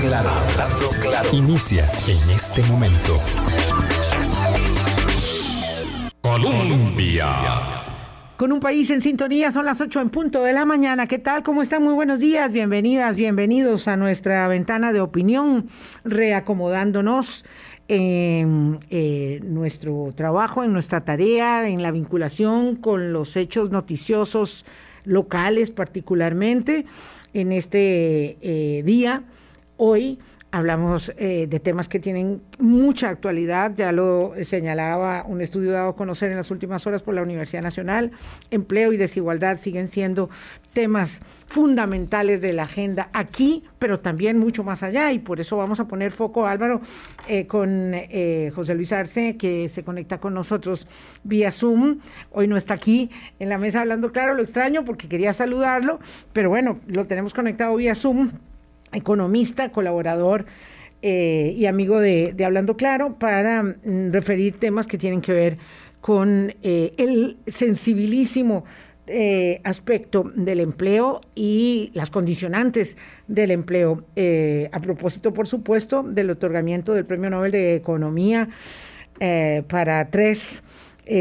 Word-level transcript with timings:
Claro. 0.00 1.28
Inicia 1.32 1.90
en 2.06 2.30
este 2.30 2.62
momento. 2.64 3.20
Colombia. 6.20 7.26
Con 8.36 8.52
un 8.52 8.60
país 8.60 8.90
en 8.90 9.00
sintonía, 9.00 9.52
son 9.52 9.64
las 9.64 9.80
8 9.80 10.00
en 10.00 10.10
punto 10.10 10.42
de 10.42 10.52
la 10.52 10.64
mañana. 10.64 11.06
¿Qué 11.06 11.18
tal? 11.18 11.42
¿Cómo 11.42 11.62
están? 11.62 11.82
Muy 11.82 11.94
buenos 11.94 12.18
días, 12.18 12.52
bienvenidas, 12.52 13.16
bienvenidos 13.16 13.88
a 13.88 13.96
nuestra 13.96 14.48
ventana 14.48 14.92
de 14.92 15.00
opinión, 15.00 15.68
reacomodándonos 16.04 17.44
en 17.88 18.80
eh, 18.90 19.40
nuestro 19.44 20.12
trabajo, 20.14 20.64
en 20.64 20.72
nuestra 20.72 21.04
tarea, 21.04 21.68
en 21.68 21.82
la 21.82 21.90
vinculación 21.90 22.76
con 22.76 23.12
los 23.12 23.36
hechos 23.36 23.70
noticiosos 23.70 24.66
locales 25.04 25.70
particularmente 25.70 26.86
en 27.34 27.52
este 27.52 28.38
eh, 28.40 28.82
día, 28.84 29.24
hoy 29.84 30.18
Hablamos 30.54 31.12
eh, 31.16 31.48
de 31.50 31.58
temas 31.58 31.88
que 31.88 31.98
tienen 31.98 32.40
mucha 32.60 33.08
actualidad, 33.08 33.74
ya 33.74 33.90
lo 33.90 34.34
señalaba 34.44 35.24
un 35.26 35.40
estudio 35.40 35.72
dado 35.72 35.88
a 35.88 35.96
conocer 35.96 36.30
en 36.30 36.36
las 36.36 36.52
últimas 36.52 36.86
horas 36.86 37.02
por 37.02 37.12
la 37.12 37.22
Universidad 37.22 37.60
Nacional. 37.60 38.12
Empleo 38.52 38.92
y 38.92 38.96
desigualdad 38.96 39.58
siguen 39.58 39.88
siendo 39.88 40.30
temas 40.72 41.18
fundamentales 41.48 42.40
de 42.40 42.52
la 42.52 42.62
agenda 42.62 43.08
aquí, 43.12 43.64
pero 43.80 43.98
también 43.98 44.38
mucho 44.38 44.62
más 44.62 44.84
allá. 44.84 45.10
Y 45.10 45.18
por 45.18 45.40
eso 45.40 45.56
vamos 45.56 45.80
a 45.80 45.88
poner 45.88 46.12
foco, 46.12 46.46
Álvaro, 46.46 46.80
eh, 47.26 47.48
con 47.48 47.90
eh, 47.92 48.52
José 48.54 48.76
Luis 48.76 48.92
Arce, 48.92 49.36
que 49.36 49.68
se 49.68 49.82
conecta 49.82 50.20
con 50.20 50.34
nosotros 50.34 50.86
vía 51.24 51.50
Zoom. 51.50 51.98
Hoy 52.30 52.46
no 52.46 52.56
está 52.56 52.74
aquí 52.74 53.10
en 53.40 53.48
la 53.48 53.58
mesa 53.58 53.80
hablando 53.80 54.12
claro, 54.12 54.34
lo 54.34 54.42
extraño 54.42 54.84
porque 54.84 55.08
quería 55.08 55.32
saludarlo, 55.32 55.98
pero 56.32 56.48
bueno, 56.48 56.78
lo 56.86 57.06
tenemos 57.06 57.34
conectado 57.34 57.74
vía 57.74 57.96
Zoom 57.96 58.30
economista, 58.94 59.70
colaborador 59.72 60.46
eh, 61.02 61.54
y 61.56 61.66
amigo 61.66 62.00
de, 62.00 62.34
Hablando 62.44 62.76
Claro, 62.76 63.18
para 63.18 63.62
mm, 63.62 64.10
referir 64.10 64.58
temas 64.58 64.86
que 64.86 64.96
tienen 64.96 65.20
que 65.20 65.32
ver 65.32 65.58
con 66.00 66.54
eh, 66.62 66.94
el 66.96 67.36
sensibilísimo 67.46 68.64
eh, 69.06 69.60
aspecto 69.64 70.32
del 70.34 70.60
empleo 70.60 71.20
y 71.34 71.90
las 71.92 72.08
condicionantes 72.08 72.96
del 73.28 73.50
empleo. 73.50 74.04
a 74.72 74.80
propósito, 74.80 75.34
por 75.34 75.46
supuesto, 75.46 76.02
del 76.02 76.30
otorgamiento 76.30 76.94
del 76.94 77.04
Premio 77.04 77.28
Nobel 77.28 77.52
de 77.52 77.74
Economía 77.74 78.48
para 79.68 80.10
tres 80.10 80.62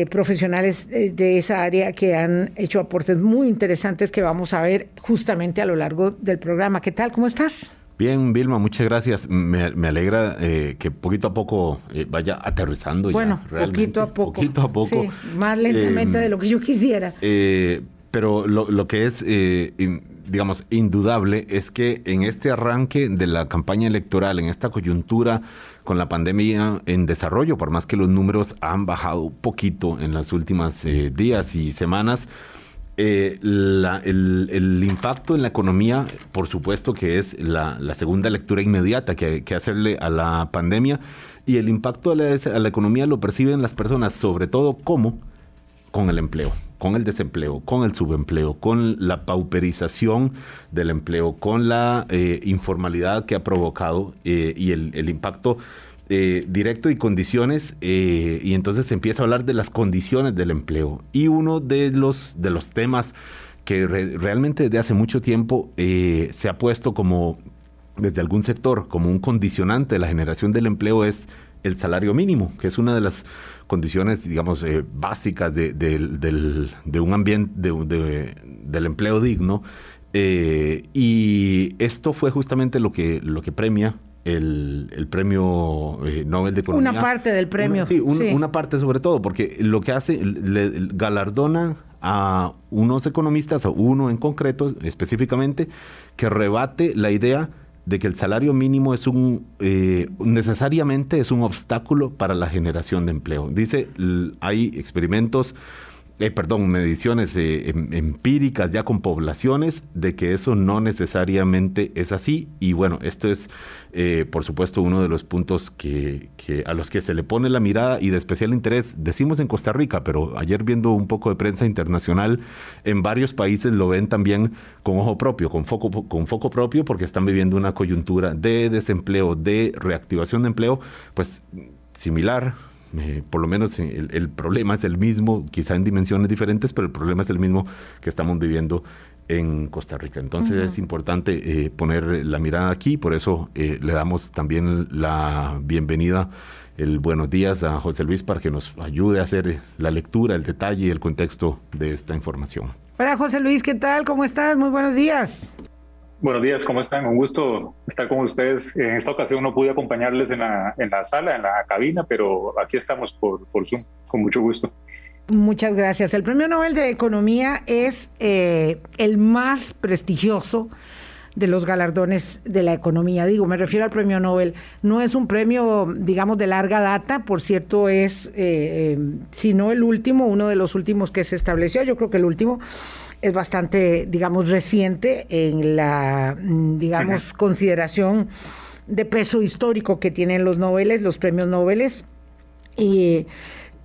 profesionales 0.10 0.88
de 0.90 1.38
esa 1.38 1.64
área 1.64 1.92
que 1.92 2.16
han 2.16 2.52
hecho 2.56 2.80
aportes 2.80 3.18
muy 3.18 3.50
interesantes 3.50 4.12
que 4.12 4.22
vamos 4.22 4.54
a 4.54 4.62
ver 4.62 4.88
justamente 5.02 5.62
a 5.62 5.66
lo 5.66 5.76
largo 5.76 6.12
del 6.12 6.40
programa. 6.40 6.82
¿Qué 6.82 6.92
tal? 6.92 7.12
¿Cómo 7.12 7.28
estás? 7.28 7.76
Bien, 7.98 8.34
Vilma, 8.34 8.58
muchas 8.58 8.88
gracias. 8.88 9.30
Me, 9.30 9.88
alegra 9.88 10.36
eh, 10.40 10.76
que 10.80 10.90
poquito 10.90 11.28
a 11.28 11.34
poco 11.34 11.80
eh, 11.94 12.06
vaya 12.10 12.40
aterrizando. 12.42 13.12
Bueno, 13.12 13.40
poquito 13.50 14.02
a 14.02 14.14
poco. 14.14 14.34
Poquito 14.34 14.62
a 14.62 14.72
poco. 14.72 15.06
más 15.38 15.58
lentamente 15.58 16.18
de 16.18 16.30
lo 16.30 16.40
que 16.40 16.48
yo 16.48 16.60
quisiera. 16.60 17.14
Eh, 17.22 17.82
pero 18.10 18.48
lo, 18.48 18.70
lo, 18.70 18.88
que 18.88 19.06
es, 19.06 19.24
digamos, 19.24 20.66
indudable 20.70 21.48
es 21.50 21.72
que 21.72 22.02
en 22.06 22.24
este 22.24 22.52
arranque 22.52 23.10
de 23.10 23.26
la 23.26 23.48
campaña 23.48 23.88
electoral, 23.88 24.38
en 24.40 24.46
esta 24.46 24.70
coyuntura 24.70 25.42
con 25.84 25.98
la 25.98 26.10
pandemia 26.10 26.82
en 26.86 27.06
desarrollo, 27.06 27.58
por 27.58 27.70
más 27.70 27.86
que 27.86 27.98
los 27.98 28.10
números 28.10 28.56
han 28.62 28.86
bajado 28.86 29.30
poquito 29.30 30.00
en 30.00 30.14
las 30.14 30.34
últimas 30.34 30.86
días 31.14 31.56
y 31.56 31.72
semanas, 31.72 32.28
eh, 32.96 33.40
el, 33.42 34.84
impacto 34.88 35.36
en 35.36 35.42
la 35.42 35.48
economía, 35.48 36.06
por 36.32 36.48
supuesto 36.48 36.94
que 36.94 37.18
es 37.18 37.42
la, 37.42 37.78
segunda 37.96 38.30
lectura 38.30 38.62
inmediata 38.62 39.16
que, 39.16 39.44
hacerle 39.56 39.98
a 40.00 40.10
la 40.10 40.50
pandemia, 40.52 41.00
y 41.46 41.58
el 41.58 41.70
impacto 41.70 42.12
a 42.12 42.16
la, 42.16 42.68
economía 42.68 43.08
lo 43.08 43.20
perciben 43.20 43.64
las 43.64 43.74
personas, 43.74 44.14
sobre 44.14 44.46
todo 44.46 44.76
como 44.76 45.20
con 45.90 46.10
el 46.10 46.20
empleo, 46.20 46.52
con 46.84 46.98
el 46.98 47.06
desempleo, 47.06 47.62
con 47.62 47.86
el 47.86 47.96
subempleo, 47.96 48.56
con 48.56 48.98
la 49.00 49.26
pauperización 49.26 50.34
del 50.74 50.90
empleo, 50.90 51.38
con 51.38 51.70
la 51.70 52.06
eh, 52.10 52.42
informalidad 52.44 53.26
que 53.26 53.36
ha 53.36 53.44
provocado 53.46 54.14
eh, 54.26 54.54
y 54.58 54.74
el, 54.74 55.08
impacto 55.08 55.58
eh, 56.10 56.44
directo 56.46 56.90
y 56.90 56.98
condiciones, 56.98 57.78
y 57.80 58.54
entonces 58.54 58.86
se 58.88 58.96
empieza 58.96 59.22
a 59.22 59.24
hablar 59.24 59.46
de 59.46 59.54
las 59.54 59.70
condiciones 59.70 60.36
del 60.36 60.52
empleo. 60.52 61.02
Y 61.14 61.30
uno 61.30 61.62
de 61.62 61.90
los, 61.92 62.42
de 62.42 62.50
los 62.50 62.72
temas 62.72 63.16
que 63.64 63.88
realmente 63.88 64.64
desde 64.64 64.78
hace 64.78 64.94
mucho 64.94 65.22
tiempo 65.22 65.72
se 65.78 66.50
ha 66.50 66.58
puesto 66.58 66.94
como, 66.94 67.38
desde 67.96 68.20
algún 68.20 68.44
sector, 68.44 68.90
como 68.90 69.10
un 69.10 69.20
condicionante 69.20 69.96
de 69.96 70.00
la 70.00 70.08
generación 70.08 70.52
del 70.52 70.66
empleo 70.66 71.06
es 71.06 71.30
el 71.64 71.78
salario 71.78 72.14
mínimo, 72.14 72.52
que 72.60 72.68
es 72.68 72.78
una 72.78 72.94
de 72.94 73.00
las 73.00 73.26
condiciones, 73.68 74.28
digamos, 74.28 74.66
básicas 74.94 75.56
de, 75.56 75.74
de, 75.74 77.00
un 77.00 77.14
ambiente, 77.14 77.52
del 77.56 78.86
empleo 78.86 79.20
digno. 79.20 79.64
y 80.14 81.76
esto 81.80 82.14
fue 82.14 82.32
justamente 82.32 82.80
lo 82.80 82.92
que, 82.92 83.20
lo 83.22 83.42
que 83.42 83.52
premia 83.52 83.96
el, 84.26 85.08
premio 85.10 86.00
eh, 86.06 86.24
Nobel 86.26 86.54
de 86.54 86.62
Economía. 86.62 86.92
Una 86.92 87.02
parte 87.02 87.32
del 87.32 87.48
premio. 87.48 87.86
sí, 87.86 88.00
una 88.00 88.52
parte 88.52 88.80
sobre 88.80 89.00
todo, 89.00 89.22
porque 89.22 89.58
lo 89.60 89.82
que 89.82 89.92
hace, 89.92 90.24
le, 90.24 90.72
galardona 90.94 91.76
a 92.02 92.54
unos 92.70 93.06
economistas, 93.06 93.66
a 93.66 93.70
uno 93.70 94.10
en 94.10 94.18
concreto 94.18 94.74
específicamente, 94.82 95.70
que 96.16 96.30
rebate 96.30 96.94
la 96.96 97.12
idea 97.12 97.50
de 97.86 98.00
que 98.00 98.08
el 98.08 98.16
salario 98.16 98.54
mínimo 98.54 98.94
es 98.94 99.08
un 99.08 99.46
eh, 99.60 100.10
necesariamente 100.20 101.20
es 101.20 101.32
un 101.32 101.44
obstáculo 101.44 102.12
para 102.12 102.34
la 102.34 102.48
generación 102.48 103.06
de 103.06 103.12
empleo. 103.12 103.50
Dice, 103.50 103.90
hay 104.40 104.72
experimentos 104.76 105.56
eh, 106.20 106.30
perdón, 106.30 106.68
mediciones 106.68 107.36
eh, 107.36 107.70
em, 107.70 107.92
empíricas 107.92 108.70
ya 108.70 108.84
con 108.84 109.02
poblaciones 109.02 109.82
de 109.96 110.16
que 110.16 110.34
eso 110.34 110.54
no 110.54 110.80
necesariamente 110.80 111.92
es 111.96 112.12
así. 112.12 112.48
Y 112.60 112.74
bueno, 112.74 113.00
esto 113.02 113.32
es, 113.32 113.50
eh, 113.94 114.26
por 114.30 114.46
supuesto, 114.46 114.84
uno 114.84 115.02
de 115.02 115.10
los 115.10 115.24
puntos 115.24 115.72
que, 115.72 116.30
a 116.68 116.74
los 116.76 116.92
que 116.92 117.02
se 117.02 117.16
le 117.16 117.24
pone 117.24 117.50
la 117.50 117.60
mirada 117.60 118.00
y 118.00 118.12
de 118.12 118.18
especial 118.18 118.54
interés. 118.54 119.04
Decimos 119.04 119.40
en 119.40 119.48
Costa 119.48 119.74
Rica, 119.74 120.04
pero 120.04 120.38
ayer 120.38 120.64
viendo 120.64 120.92
un 120.92 121.08
poco 121.08 121.30
de 121.30 121.36
prensa 121.36 121.66
internacional, 121.66 122.42
en 122.84 123.02
varios 123.02 123.34
países 123.34 123.74
lo 123.74 123.88
ven 123.88 124.08
también 124.08 124.54
con 124.84 125.00
ojo 125.00 125.18
propio, 125.18 125.50
con 125.50 125.66
foco, 125.66 126.08
con 126.08 126.28
foco 126.28 126.52
propio, 126.52 126.86
porque 126.86 127.06
están 127.06 127.26
viviendo 127.26 127.58
una 127.58 127.74
coyuntura 127.74 128.36
de 128.36 128.70
desempleo, 128.70 129.36
de 129.36 129.74
reactivación 129.76 130.44
de 130.44 130.50
empleo, 130.50 130.80
pues 131.16 131.42
similar 131.94 132.54
eh, 132.98 133.24
por 133.28 133.42
lo 133.42 133.48
menos 133.48 133.80
eh, 133.80 134.08
el, 134.12 134.30
problema 134.30 134.76
es 134.76 134.84
el 134.84 134.98
mismo, 134.98 135.46
quizá 135.50 135.76
en 135.76 135.84
dimensiones 135.84 136.28
diferentes, 136.28 136.74
pero 136.74 136.86
el 136.86 136.92
problema 136.92 137.24
es 137.24 137.30
el 137.30 137.40
mismo 137.40 137.66
que 138.02 138.10
estamos 138.10 138.38
viviendo 138.40 138.84
en 139.28 139.68
Costa 139.68 139.98
Rica. 139.98 140.20
Entonces 140.20 140.58
es 140.58 140.78
importante 140.78 141.66
eh, 141.66 141.70
poner 141.70 142.26
la 142.26 142.40
mirada 142.40 142.70
aquí, 142.70 142.98
por 142.98 143.14
eso 143.14 143.50
le 143.56 143.94
damos 143.94 144.32
también 144.32 144.88
la 144.92 145.60
bienvenida, 145.64 146.30
el 146.78 147.00
buenos 147.00 147.30
días 147.30 147.64
a 147.64 147.80
José 147.80 148.04
Luis 148.04 148.24
para 148.24 148.40
que 148.40 148.52
nos 148.52 148.78
ayude 148.78 149.20
a 149.20 149.24
hacer 149.24 149.60
la 149.78 149.92
lectura, 149.92 150.36
el 150.36 150.44
detalle 150.44 150.88
y 150.88 150.90
el 150.90 151.00
contexto 151.00 151.60
de 151.72 151.94
esta 151.94 152.16
información. 152.16 152.74
Hola 153.00 153.18
José 153.18 153.40
Luis, 153.40 153.64
¿qué 153.64 153.76
tal? 153.76 154.06
¿Cómo 154.06 154.24
estás? 154.24 154.58
Muy 154.58 154.70
buenos 154.70 154.94
días. 154.94 155.40
Buenos 156.24 156.42
días, 156.42 156.64
¿cómo 156.64 156.80
están? 156.80 157.06
Un 157.06 157.18
gusto 157.18 157.76
estar 157.86 158.08
con 158.08 158.20
ustedes. 158.20 158.78
En 158.78 158.96
esta 158.96 159.12
ocasión 159.12 159.44
no 159.44 159.54
pude 159.54 159.72
acompañarles 159.72 160.32
en 160.32 160.40
la, 160.40 160.74
en 160.78 160.90
la 160.90 161.04
sala, 161.04 161.36
en 161.36 161.42
la 161.42 161.66
cabina, 161.68 162.06
pero 162.06 162.58
aquí 162.62 162.78
estamos 162.78 163.12
por, 163.12 163.46
por 163.48 163.68
Zoom, 163.68 163.84
con 164.08 164.22
mucho 164.22 164.40
gusto. 164.40 164.72
Muchas 165.28 165.76
gracias. 165.76 166.14
El 166.14 166.24
Premio 166.24 166.48
Nobel 166.48 166.76
de 166.76 166.90
Economía 166.90 167.64
es 167.66 168.10
eh, 168.20 168.82
el 168.98 169.18
más 169.18 169.74
prestigioso 169.74 170.70
de 171.36 171.48
los 171.48 171.66
galardones 171.66 172.40
de 172.46 172.64
la 172.64 172.72
economía. 172.72 173.26
Digo, 173.26 173.46
me 173.46 173.58
refiero 173.58 173.84
al 173.84 173.92
premio 173.92 174.22
Nobel. 174.22 174.54
No 174.82 175.02
es 175.02 175.16
un 175.16 175.28
premio, 175.28 175.94
digamos, 175.94 176.38
de 176.38 176.48
larga 176.48 176.80
data, 176.80 177.26
por 177.26 177.42
cierto, 177.42 177.90
es, 177.90 178.28
eh, 178.28 178.32
eh 178.38 178.98
si 179.32 179.54
no 179.54 179.74
el 179.74 179.84
último, 179.84 180.28
uno 180.28 180.48
de 180.48 180.56
los 180.56 180.74
últimos 180.74 181.12
que 181.12 181.26
se 181.26 181.36
estableció, 181.36 181.84
yo 181.84 181.98
creo 181.98 182.10
que 182.10 182.18
el 182.18 182.26
último 182.26 182.62
es 183.24 183.32
bastante, 183.32 184.06
digamos, 184.06 184.50
reciente 184.50 185.26
en 185.30 185.78
la, 185.78 186.38
mm, 186.40 186.78
digamos, 186.78 187.32
consideración 187.32 188.28
de 188.86 189.06
peso 189.06 189.42
histórico 189.42 190.00
que 190.02 190.12
tienen 190.12 190.44
los 190.44 190.58
Nobeles, 190.58 191.02
los 191.02 191.18
premios 191.18 191.48
Nobel. 191.48 191.90
Y, 192.76 193.26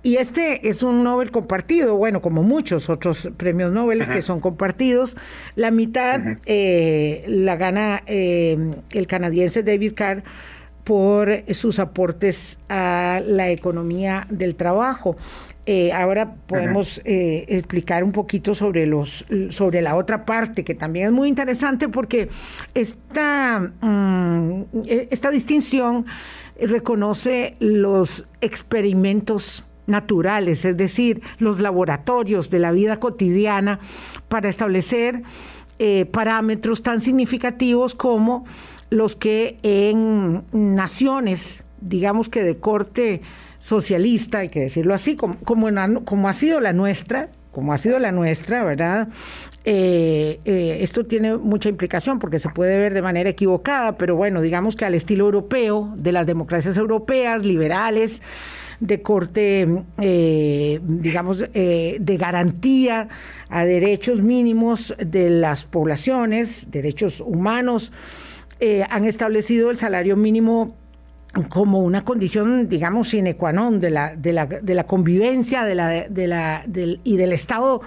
y 0.03 0.17
este 0.17 0.67
es 0.67 0.83
un 0.83 1.05
Nobel 1.05 1.31
compartido, 1.31 1.95
bueno, 1.95 2.21
como 2.21 2.43
muchos 2.43 2.89
otros 2.89 3.29
premios 3.37 3.71
Nobel 3.71 4.05
que 4.09 4.21
son 4.21 4.41
compartidos. 4.41 5.15
La 5.55 5.71
mitad 5.71 6.19
eh, 6.45 7.23
la 7.25 7.55
gana 7.55 8.03
eh, 8.07 8.57
el 8.91 9.07
canadiense 9.07 9.63
David 9.63 9.93
Carr 9.95 10.23
por 10.83 11.43
sus 11.53 11.79
aportes 11.79 12.57
a 12.67 13.21
la 13.25 13.51
economía 13.51 14.27
del 14.29 14.55
trabajo. 14.55 15.15
Eh, 15.71 15.93
ahora 15.93 16.33
podemos 16.47 16.99
eh, 17.05 17.45
explicar 17.47 18.03
un 18.03 18.11
poquito 18.11 18.55
sobre 18.55 18.87
los 18.87 19.23
sobre 19.51 19.83
la 19.83 19.95
otra 19.95 20.25
parte 20.25 20.63
que 20.63 20.73
también 20.73 21.05
es 21.05 21.11
muy 21.11 21.27
interesante 21.27 21.87
porque 21.89 22.27
esta 22.73 23.71
mm, 23.79 24.63
esta 24.87 25.29
distinción 25.29 26.07
reconoce 26.59 27.55
los 27.59 28.25
experimentos 28.41 29.63
naturales, 29.85 30.65
es 30.65 30.75
decir, 30.75 31.21
los 31.37 31.59
laboratorios 31.59 32.49
de 32.49 32.57
la 32.57 32.71
vida 32.71 32.99
cotidiana 32.99 33.79
para 34.27 34.49
establecer 34.49 35.21
eh, 35.77 36.05
parámetros 36.05 36.81
tan 36.81 36.99
significativos 36.99 37.93
como 37.93 38.43
los 38.89 39.15
que 39.15 39.59
en 39.61 40.45
naciones, 40.51 41.63
digamos 41.79 42.27
que 42.27 42.41
de 42.41 42.57
corte 42.57 43.21
socialista, 43.59 44.39
hay 44.39 44.49
que 44.49 44.61
decirlo 44.61 44.93
así, 44.93 45.15
como, 45.15 45.37
como, 45.39 46.29
ha 46.29 46.33
sido 46.33 46.59
la 46.59 46.73
nuestra, 46.73 47.29
como 47.51 47.73
ha 47.73 47.77
sido 47.77 47.99
la 47.99 48.11
nuestra, 48.11 48.63
¿verdad? 48.63 49.09
Eh, 49.65 50.39
eh, 50.45 50.77
esto 50.81 51.05
tiene 51.05 51.35
mucha 51.35 51.69
implicación 51.69 52.19
porque 52.19 52.39
se 52.39 52.49
puede 52.49 52.79
ver 52.79 52.93
de 52.93 53.01
manera 53.01 53.29
equivocada, 53.29 53.97
pero 53.97 54.15
bueno, 54.15 54.41
digamos 54.41 54.75
que 54.75 54.85
al 54.85 54.95
estilo 54.95 55.25
europeo, 55.25 55.93
de 55.97 56.11
las 56.11 56.25
democracias 56.25 56.77
europeas, 56.77 57.43
liberales, 57.43 58.21
de 58.79 59.01
corte, 59.01 59.67
eh, 59.97 60.79
digamos, 60.81 61.39
de 61.39 62.17
garantía 62.17 63.09
a 63.49 63.65
derechos 63.65 64.21
mínimos 64.21 64.95
de 64.97 65.29
las 65.29 65.65
poblaciones, 65.65 66.71
derechos 66.71 67.19
humanos, 67.19 67.91
han 68.89 69.05
establecido 69.05 69.69
el 69.69 69.77
salario 69.77 70.15
mínimo 70.15 70.78
como 71.49 71.79
una 71.79 72.03
condición, 72.03 72.67
digamos, 72.67 73.09
sine 73.09 73.35
qua 73.35 73.53
non 73.53 73.79
de 73.79 73.89
la, 73.89 74.15
de 74.15 74.33
la, 74.33 74.45
de 74.45 74.73
la 74.73 74.85
convivencia 74.85 75.63
de 75.63 75.75
la, 75.75 75.87
de 76.09 76.27
la, 76.27 76.63
del, 76.65 77.01
y 77.03 77.17
del 77.17 77.33
Estado 77.33 77.81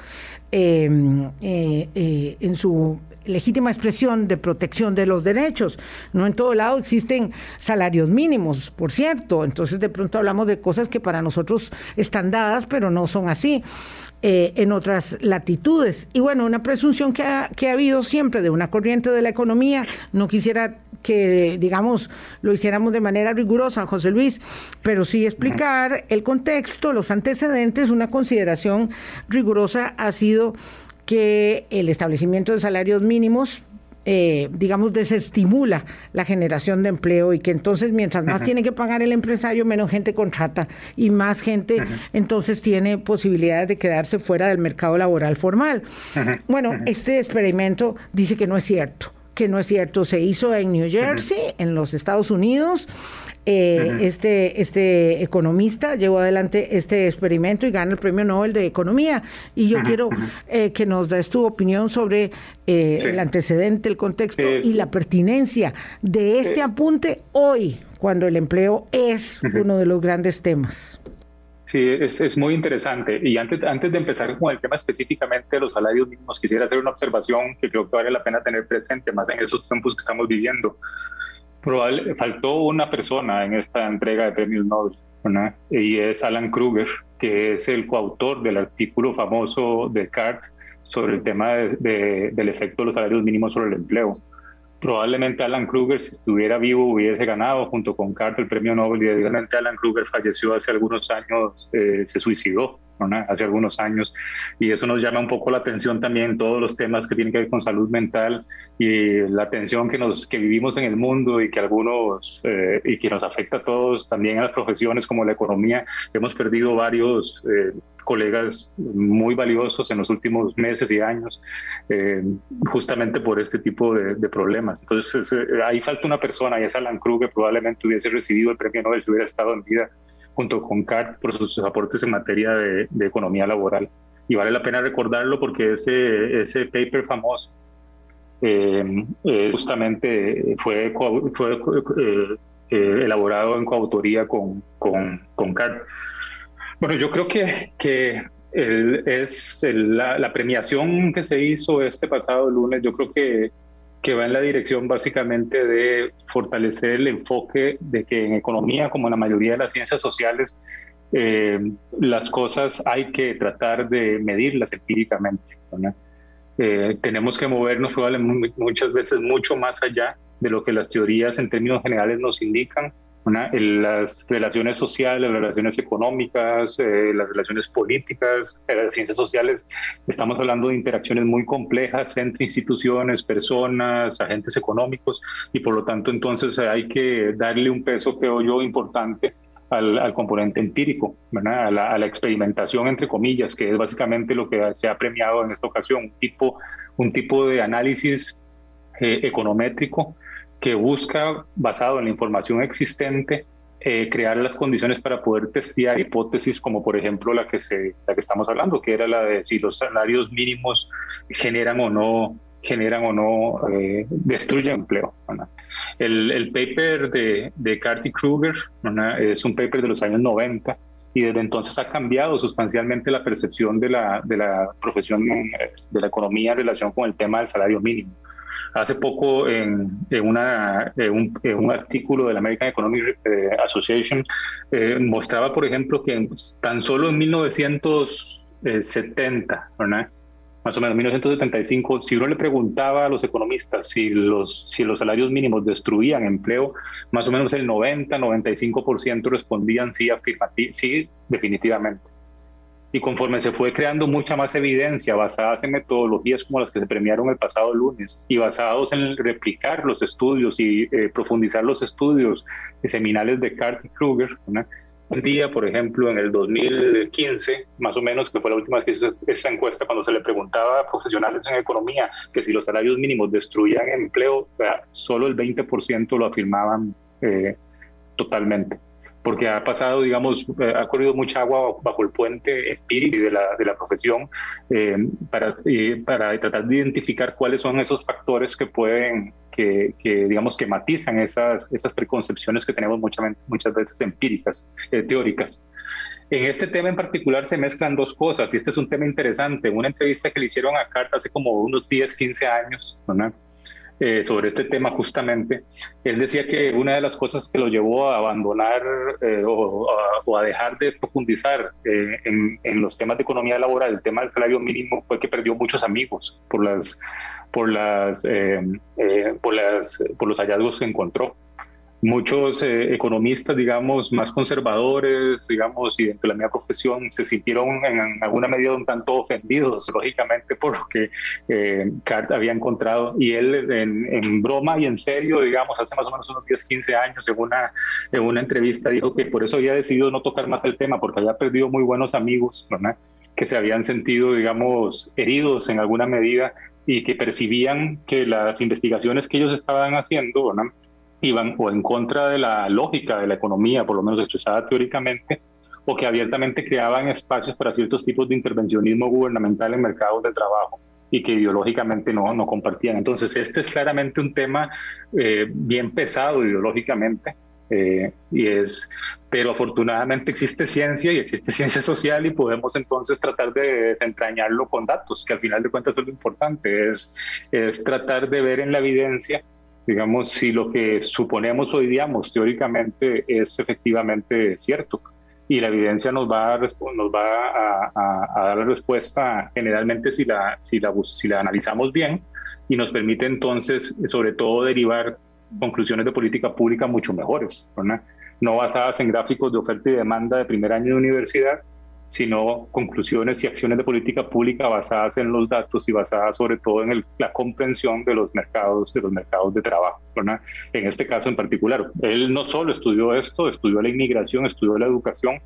em, 0.51 1.31
eh, 1.41 1.89
eh, 1.95 2.37
en 2.39 2.57
su 2.57 2.99
legítima 3.25 3.71
expresión 3.71 4.27
de 4.27 4.37
protección 4.37 4.95
de 4.95 5.07
los 5.07 5.25
derechos. 5.25 5.79
No 6.13 6.27
en 6.27 6.35
todo 6.35 6.55
lado 6.55 6.79
existen 6.79 7.33
salarios 7.59 8.11
mínimos, 8.11 8.71
por 8.71 8.93
cierto. 8.93 9.45
Entonces 9.45 9.81
de 9.81 9.89
pronto 9.89 10.19
hablamos 10.19 10.47
de 10.47 10.61
cosas 10.61 10.89
que 10.89 11.01
para 11.01 11.23
nosotros 11.23 11.73
están 11.97 12.31
dadas, 12.31 12.67
pero 12.67 12.91
no 12.91 13.07
son 13.07 13.29
así. 13.29 13.63
Eh, 14.25 14.53
en 14.55 14.71
otras 14.71 15.19
latitudes. 15.21 16.07
Y 16.13 16.21
bueno, 16.21 16.45
una 16.45 16.63
presunción 16.63 17.13
que 17.13 17.25
ha, 17.25 17.51
que 17.57 17.69
ha 17.69 17.73
habido 17.73 18.05
siempre 18.05 18.41
de 18.41 18.51
una 18.51 18.71
corriente 18.71 19.11
de 19.11 19.21
la 19.21 19.31
economía, 19.31 19.85
no 20.13 20.29
quisiera 20.29 20.79
que, 21.03 21.59
digamos, 21.59 22.09
lo 22.41 22.53
hiciéramos 22.53 22.93
de 22.93 23.01
manera 23.01 23.33
rigurosa, 23.33 23.85
José 23.85 24.13
Luis, 24.13 24.41
pero 24.85 25.05
sí 25.05 25.27
explicar 25.27 26.05
el 26.09 26.23
contexto, 26.23 26.93
los 26.93 27.11
antecedentes, 27.11 27.91
una 27.91 28.11
consideración 28.11 28.91
rigurosa 29.29 29.95
ha 29.97 30.13
sido 30.13 30.55
que 31.05 31.67
el 31.71 31.89
establecimiento 31.89 32.53
de 32.53 32.61
salarios 32.61 33.03
mínimos 33.03 33.63
eh, 34.05 34.49
digamos, 34.53 34.93
desestimula 34.93 35.85
la 36.13 36.25
generación 36.25 36.83
de 36.83 36.89
empleo 36.89 37.33
y 37.33 37.39
que 37.39 37.51
entonces 37.51 37.93
mientras 37.93 38.25
más 38.25 38.43
tiene 38.43 38.63
que 38.63 38.73
pagar 38.73 39.03
el 39.03 39.13
empresario, 39.13 39.65
menos 39.65 39.91
gente 39.91 40.15
contrata 40.15 40.69
y 40.97 41.11
más 41.11 41.41
gente 41.41 41.77
entonces 42.13 42.63
tiene 42.63 42.99
posibilidades 42.99 43.69
de 43.69 43.79
quedarse 43.79 44.19
fuera 44.19 44.49
del 44.49 44.59
mercado 44.59 44.99
laboral 44.99 45.37
formal. 45.37 45.83
Bueno, 46.49 46.73
este 46.87 47.19
experimento 47.19 47.97
dice 48.13 48.37
que 48.37 48.47
no 48.47 48.57
es 48.57 48.65
cierto 48.65 49.13
que 49.35 49.49
no 49.49 49.59
es 49.59 49.67
cierto. 49.67 50.05
Se 50.05 50.21
hizo 50.21 50.55
en 50.55 50.73
New 50.73 50.91
Jersey, 50.91 51.55
en 51.59 51.75
los 51.75 51.95
Estados 51.95 52.31
Unidos. 52.31 52.89
Eh, 53.45 53.99
este, 54.03 54.61
este 54.61 55.23
economista 55.23 55.97
llevó 55.97 56.21
adelante 56.21 56.77
este 56.77 57.09
experimento 57.09 57.67
y 57.67 57.73
gana 57.73 57.93
el 57.93 57.99
premio 57.99 58.25
Nobel 58.25 58.53
de 58.53 58.67
Economía. 58.67 59.23
Y 59.55 59.69
yo 59.69 59.81
quiero 59.83 60.11
eh, 60.49 60.73
que 60.73 60.87
nos 60.87 61.09
des 61.09 61.29
tu 61.29 61.45
opinión 61.45 61.91
sobre 61.91 62.31
eh, 62.67 63.01
el 63.03 63.19
antecedente, 63.19 63.89
el 63.89 63.97
contexto 63.97 64.43
y 64.43 64.75
la 64.75 64.91
pertinencia 64.91 65.75
de 66.03 66.41
este 66.41 66.63
apunte 66.63 67.23
hoy, 67.33 67.81
cuando 67.99 68.29
el 68.29 68.37
empleo 68.37 68.87
es 68.93 69.41
uno 69.43 69.77
de 69.77 69.87
los 69.87 70.01
grandes 70.01 70.41
temas. 70.41 71.01
Sí, 71.65 71.81
es, 71.81 72.21
es, 72.21 72.37
muy 72.37 72.53
interesante. 72.53 73.19
Y 73.23 73.39
antes, 73.39 73.63
antes 73.65 73.91
de 73.91 73.97
empezar 73.97 74.39
con 74.39 74.53
el 74.53 74.61
tema 74.61 74.77
específicamente 74.77 75.57
de 75.57 75.61
los 75.61 75.73
salarios 75.73 76.07
mínimos, 76.07 76.39
quisiera 76.39 76.67
hacer 76.67 76.79
una 76.79 76.91
observación 76.91 77.57
que 77.61 77.71
creo 77.71 77.89
que 77.89 77.97
vale 77.97 78.11
la 78.11 78.23
pena 78.23 78.43
tener 78.43 78.67
presente, 78.67 79.11
más 79.11 79.31
en 79.31 79.41
esos 79.41 79.67
tiempos 79.67 79.97
que 79.97 80.01
estamos 80.01 80.29
viviendo. 80.29 80.77
Probable, 81.63 82.15
faltó 82.17 82.63
una 82.63 82.91
persona 82.91 83.45
en 83.45 83.55
esta 83.55 83.87
entrega 83.87 84.27
de 84.27 84.33
premios 84.33 84.67
Nobel, 84.67 84.97
y 85.71 85.99
es 85.99 86.25
Alan 86.25 86.51
Kruger, 86.51 86.89
que 87.19 87.55
es 87.55 87.69
el 87.69 87.87
coautor 87.87 88.43
del 88.43 88.57
artículo 88.57 89.15
famoso 89.15 89.89
de 89.89 90.09
CART 90.09 90.43
sobre 90.83 91.15
el 91.15 91.23
tema 91.23 91.53
de, 91.53 92.31
del 92.33 92.49
efecto 92.49 92.83
de 92.83 92.87
los 92.87 92.95
salarios 92.97 93.23
mínimos 93.23 93.53
sobre 93.53 93.69
el 93.69 93.75
empleo 93.75 94.15
probablemente 94.83 95.45
Alan 95.45 95.67
Kruger, 95.67 96.01
si 96.01 96.17
estuviera 96.17 96.59
vivo, 96.59 96.93
hubiese 96.93 97.25
ganado 97.25 97.67
junto 97.67 97.95
con 97.95 98.13
Carter 98.13 98.43
el 98.43 98.49
premio 98.49 98.75
Nobel 98.75 99.03
y 99.03 99.09
obviamente 99.09 99.57
Alan 99.57 99.77
Kruger 99.77 100.05
falleció 100.07 100.55
hace 100.55 100.73
algunos 100.73 101.09
años, 101.11 101.71
eh, 101.73 102.03
se 102.05 102.19
suicidó 102.19 102.81
hace 103.29 103.45
algunos 103.45 103.79
años 103.81 104.13
y 104.61 104.71
eso 104.71 104.87
nos 104.87 105.03
llama 105.03 105.21
un 105.21 105.29
poco 105.29 105.51
la 105.51 105.59
atención 105.59 106.01
también 106.01 106.39
todos 106.39 106.61
los 106.61 106.77
temas 106.77 107.09
que 107.09 107.15
tienen 107.15 107.33
que 107.33 107.39
ver 107.41 107.49
con 107.49 107.61
salud 107.61 107.89
mental 107.91 108.47
y 108.79 109.21
la 109.29 109.45
atención 109.45 109.89
que, 109.89 109.99
nos, 109.99 110.27
que 110.27 110.39
vivimos 110.39 110.77
en 110.77 110.85
el 110.85 110.97
mundo 110.97 111.41
y 111.41 111.51
que 111.51 111.61
algunos 111.61 112.41
eh, 112.45 112.81
y 112.85 112.99
que 112.99 113.11
nos 113.11 113.25
afecta 113.25 113.59
a 113.59 113.65
todos, 113.65 114.09
también 114.09 114.39
a 114.39 114.43
las 114.43 114.53
profesiones 114.53 115.07
como 115.07 115.25
la 115.25 115.33
economía. 115.33 115.85
Hemos 116.13 116.35
perdido 116.35 116.75
varios 116.75 117.43
eh, 117.45 117.73
colegas 118.05 118.75
muy 118.77 119.35
valiosos 119.35 119.91
en 119.91 119.99
los 119.99 120.11
últimos 120.11 120.57
meses 120.57 120.91
y 120.91 121.01
años, 121.01 121.41
eh, 121.89 122.23
justamente 122.71 123.21
por 123.21 123.41
este 123.41 123.59
tipo 123.59 123.95
de, 123.95 124.29
problemas. 124.29 124.81
Entonces, 124.81 125.33
eh, 125.33 125.63
ahí 125.65 125.81
falta 125.81 126.07
una 126.07 126.19
persona, 126.19 126.61
y 126.61 126.65
es 126.65 126.75
Alan 126.75 126.99
Kruger, 126.99 127.31
probablemente 127.33 127.87
hubiese 127.87 128.09
recibido 128.09 128.51
el 128.51 128.57
premio 128.57 128.83
Nobel 128.83 129.03
si 129.03 129.11
hubiera 129.11 129.27
estado 129.27 129.53
en 129.53 129.63
vida 129.63 129.89
junto 130.35 130.63
con 130.63 130.83
CART 130.85 131.21
por 131.21 131.35
sus 131.35 131.59
aportes 131.59 132.03
en 132.03 132.11
materia 132.11 132.53
de, 132.53 132.89
economía 133.01 133.47
laboral. 133.47 133.89
Y 134.29 134.35
vale 134.37 134.51
la 134.51 134.63
pena 134.63 134.81
recordarlo 134.81 135.39
porque 135.39 135.73
ese, 135.73 136.41
ese 136.41 136.65
paper 136.67 137.05
famoso 137.05 137.51
eh, 138.41 139.05
justamente 139.53 140.57
fue, 140.59 140.95
fue 141.35 141.59
elaborado 142.71 143.59
en 143.59 143.67
coautoría 143.67 144.27
con, 144.27 144.63
con, 144.79 145.21
con 145.35 145.53
CART. 145.53 145.83
Bueno, 146.83 146.97
yo 146.97 147.13
creo 147.13 147.29
que, 147.29 147.71
que 147.79 148.25
es 148.53 149.63
la, 149.63 150.33
premiación 150.33 151.13
que 151.13 151.23
se 151.23 151.41
hizo 151.41 151.81
este 151.81 152.09
pasado 152.09 152.51
lunes, 152.51 152.83
yo 152.83 152.93
creo 152.93 153.13
que, 153.13 153.53
que 154.03 154.15
va 154.15 154.25
en 154.25 154.33
la 154.33 154.41
dirección 154.41 154.89
básicamente 154.89 155.65
de 155.65 156.13
fortalecer 156.27 156.95
el 156.95 157.07
enfoque 157.07 157.77
de 157.79 158.03
que 158.03 158.27
en 158.27 158.33
economía, 158.33 158.91
como 158.91 159.07
en 159.07 159.13
la 159.13 159.17
mayoría 159.17 159.53
de 159.53 159.59
las 159.59 159.73
ciencias 159.73 160.01
sociales, 160.01 160.61
eh, 161.13 161.61
las 162.01 162.29
cosas 162.29 162.83
hay 162.85 163.13
que 163.13 163.37
tratar 163.37 163.89
de 163.89 164.19
medirlas 164.19 164.73
empíricamente. 164.73 165.57
Eh, 166.59 166.99
tenemos 167.01 167.39
que 167.39 167.47
movernos 167.47 167.95
muchas 168.57 168.93
veces 168.93 169.21
mucho 169.21 169.57
más 169.57 169.81
allá 169.85 170.17
de 170.41 170.51
lo 170.51 170.65
que 170.65 170.73
las 170.73 170.91
teorías 170.91 171.39
en 171.39 171.49
términos 171.49 171.81
generales 171.85 172.19
nos 172.19 172.43
indican 172.43 172.93
en 173.27 173.83
las 173.83 174.27
relaciones 174.29 174.79
sociales, 174.79 175.31
las 175.31 175.41
relaciones 175.41 175.79
económicas, 175.79 176.77
eh, 176.79 177.13
las 177.15 177.29
relaciones 177.29 177.69
políticas, 177.69 178.61
las 178.67 178.95
ciencias 178.95 179.17
sociales, 179.17 179.69
estamos 180.09 180.41
hablando 180.41 180.69
de 180.69 180.75
interacciones 180.75 181.25
muy 181.25 181.45
complejas 181.45 182.17
entre 182.17 182.45
instituciones, 182.45 183.23
personas, 183.23 184.21
agentes 184.21 184.57
económicos 184.57 185.21
y 185.53 185.61
por 185.61 185.75
lo 185.75 185.85
tanto 185.85 186.11
entonces 186.11 186.59
hay 186.59 186.89
que 186.89 187.33
darle 187.37 187.71
un 187.71 187.85
peso, 187.85 188.19
creo 188.19 188.41
yo, 188.41 188.61
importante 188.61 189.35
al, 189.71 190.13
componente 190.15 190.61
empírico, 190.61 191.17
A, 191.47 191.71
la, 191.71 192.07
experimentación, 192.07 192.89
entre 192.89 193.09
comillas, 193.09 193.55
que 193.55 193.71
es 193.71 193.79
básicamente 193.79 194.35
lo 194.35 194.51
que 194.51 194.75
se 194.75 194.89
ha 194.89 194.99
premiado 194.99 195.45
en 195.45 195.51
esta 195.53 195.67
ocasión, 195.67 196.05
un 196.05 196.11
tipo, 196.19 196.59
un 196.97 197.13
tipo 197.13 197.47
de 197.47 197.63
análisis 197.63 198.39
eh, 199.01 199.21
econométrico 199.23 200.15
que 200.63 200.77
busca, 200.77 201.45
basado 201.57 201.99
en 201.99 202.05
la 202.05 202.11
información 202.13 202.63
existente, 202.63 203.45
eh, 203.81 204.09
crear 204.09 204.37
las 204.37 204.55
condiciones 204.55 205.01
para 205.01 205.21
poder 205.21 205.49
testear 205.49 205.99
hipótesis 205.99 206.61
como 206.61 206.85
por 206.85 206.97
ejemplo 206.97 207.35
la 207.35 207.49
que, 207.49 207.61
se, 207.61 207.97
la 208.07 208.15
que 208.15 208.21
estamos 208.21 208.49
hablando, 208.49 208.81
que 208.81 208.95
era 208.95 209.09
la 209.09 209.25
de 209.25 209.43
si 209.43 209.59
los 209.59 209.79
salarios 209.79 210.31
mínimos 210.31 210.89
generan 211.29 211.81
o 211.81 211.91
no, 211.91 212.37
generan 212.63 213.05
o 213.05 213.13
no, 213.13 213.69
eh, 213.77 214.07
destruyen 214.09 214.75
empleo. 214.75 215.13
El, 215.99 216.31
el, 216.31 216.53
paper 216.53 217.11
de, 217.11 217.53
de 217.57 217.81
Carty 217.81 218.13
Kruger 218.13 218.55
es 219.19 219.45
un 219.45 219.57
paper 219.57 219.83
de 219.83 219.89
los 219.89 220.03
años 220.05 220.21
90 220.21 220.79
y 221.13 221.23
desde 221.23 221.41
entonces 221.41 221.77
ha 221.81 221.89
cambiado 221.89 222.39
sustancialmente 222.39 223.11
la 223.11 223.25
percepción 223.25 223.81
de 223.81 223.89
la, 223.89 224.21
de 224.23 224.37
la 224.37 224.69
profesión 224.81 225.25
de 225.27 226.01
la 226.01 226.07
economía 226.07 226.53
en 226.53 226.59
relación 226.59 226.93
con 226.93 227.07
el 227.07 227.17
tema 227.17 227.41
del 227.41 227.49
salario 227.49 227.81
mínimo. 227.81 228.13
Hace 228.75 228.95
poco 228.95 229.49
en, 229.49 229.99
una, 230.23 230.95
un, 230.97 231.71
artículo 231.71 232.29
de 232.29 232.33
la 232.33 232.39
American 232.39 232.69
Economic 232.69 233.19
eh, 233.25 233.51
Association 233.65 234.25
eh, 234.71 234.99
mostraba, 234.99 235.53
por 235.53 235.65
ejemplo, 235.65 236.03
que 236.03 236.29
tan 236.61 236.81
solo 236.81 237.11
en 237.11 237.19
1970, 237.19 239.71
más 240.65 240.77
o 240.77 240.81
menos 240.81 240.97
1975, 240.97 242.03
si 242.03 242.17
uno 242.17 242.29
le 242.29 242.37
preguntaba 242.37 243.07
a 243.07 243.09
los 243.09 243.25
economistas 243.25 243.89
si 243.89 244.11
los, 244.11 244.71
si 244.71 244.85
los 244.85 245.01
salarios 245.01 245.31
mínimos 245.31 245.65
destruían 245.65 246.25
empleo, 246.25 246.75
más 247.11 247.27
o 247.29 247.33
menos 247.33 247.53
el 247.53 247.67
90-95% 247.67 249.29
respondían 249.29 249.93
sí, 249.93 250.09
sí, 250.73 251.09
definitivamente. 251.29 252.12
Y 252.93 253.01
conforme 253.01 253.41
se 253.41 253.53
fue 253.53 253.73
creando 253.73 254.07
mucha 254.07 254.37
más 254.37 254.55
evidencia 254.55 255.15
basadas 255.15 255.65
en 255.65 255.73
metodologías 255.73 256.45
como 256.45 256.61
las 256.61 256.71
que 256.71 256.81
se 256.81 256.87
premiaron 256.87 257.31
el 257.31 257.39
pasado 257.39 257.73
lunes 257.73 258.23
y 258.29 258.37
basados 258.37 258.93
en 258.93 259.17
replicar 259.17 259.85
los 259.85 260.03
estudios 260.03 260.61
y 260.61 260.83
eh, 260.93 261.09
profundizar 261.13 261.65
los 261.65 261.83
estudios 261.83 262.45
seminales 262.85 263.41
de 263.41 263.55
Cart 263.55 263.85
y 263.85 263.89
Kruger, 263.89 264.29
un 265.13 265.21
día, 265.21 265.51
por 265.51 265.69
ejemplo, 265.69 266.11
en 266.11 266.17
el 266.17 266.33
2015, 266.33 267.67
más 267.79 267.97
o 267.99 268.03
menos, 268.03 268.31
que 268.31 268.41
fue 268.41 268.51
la 268.51 268.57
última 268.57 268.79
vez 268.79 268.87
que 268.87 268.93
hizo 268.93 269.15
esta 269.27 269.51
encuesta, 269.51 269.85
cuando 269.85 270.03
se 270.03 270.11
le 270.11 270.21
preguntaba 270.21 270.81
a 270.81 270.91
profesionales 270.91 271.47
en 271.51 271.57
economía 271.57 272.11
que 272.33 272.43
si 272.43 272.51
los 272.51 272.65
salarios 272.65 272.97
mínimos 272.97 273.31
destruían 273.31 273.91
empleo, 273.91 274.49
solo 274.91 275.27
el 275.27 275.37
20% 275.37 276.17
lo 276.17 276.25
afirmaban 276.25 276.95
eh, 277.21 277.57
totalmente 278.17 278.79
porque 279.23 279.49
ha 279.49 279.63
pasado, 279.63 280.03
digamos, 280.03 280.47
eh, 280.61 280.73
ha 280.75 280.87
corrido 280.89 281.15
mucha 281.15 281.41
agua 281.41 281.77
bajo 281.83 282.03
el 282.03 282.11
puente 282.11 282.71
espíritu 282.71 283.19
de 283.19 283.31
la, 283.31 283.57
de 283.57 283.65
la 283.65 283.77
profesión 283.77 284.29
eh, 284.71 284.97
para, 285.31 285.57
para 286.05 286.39
tratar 286.41 286.67
de 286.67 286.77
identificar 286.77 287.37
cuáles 287.37 287.61
son 287.61 287.79
esos 287.79 288.05
factores 288.05 288.57
que 288.57 288.67
pueden, 288.67 289.33
que, 289.53 289.95
que 289.99 290.27
digamos, 290.27 290.57
que 290.57 290.67
matizan 290.67 291.21
esas, 291.21 291.71
esas 291.73 291.95
preconcepciones 291.95 292.67
que 292.67 292.73
tenemos 292.73 292.99
muchas, 292.99 293.25
muchas 293.49 293.75
veces 293.75 294.01
empíricas, 294.01 294.71
eh, 294.91 295.03
teóricas. 295.03 295.63
En 296.31 296.47
este 296.47 296.67
tema 296.67 296.89
en 296.89 296.97
particular 296.97 297.45
se 297.47 297.59
mezclan 297.59 297.95
dos 297.95 298.15
cosas 298.15 298.53
y 298.55 298.57
este 298.57 298.71
es 298.71 298.77
un 298.79 298.89
tema 298.89 299.05
interesante. 299.05 299.69
Una 299.69 299.89
entrevista 299.89 300.31
que 300.31 300.41
le 300.41 300.47
hicieron 300.47 300.75
a 300.77 300.89
Carta 300.89 301.19
hace 301.19 301.29
como 301.29 301.53
unos 301.53 301.89
10, 301.89 302.17
15 302.17 302.47
años, 302.47 302.99
¿no? 303.07 303.33
Eh, 304.05 304.25
sobre 304.25 304.49
este 304.49 304.65
tema 304.65 304.91
justamente. 304.91 305.63
Él 306.03 306.19
decía 306.19 306.49
que 306.49 306.73
una 306.73 306.97
de 306.97 307.01
las 307.01 307.15
cosas 307.15 307.47
que 307.47 307.61
lo 307.61 307.69
llevó 307.69 308.11
a 308.11 308.17
abandonar 308.17 308.83
eh, 309.21 309.45
o, 309.47 309.87
a, 310.37 310.43
dejar 310.43 310.77
de 310.79 310.91
profundizar 310.91 311.71
eh, 311.85 312.17
en, 312.25 312.83
los 312.83 312.99
temas 312.99 313.17
de 313.17 313.23
economía 313.23 313.61
laboral, 313.61 313.93
el 313.93 314.03
tema 314.03 314.23
del 314.23 314.33
salario 314.33 314.59
mínimo, 314.59 315.05
fue 315.07 315.21
que 315.21 315.29
perdió 315.29 315.55
muchos 315.55 315.85
amigos 315.85 316.43
por 316.51 316.65
las 316.65 316.99
por 317.53 317.71
las 317.71 318.27
por 319.41 319.55
las 319.55 320.05
por 320.19 320.27
los 320.29 320.41
hallazgos 320.41 320.81
que 320.81 320.87
encontró 320.87 321.37
muchos 322.03 322.63
eh, 322.63 322.93
economistas, 322.93 323.57
digamos, 323.57 324.13
más 324.13 324.33
conservadores, 324.33 325.47
digamos, 325.47 325.99
y 326.01 326.07
dentro 326.07 326.23
de 326.23 326.29
la 326.29 326.35
misma 326.35 326.51
profesión, 326.51 327.13
se 327.13 327.25
sintieron 327.25 327.85
en 327.85 328.23
alguna 328.23 328.49
medida 328.49 328.75
un 328.75 328.85
tanto 328.85 329.15
ofendidos, 329.15 329.89
lógicamente, 329.95 330.57
por 330.57 330.77
lo 330.77 330.87
que 330.89 331.11
eh, 331.49 331.91
había 332.31 332.53
encontrado. 332.53 333.15
Y 333.19 333.33
él, 333.33 333.71
en, 333.71 334.43
broma 334.43 334.79
y 334.81 334.87
en 334.87 334.99
serio, 334.99 335.41
digamos, 335.41 335.79
hace 335.79 335.95
más 335.95 336.07
o 336.07 336.11
menos 336.11 336.29
unos 336.29 336.45
10, 336.45 336.65
15 336.65 336.97
años, 336.97 337.29
en 337.29 337.39
una, 337.39 337.73
en 338.11 338.21
una 338.21 338.41
entrevista, 338.41 338.91
dijo 338.91 339.15
que 339.15 339.27
por 339.27 339.45
eso 339.45 339.57
había 339.57 339.75
decidido 339.75 340.11
no 340.11 340.23
tocar 340.23 340.49
más 340.49 340.65
el 340.65 340.77
tema, 340.77 341.01
porque 341.01 341.21
había 341.21 341.39
perdido 341.39 341.69
muy 341.69 341.85
buenos 341.85 342.15
amigos, 342.17 342.67
¿verdad? 342.69 342.97
que 343.37 343.47
se 343.47 343.57
habían 343.57 343.83
sentido, 343.83 344.35
digamos, 344.35 345.11
heridos 345.17 345.69
en 345.71 345.81
alguna 345.81 346.07
medida 346.07 346.53
y 346.85 347.03
que 347.05 347.15
percibían 347.15 347.99
que 348.07 348.27
las 348.27 348.61
investigaciones 348.61 349.27
que 349.27 349.39
ellos 349.39 349.53
estaban 349.53 349.95
haciendo, 349.95 350.49
¿verdad? 350.49 350.71
Iban 351.23 351.55
o 351.57 351.71
en 351.71 351.83
contra 351.83 352.29
de 352.29 352.39
la 352.39 352.69
lógica 352.69 353.19
de 353.19 353.27
la 353.27 353.35
economía, 353.35 353.87
por 353.87 353.97
lo 353.97 354.03
menos 354.03 354.21
expresada 354.21 354.69
teóricamente, 354.69 355.41
o 355.85 355.97
que 355.97 356.07
abiertamente 356.07 356.65
creaban 356.65 357.09
espacios 357.09 357.57
para 357.57 357.75
ciertos 357.75 358.05
tipos 358.05 358.29
de 358.29 358.35
intervencionismo 358.35 359.09
gubernamental 359.09 359.73
en 359.75 359.83
mercados 359.83 360.23
de 360.23 360.33
trabajo 360.33 360.81
y 361.11 361.23
que 361.23 361.33
ideológicamente 361.33 362.13
no, 362.13 362.33
no 362.35 362.47
compartían. 362.47 362.97
Entonces, 362.97 363.37
este 363.37 363.61
es 363.61 363.69
claramente 363.69 364.21
un 364.21 364.33
tema 364.35 364.71
eh, 365.17 365.47
bien 365.49 365.93
pesado 365.93 366.45
ideológicamente, 366.45 367.37
eh, 367.71 368.13
y 368.31 368.47
es, 368.47 368.89
pero 369.31 369.53
afortunadamente 369.53 370.31
existe 370.31 370.67
ciencia 370.67 371.13
y 371.13 371.19
existe 371.19 371.53
ciencia 371.53 371.81
social 371.83 372.27
y 372.27 372.31
podemos 372.31 372.77
entonces 372.77 373.19
tratar 373.21 373.53
de 373.53 373.83
desentrañarlo 373.89 374.69
con 374.69 374.87
datos, 374.87 375.25
que 375.25 375.35
al 375.35 375.41
final 375.41 375.63
de 375.63 375.71
cuentas 375.71 375.97
es 375.97 376.05
lo 376.05 376.11
importante, 376.11 376.91
es, 376.91 377.15
es 377.51 377.83
tratar 377.85 378.29
de 378.29 378.41
ver 378.41 378.61
en 378.61 378.73
la 378.73 378.79
evidencia 378.79 379.43
digamos, 379.87 380.31
si 380.31 380.53
lo 380.53 380.71
que 380.71 381.03
suponemos 381.03 381.75
o 381.75 381.81
diríamos 381.81 382.33
teóricamente 382.33 383.25
es 383.27 383.59
efectivamente 383.59 384.57
cierto. 384.59 385.03
Y 385.49 385.61
la 385.61 385.69
evidencia 385.69 386.13
nos 386.13 386.31
va 386.31 386.55
a, 386.55 386.59
nos 386.59 387.13
va 387.13 387.91
a, 387.95 388.31
dar 388.35 388.59
la 388.59 388.65
respuesta 388.65 389.51
generalmente 389.55 390.13
si 390.13 390.25
la, 390.25 390.57
si, 390.61 390.81
la, 390.81 390.93
si 391.03 391.29
la 391.29 391.41
analizamos 391.41 391.93
bien 391.93 392.23
y 392.69 392.77
nos 392.77 392.91
permite 392.91 393.27
entonces, 393.27 393.95
sobre 394.07 394.33
todo, 394.33 394.65
derivar 394.65 395.19
conclusiones 395.59 396.07
de 396.07 396.13
política 396.13 396.55
pública 396.55 396.87
mucho 396.87 397.13
mejores, 397.13 397.69
no 398.41 398.57
basadas 398.57 398.99
en 399.01 399.09
gráficos 399.09 399.53
de 399.53 399.59
oferta 399.59 399.91
y 399.91 399.95
demanda 399.95 400.39
de 400.39 400.45
primer 400.45 400.73
año 400.73 400.87
de 400.87 400.95
universidad, 400.95 401.61
sino 402.13 402.69
conclusiones 402.73 403.43
y 403.43 403.47
acciones 403.47 403.79
de 403.79 403.85
política 403.85 404.29
pública 404.29 404.69
basadas 404.69 405.17
en 405.17 405.33
los 405.33 405.49
datos 405.49 405.89
y 405.89 405.93
basadas 405.93 406.37
sobre 406.37 406.59
todo 406.59 406.83
en 406.83 407.03
la 407.19 407.33
comprensión 407.33 408.05
de 408.05 408.15
los 408.15 408.35
mercados, 408.35 408.93
de 408.93 409.01
los 409.01 409.11
mercados 409.11 409.55
de 409.55 409.63
trabajo. 409.63 410.03
En 410.75 410.87
este 410.87 411.07
caso 411.07 411.31
en 411.31 411.37
particular, 411.37 411.91
él 412.03 412.35
no 412.35 412.45
solo 412.45 412.71
estudió 412.73 413.15
esto, 413.15 413.49
estudió 413.49 413.81
la 413.81 413.89
inmigración, 413.89 414.45
estudió 414.45 414.77
la 414.77 414.85
educación 414.85 415.41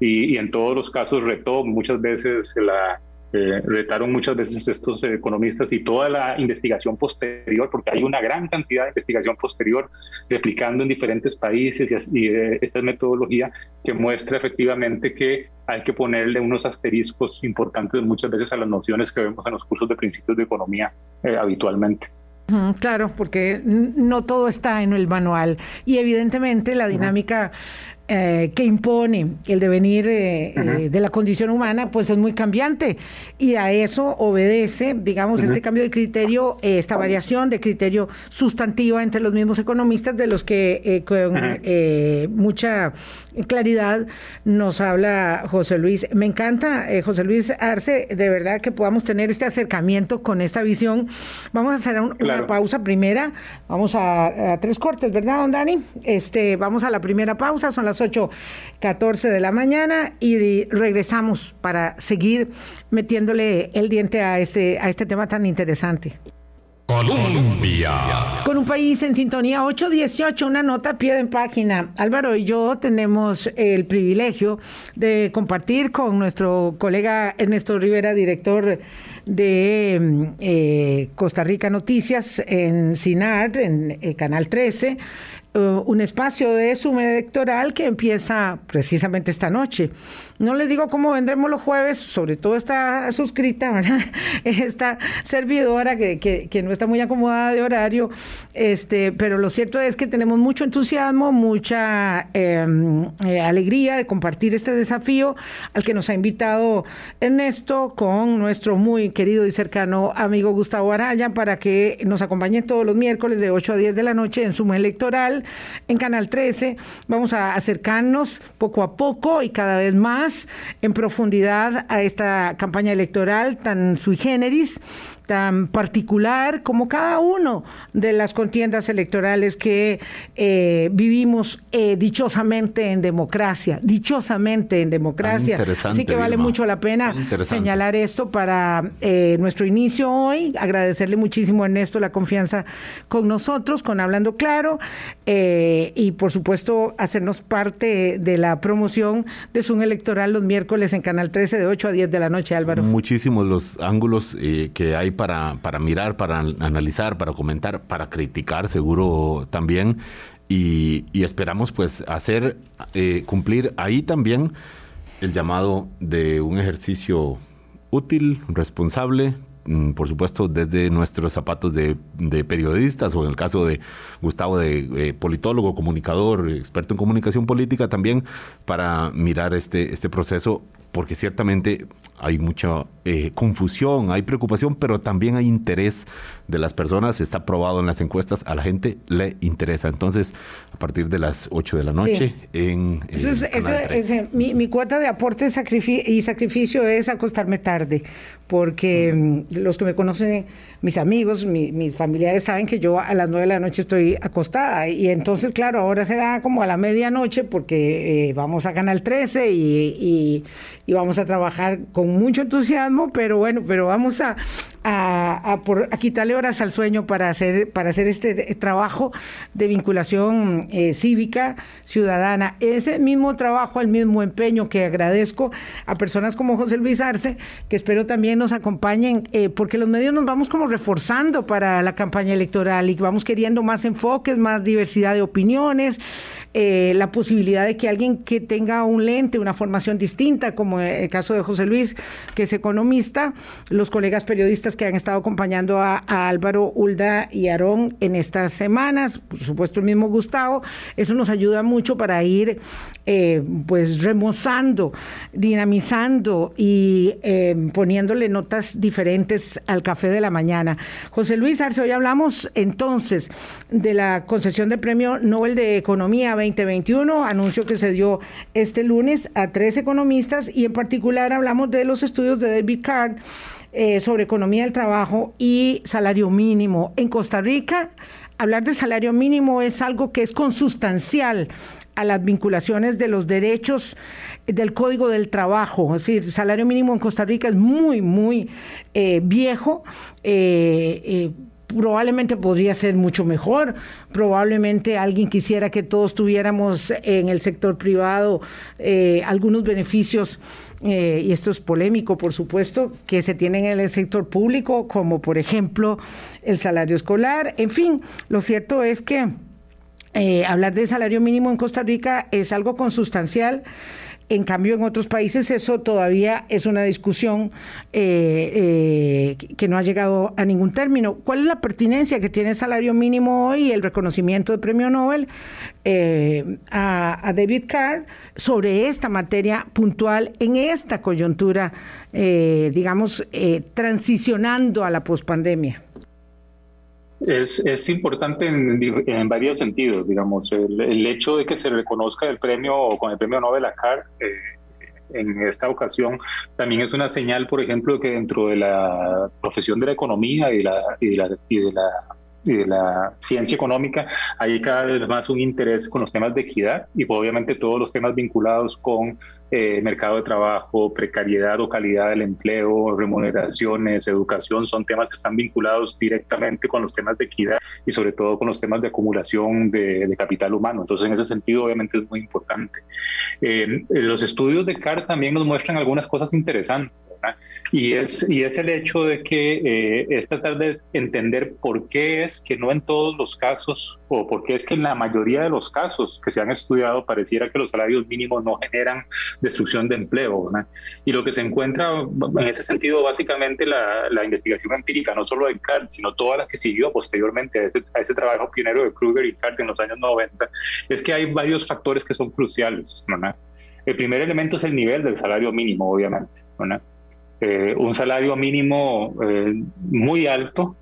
y, 0.00 0.34
y 0.34 0.38
en 0.38 0.50
todos 0.50 0.74
los 0.74 0.90
casos 0.90 1.22
retó 1.22 1.64
muchas 1.64 2.00
veces 2.00 2.52
la, 2.56 3.00
eh, 3.32 3.60
retaron 3.62 4.10
muchas 4.10 4.36
veces 4.36 4.66
estos 4.68 5.02
economistas 5.04 5.70
y 5.72 5.84
toda 5.84 6.08
la 6.08 6.40
investigación 6.40 6.96
posterior, 6.96 7.68
porque 7.70 7.90
hay 7.90 8.02
una 8.02 8.22
gran 8.22 8.48
cantidad 8.48 8.84
de 8.84 8.88
investigación 8.90 9.36
posterior 9.36 9.90
replicando 10.30 10.82
en 10.82 10.88
diferentes 10.88 11.36
países 11.36 11.90
y, 12.12 12.26
eh, 12.28 12.58
esta 12.62 12.80
metodología 12.80 13.52
que 13.84 13.92
muestra 13.92 14.38
efectivamente 14.38 15.14
que 15.14 15.48
hay 15.66 15.82
que 15.82 15.92
ponerle 15.92 16.40
unos 16.40 16.64
asteriscos 16.64 17.44
importantes 17.44 18.02
muchas 18.02 18.30
veces 18.30 18.52
a 18.54 18.56
las 18.56 18.68
nociones 18.68 19.12
que 19.12 19.20
vemos 19.20 19.46
en 19.46 19.52
los 19.52 19.64
cursos 19.64 19.88
de 19.88 19.96
principios 19.96 20.36
de 20.36 20.44
economía 20.44 20.92
eh, 21.22 21.36
habitualmente. 21.36 22.08
Claro, 22.80 23.10
porque 23.14 23.60
no 23.62 24.24
todo 24.24 24.48
está 24.48 24.82
en 24.82 24.94
el 24.94 25.06
manual 25.06 25.58
y 25.84 25.98
evidentemente 25.98 26.74
la 26.74 26.88
dinámica 26.88 27.52
eh, 28.10 28.52
que 28.54 28.64
impone 28.64 29.34
el 29.46 29.60
devenir 29.60 30.06
eh, 30.06 30.54
eh, 30.56 30.88
de 30.88 31.00
la 31.00 31.10
condición 31.10 31.50
humana, 31.50 31.90
pues 31.90 32.08
es 32.08 32.16
muy 32.16 32.32
cambiante. 32.32 32.96
Y 33.36 33.56
a 33.56 33.70
eso 33.70 34.16
obedece, 34.16 34.96
digamos, 34.98 35.42
este 35.42 35.60
cambio 35.60 35.82
de 35.82 35.90
criterio, 35.90 36.56
esta 36.62 36.96
variación 36.96 37.50
de 37.50 37.60
criterio 37.60 38.08
sustantiva 38.30 39.02
entre 39.02 39.20
los 39.20 39.34
mismos 39.34 39.58
economistas, 39.58 40.16
de 40.16 40.26
los 40.26 40.42
que 40.42 41.04
con 41.06 42.34
mucha 42.34 42.94
claridad 43.46 44.06
nos 44.46 44.80
habla 44.80 45.44
José 45.50 45.76
Luis. 45.76 46.06
Me 46.14 46.24
encanta, 46.24 46.86
José 47.04 47.24
Luis 47.24 47.52
Arce, 47.60 48.08
de 48.10 48.28
verdad 48.30 48.62
que 48.62 48.72
podamos 48.72 49.04
tener 49.04 49.30
este 49.30 49.44
acercamiento 49.44 50.22
con 50.22 50.40
esta 50.40 50.62
visión. 50.62 51.08
Vamos 51.52 51.72
a 51.72 51.74
hacer 51.74 52.00
una 52.00 52.46
pausa 52.46 52.82
primera, 52.82 53.32
vamos 53.68 53.94
a, 53.94 54.52
a, 54.54 54.60
tres 54.60 54.78
cortes, 54.78 55.12
¿verdad, 55.12 55.40
don 55.40 55.50
Dani? 55.50 55.84
Este, 56.04 56.56
vamos 56.56 56.84
a 56.84 56.90
la 56.90 57.02
primera 57.02 57.36
pausa, 57.36 57.70
son 57.70 57.84
las 57.84 57.97
8.14 58.00 59.30
de 59.30 59.40
la 59.40 59.52
mañana 59.52 60.14
y 60.20 60.64
regresamos 60.64 61.54
para 61.60 61.94
seguir 61.98 62.50
metiéndole 62.90 63.70
el 63.74 63.88
diente 63.88 64.22
a 64.22 64.40
este, 64.40 64.78
a 64.78 64.88
este 64.88 65.06
tema 65.06 65.26
tan 65.28 65.46
interesante. 65.46 66.18
Colombia. 66.88 67.92
Con 68.46 68.56
un 68.56 68.64
país 68.64 69.02
en 69.02 69.14
sintonía 69.14 69.62
818, 69.62 70.46
una 70.46 70.62
nota 70.62 70.96
pie 70.96 71.16
de 71.16 71.26
página. 71.26 71.92
Álvaro 71.98 72.34
y 72.34 72.44
yo 72.44 72.78
tenemos 72.78 73.46
el 73.56 73.84
privilegio 73.84 74.58
de 74.94 75.30
compartir 75.34 75.92
con 75.92 76.18
nuestro 76.18 76.76
colega 76.78 77.34
Ernesto 77.36 77.78
Rivera, 77.78 78.14
director 78.14 78.78
de 79.26 80.30
eh, 80.40 81.10
Costa 81.14 81.44
Rica 81.44 81.68
Noticias 81.68 82.42
en 82.46 82.96
CINAR, 82.96 83.58
en 83.58 83.98
el 84.00 84.16
Canal 84.16 84.48
13, 84.48 84.96
eh, 85.58 85.82
un 85.86 86.00
espacio 86.00 86.54
de 86.54 86.76
suma 86.76 87.02
electoral 87.02 87.74
que 87.74 87.86
empieza 87.86 88.60
precisamente 88.68 89.32
esta 89.32 89.50
noche. 89.50 89.90
No 90.38 90.54
les 90.54 90.68
digo 90.68 90.88
cómo 90.88 91.12
vendremos 91.12 91.50
los 91.50 91.60
jueves, 91.60 91.98
sobre 91.98 92.36
todo 92.36 92.54
está 92.54 93.10
suscrita, 93.10 93.80
esta 94.44 94.98
servidora 95.24 95.96
que, 95.96 96.18
que, 96.18 96.62
no 96.62 96.70
está 96.70 96.86
muy 96.86 97.00
acomodada 97.00 97.52
de 97.52 97.62
horario, 97.62 98.10
este, 98.54 99.10
pero 99.10 99.38
lo 99.38 99.50
cierto 99.50 99.80
es 99.80 99.96
que 99.96 100.06
tenemos 100.06 100.38
mucho 100.38 100.62
entusiasmo, 100.62 101.32
mucha 101.32 102.28
em, 102.34 103.06
eh, 103.26 103.40
alegría 103.40 103.96
de 103.96 104.06
compartir 104.06 104.54
este 104.54 104.70
desafío 104.72 105.34
al 105.74 105.82
que 105.82 105.92
nos 105.92 106.08
ha 106.08 106.14
invitado 106.14 106.84
Ernesto 107.20 107.94
con 107.96 108.38
nuestro 108.38 108.76
muy 108.76 109.10
querido 109.10 109.44
y 109.44 109.50
cercano 109.50 110.12
amigo 110.14 110.52
Gustavo 110.52 110.92
Araya 110.92 111.30
para 111.30 111.58
que 111.58 111.98
nos 112.06 112.22
acompañe 112.22 112.62
todos 112.62 112.86
los 112.86 112.94
miércoles 112.94 113.40
de 113.40 113.50
8 113.50 113.72
a 113.72 113.76
10 113.76 113.96
de 113.96 114.02
la 114.04 114.14
noche 114.14 114.44
en 114.44 114.52
Suma 114.52 114.76
Electoral 114.76 115.44
en 115.88 115.98
Canal 115.98 116.28
13. 116.28 116.76
Vamos 117.08 117.32
a 117.32 117.54
acercarnos 117.54 118.40
poco 118.58 118.84
a 118.84 118.96
poco 118.96 119.42
y 119.42 119.50
cada 119.50 119.78
vez 119.78 119.94
más 119.94 120.27
en 120.82 120.92
profundidad 120.92 121.86
a 121.88 122.02
esta 122.02 122.56
campaña 122.58 122.92
electoral 122.92 123.58
tan 123.58 123.96
sui 123.96 124.16
generis 124.16 124.80
tan 125.28 125.66
particular 125.66 126.62
como 126.62 126.88
cada 126.88 127.18
uno 127.18 127.62
de 127.92 128.14
las 128.14 128.32
contiendas 128.32 128.88
electorales 128.88 129.56
que 129.56 130.00
eh, 130.36 130.88
vivimos 130.90 131.62
eh, 131.70 131.96
dichosamente 131.96 132.92
en 132.92 133.02
democracia, 133.02 133.78
dichosamente 133.82 134.80
en 134.80 134.88
democracia. 134.88 135.62
Así 135.84 136.06
que 136.06 136.16
vale 136.16 136.38
mucho 136.38 136.64
la 136.64 136.80
pena 136.80 137.14
señalar 137.44 137.94
esto 137.94 138.30
para 138.30 138.90
eh, 139.02 139.36
nuestro 139.38 139.66
inicio 139.66 140.10
hoy, 140.10 140.54
agradecerle 140.58 141.16
muchísimo 141.16 141.62
a 141.62 141.66
Ernesto 141.66 142.00
la 142.00 142.10
confianza 142.10 142.64
con 143.08 143.28
nosotros, 143.28 143.82
con 143.82 144.00
Hablando 144.00 144.38
Claro, 144.38 144.78
y 145.26 146.12
por 146.12 146.32
supuesto 146.32 146.94
hacernos 146.96 147.42
parte 147.42 148.18
de 148.18 148.38
la 148.38 148.62
promoción 148.62 149.26
de 149.52 149.62
Zoom 149.62 149.82
Electoral 149.82 150.32
los 150.32 150.42
miércoles 150.42 150.94
en 150.94 151.02
Canal 151.02 151.30
13 151.30 151.58
de 151.58 151.66
8 151.66 151.88
a 151.88 151.92
10 151.92 152.10
de 152.10 152.18
la 152.18 152.30
noche, 152.30 152.54
Álvaro. 152.54 152.82
Muchísimos 152.82 153.44
los 153.44 153.78
ángulos 153.80 154.34
que 154.72 154.96
hay 154.96 155.10
para, 155.18 155.58
para 155.60 155.78
mirar, 155.78 156.16
para 156.16 156.38
analizar, 156.38 157.18
para 157.18 157.34
comentar, 157.34 157.82
para 157.82 158.08
criticar 158.08 158.68
seguro 158.68 159.46
también. 159.50 159.98
Y, 160.48 161.04
esperamos 161.12 161.72
pues 161.72 162.02
hacer, 162.08 162.56
eh, 162.94 163.24
cumplir 163.26 163.74
ahí 163.76 164.00
también 164.00 164.54
el 165.20 165.34
llamado 165.34 165.88
de 166.00 166.40
un 166.40 166.58
ejercicio 166.58 167.36
útil, 167.90 168.40
responsable, 168.48 169.34
mm, 169.66 169.90
por 169.92 170.08
supuesto, 170.08 170.48
desde 170.48 170.88
nuestros 170.88 171.34
zapatos 171.34 171.74
de, 171.74 171.96
periodistas 172.44 173.14
o 173.14 173.24
en 173.24 173.30
el 173.30 173.36
caso 173.36 173.66
de 173.66 173.80
Gustavo 174.22 174.56
de 174.56 175.14
politólogo, 175.18 175.74
comunicador, 175.74 176.48
experto 176.48 176.94
en 176.94 176.98
comunicación 176.98 177.44
política, 177.44 177.88
también 177.88 178.24
para 178.64 179.10
mirar 179.10 179.52
este, 179.52 179.92
este 179.92 180.08
proceso 180.08 180.62
porque 180.98 181.14
ciertamente 181.14 181.86
hay 182.18 182.40
mucha 182.40 182.84
eh, 183.04 183.30
confusión, 183.32 184.10
hay 184.10 184.22
preocupación, 184.22 184.74
pero 184.74 185.00
también 185.00 185.36
hay 185.36 185.46
interés 185.46 186.08
de 186.48 186.58
las 186.58 186.74
personas. 186.74 187.20
Está 187.20 187.46
probado 187.46 187.78
en 187.78 187.86
las 187.86 188.00
encuestas, 188.00 188.42
a 188.46 188.56
la 188.56 188.62
gente 188.62 188.98
le 189.06 189.36
interesa. 189.40 189.86
Entonces, 189.86 190.34
a 190.72 190.76
partir 190.76 191.08
de 191.08 191.20
las 191.20 191.48
8 191.52 191.76
de 191.76 191.84
la 191.84 191.92
noche 191.92 192.34
en... 192.52 193.00
mi, 194.32 194.66
cuota 194.66 194.98
de 194.98 195.06
aporte 195.06 195.46
y 195.46 196.22
sacrificio 196.22 196.88
es 196.88 197.08
acostarme 197.08 197.58
tarde, 197.58 198.02
porque 198.48 199.12
mm, 199.14 199.54
los 199.56 199.78
que 199.78 199.84
me 199.84 199.94
conocen 199.94 200.46
mis 200.80 200.96
amigos, 200.96 201.44
mis 201.44 201.96
familiares 201.96 202.44
saben 202.44 202.66
que 202.66 202.78
yo 202.78 203.00
a 203.00 203.12
las 203.12 203.28
nueve 203.28 203.42
de 203.42 203.48
la 203.48 203.58
noche 203.58 203.82
estoy 203.82 204.16
acostada 204.20 204.88
y 204.88 205.08
entonces, 205.08 205.50
claro, 205.50 205.80
ahora 205.80 206.04
será 206.04 206.40
como 206.40 206.62
a 206.62 206.66
la 206.66 206.76
medianoche 206.76 207.42
porque 207.42 208.28
eh, 208.28 208.32
vamos 208.32 208.64
a 208.64 208.72
Canal 208.74 209.02
13 209.02 209.50
y, 209.50 210.44
y, 210.86 210.87
vamos 210.94 211.18
a 211.18 211.24
trabajar 211.24 211.80
con 211.92 212.08
mucho 212.18 212.42
entusiasmo, 212.42 213.12
pero 213.12 213.38
bueno, 213.38 213.62
pero 213.66 213.86
vamos 213.86 214.20
a, 214.20 214.36
por, 215.56 215.88
a, 215.90 215.96
quitarle 215.96 216.34
horas 216.34 216.60
al 216.60 216.72
sueño 216.72 217.06
para 217.06 217.30
hacer, 217.30 217.70
para 217.70 217.90
hacer 217.90 218.06
este 218.06 218.54
trabajo 218.54 219.12
de 219.54 219.66
vinculación 219.66 220.68
eh, 220.70 220.94
cívica, 220.94 221.56
ciudadana. 221.84 222.56
Ese 222.60 222.98
mismo 222.98 223.34
trabajo, 223.36 223.80
el 223.80 223.88
mismo 223.88 224.22
empeño 224.22 224.68
que 224.68 224.84
agradezco 224.84 225.50
a 225.86 225.94
personas 225.94 226.36
como 226.36 226.56
José 226.56 226.76
Luis 226.76 227.00
Arce, 227.00 227.36
que 227.68 227.76
espero 227.76 228.06
también 228.06 228.38
nos 228.38 228.52
acompañen, 228.52 229.28
eh, 229.32 229.48
porque 229.48 229.78
los 229.78 229.88
medios 229.88 230.12
nos 230.12 230.24
vamos 230.24 230.48
como 230.48 230.66
reforzando 230.66 231.46
para 231.46 231.82
la 231.82 231.94
campaña 231.94 232.34
electoral 232.34 232.90
y 232.90 232.94
vamos 232.94 233.24
queriendo 233.24 233.62
más 233.62 233.84
enfoques, 233.84 234.36
más 234.38 234.62
diversidad 234.64 235.14
de 235.14 235.22
opiniones. 235.22 235.98
Eh, 236.54 236.92
la 236.96 237.12
posibilidad 237.12 237.66
de 237.66 237.76
que 237.76 237.88
alguien 237.88 238.18
que 238.24 238.40
tenga 238.40 238.82
un 238.84 239.04
lente, 239.04 239.38
una 239.38 239.52
formación 239.52 239.98
distinta, 239.98 240.54
como 240.54 240.80
el 240.80 241.08
caso 241.10 241.34
de 241.34 241.42
José 241.42 241.66
Luis, 241.66 241.94
que 242.34 242.44
es 242.44 242.52
economista, 242.52 243.34
los 243.68 243.90
colegas 243.90 244.24
periodistas 244.24 244.74
que 244.74 244.86
han 244.86 244.94
estado 244.94 245.18
acompañando 245.18 245.37
a, 245.40 246.28
Álvaro, 246.28 246.72
Ulda 246.74 247.28
y 247.30 247.48
Aarón 247.48 247.96
en 248.00 248.16
estas 248.16 248.52
semanas, 248.52 249.18
por 249.18 249.38
supuesto 249.38 249.78
el 249.78 249.86
mismo 249.86 250.08
Gustavo, 250.08 250.62
eso 250.96 251.14
nos 251.14 251.30
ayuda 251.30 251.62
mucho 251.62 251.96
para 251.96 252.22
ir 252.24 252.58
eh, 253.06 253.42
pues 253.66 254.02
remozando, 254.02 254.92
dinamizando 255.32 256.52
y 256.56 257.14
eh, 257.22 257.70
poniéndole 257.72 258.28
notas 258.28 258.80
diferentes 258.80 259.60
al 259.66 259.82
café 259.82 260.08
de 260.08 260.20
la 260.20 260.30
mañana. 260.30 260.76
José 261.10 261.36
Luis 261.36 261.60
Arce, 261.60 261.80
hoy 261.80 261.92
hablamos 261.92 262.50
entonces 262.54 263.30
de 263.70 263.94
la 263.94 264.24
concesión 264.26 264.68
del 264.68 264.80
Premio 264.80 265.18
Nobel 265.18 265.54
de 265.54 265.76
Economía 265.76 266.32
2021, 266.32 267.24
anuncio 267.24 267.64
que 267.64 267.78
se 267.78 267.92
dio 267.92 268.18
este 268.54 268.82
lunes 268.82 269.30
a 269.34 269.52
tres 269.52 269.76
economistas 269.76 270.50
y 270.54 270.64
en 270.64 270.72
particular 270.72 271.32
hablamos 271.32 271.70
de 271.70 271.84
los 271.84 272.02
estudios 272.02 272.40
de 272.40 272.50
David 272.50 272.80
Card 272.82 273.16
eh, 273.80 274.00
sobre 274.00 274.24
economía 274.24 274.64
del 274.64 274.72
trabajo 274.72 275.34
y 275.38 275.82
salario 275.84 276.30
mínimo. 276.30 276.92
En 276.96 277.06
Costa 277.06 277.40
Rica, 277.40 277.90
hablar 278.36 278.64
de 278.64 278.74
salario 278.74 279.12
mínimo 279.12 279.62
es 279.62 279.80
algo 279.82 280.10
que 280.10 280.22
es 280.22 280.32
consustancial 280.32 281.46
a 281.94 282.02
las 282.02 282.24
vinculaciones 282.24 282.98
de 282.98 283.06
los 283.06 283.28
derechos 283.28 283.96
del 284.48 284.74
Código 284.74 285.06
del 285.06 285.28
Trabajo. 285.28 285.94
Es 285.94 286.02
decir, 286.02 286.24
el 286.24 286.32
salario 286.32 286.66
mínimo 286.66 286.92
en 286.92 286.98
Costa 286.98 287.24
Rica 287.24 287.46
es 287.46 287.54
muy, 287.54 288.02
muy 288.02 288.50
eh, 288.94 289.20
viejo. 289.22 289.84
Eh, 290.24 291.30
probablemente 291.68 292.36
podría 292.36 292.74
ser 292.74 292.96
mucho 292.96 293.24
mejor, 293.24 293.76
probablemente 294.10 294.98
alguien 294.98 295.30
quisiera 295.30 295.70
que 295.70 295.84
todos 295.84 296.16
tuviéramos 296.16 296.92
en 297.04 297.28
el 297.28 297.42
sector 297.42 297.78
privado 297.78 298.40
algunos 299.24 299.62
beneficios, 299.64 300.40
eh, 300.82 301.22
y 301.24 301.32
esto 301.32 301.50
es 301.50 301.60
polémico, 301.60 302.16
por 302.16 302.32
supuesto, 302.32 302.92
que 303.06 303.22
se 303.22 303.34
tienen 303.34 303.64
en 303.64 303.80
el 303.80 303.88
sector 303.88 304.28
público, 304.28 304.86
como 304.86 305.20
por 305.20 305.38
ejemplo 305.38 305.98
el 306.42 306.58
salario 306.58 306.94
escolar, 306.94 307.54
en 307.58 307.70
fin, 307.70 308.02
lo 308.28 308.40
cierto 308.40 308.82
es 308.84 309.02
que 309.02 309.28
eh, 310.14 310.44
hablar 310.46 310.74
de 310.74 310.86
salario 310.86 311.20
mínimo 311.20 311.50
en 311.50 311.56
Costa 311.56 311.82
Rica 311.82 312.28
es 312.30 312.52
algo 312.52 312.76
consustancial. 312.76 313.62
En 314.30 314.44
cambio, 314.44 314.74
en 314.74 314.82
otros 314.82 315.06
países 315.06 315.50
eso 315.50 315.80
todavía 315.80 316.44
es 316.50 316.66
una 316.66 316.82
discusión 316.82 317.50
eh, 317.94 319.36
eh, 319.40 319.54
que 319.56 319.68
no 319.68 319.78
ha 319.78 319.82
llegado 319.82 320.34
a 320.36 320.44
ningún 320.44 320.74
término. 320.74 321.14
¿Cuál 321.14 321.40
es 321.40 321.44
la 321.46 321.62
pertinencia 321.62 322.20
que 322.20 322.28
tiene 322.28 322.50
el 322.50 322.56
salario 322.56 322.92
mínimo 322.92 323.48
hoy, 323.48 323.72
el 323.72 323.82
reconocimiento 323.82 324.52
del 324.52 324.60
premio 324.60 324.90
Nobel 324.90 325.28
eh, 325.84 326.58
a, 326.70 327.32
David 327.34 327.64
Carr 327.66 328.04
sobre 328.36 328.88
esta 328.88 329.08
materia 329.08 329.66
puntual 329.72 330.32
en 330.40 330.56
esta 330.56 331.00
coyuntura, 331.00 331.72
digamos, 332.12 333.26
transicionando 333.74 334.84
a 334.84 334.90
la 334.90 335.04
pospandemia? 335.04 335.82
Es, 337.20 337.58
es 337.66 337.88
importante 337.88 338.46
en, 338.46 338.80
en, 338.80 339.28
varios 339.28 339.58
sentidos, 339.58 340.06
digamos, 340.06 340.52
el, 340.52 341.06
hecho 341.06 341.36
de 341.36 341.44
que 341.44 341.56
se 341.56 341.68
reconozca 341.68 342.26
el 342.26 342.38
premio 342.38 342.90
con 342.98 343.10
el 343.10 343.18
premio 343.18 343.40
Nobel 343.40 343.64
a 343.64 343.74
eh, 344.20 344.26
en 345.14 345.42
esta 345.42 345.68
ocasión 345.68 346.16
también 346.56 346.82
es 346.82 346.92
una 346.92 347.08
señal, 347.08 347.46
por 347.48 347.60
ejemplo, 347.60 347.98
que 347.98 348.10
dentro 348.10 348.48
de 348.48 348.56
la 348.56 349.30
profesión 349.40 349.80
de 349.80 349.86
la 349.86 349.92
economía 349.92 350.52
y, 350.52 350.62
la, 350.62 350.80
y 351.00 351.08
de 351.08 351.16
la, 351.16 351.38
y 351.48 351.58
de 351.60 351.72
la 351.72 351.90
y 352.44 352.52
de 352.54 352.66
la 352.66 353.12
ciencia 353.20 353.54
económica, 353.54 354.06
hay 354.38 354.60
cada 354.60 354.84
vez 354.84 355.06
más 355.08 355.28
un 355.28 355.40
interés 355.40 355.88
con 355.88 356.00
los 356.00 356.12
temas 356.12 356.34
de 356.34 356.42
equidad 356.42 356.86
y 356.94 357.04
obviamente 357.08 357.54
todos 357.54 357.78
los 357.78 357.92
temas 357.92 358.14
vinculados 358.14 358.76
con 358.76 359.18
eh, 359.50 359.80
mercado 359.82 360.16
de 360.16 360.22
trabajo, 360.22 360.92
precariedad 360.92 361.60
o 361.60 361.68
calidad 361.68 362.10
del 362.10 362.22
empleo, 362.22 362.96
remuneraciones, 362.96 364.06
educación, 364.06 364.66
son 364.66 364.84
temas 364.84 365.08
que 365.08 365.14
están 365.14 365.36
vinculados 365.36 365.98
directamente 365.98 366.68
con 366.68 366.82
los 366.82 366.92
temas 366.92 367.16
de 367.16 367.24
equidad 367.24 367.58
y 367.86 367.92
sobre 367.92 368.12
todo 368.12 368.38
con 368.38 368.48
los 368.48 368.60
temas 368.60 368.82
de 368.82 368.88
acumulación 368.88 369.70
de, 369.70 370.14
capital 370.18 370.52
humano. 370.52 370.82
Entonces, 370.82 371.06
en 371.06 371.12
ese 371.12 371.24
sentido, 371.24 371.64
obviamente 371.64 371.98
es 371.98 372.10
muy 372.10 372.20
importante. 372.20 372.80
Eh, 373.40 373.84
los 373.88 374.22
estudios 374.22 374.66
de 374.66 374.74
CAR 374.74 375.06
también 375.06 375.34
nos 375.34 375.46
muestran 375.46 375.76
algunas 375.76 376.06
cosas 376.06 376.32
interesantes. 376.32 376.96
Y 377.70 377.92
es, 377.92 378.28
y 378.30 378.44
es 378.44 378.56
el 378.56 378.70
hecho 378.70 379.04
de 379.04 379.22
que 379.22 379.60
eh, 379.64 380.06
es 380.10 380.28
tratar 380.28 380.56
de 380.56 380.80
entender 380.94 381.54
por 381.60 381.88
qué 381.88 382.24
es 382.24 382.40
que 382.40 382.56
no 382.56 382.72
en 382.72 382.80
todos 382.80 383.16
los 383.18 383.36
casos, 383.36 383.98
o 384.08 384.26
por 384.26 384.42
qué 384.44 384.54
es 384.54 384.64
que 384.64 384.74
en 384.74 384.82
la 384.82 384.94
mayoría 384.94 385.42
de 385.42 385.50
los 385.50 385.68
casos 385.68 386.20
que 386.24 386.30
se 386.30 386.40
han 386.40 386.50
estudiado 386.50 387.04
pareciera 387.04 387.50
que 387.50 387.58
los 387.58 387.70
salarios 387.70 388.06
mínimos 388.06 388.42
no 388.42 388.58
generan 388.58 389.04
destrucción 389.42 389.88
de 389.88 389.96
empleo. 389.96 390.50
Y 391.04 391.12
lo 391.12 391.24
que 391.24 391.32
se 391.32 391.42
encuentra 391.42 391.90
en 392.00 392.48
ese 392.48 392.62
sentido, 392.62 393.02
básicamente 393.02 393.66
la, 393.66 394.08
la 394.10 394.24
investigación 394.24 394.74
empírica, 394.74 395.14
no 395.14 395.26
solo 395.26 395.46
de 395.46 395.58
CART, 395.58 395.90
sino 395.90 396.14
toda 396.14 396.38
la 396.38 396.46
que 396.46 396.56
siguió 396.56 396.90
posteriormente 396.90 397.58
a 397.58 397.64
ese, 397.64 397.82
a 397.94 398.00
ese 398.00 398.14
trabajo 398.14 398.50
pionero 398.50 398.84
de 398.84 398.92
Kruger 398.94 399.26
y 399.26 399.34
CART 399.34 399.60
en 399.60 399.66
los 399.66 399.80
años 399.80 399.98
90, 399.98 400.48
es 400.88 401.02
que 401.02 401.12
hay 401.12 401.30
varios 401.32 401.66
factores 401.66 402.04
que 402.04 402.14
son 402.14 402.30
cruciales. 402.30 403.04
El 403.86 403.96
primer 403.96 404.20
elemento 404.20 404.56
es 404.56 404.64
el 404.64 404.74
nivel 404.74 405.02
del 405.02 405.16
salario 405.16 405.52
mínimo, 405.52 405.90
obviamente. 405.90 406.42
Eh, 407.40 407.74
un 407.76 407.94
salario 407.94 408.34
mínimo 408.34 409.14
eh, 409.22 409.62
muy 409.76 410.26
alto, 410.26 410.76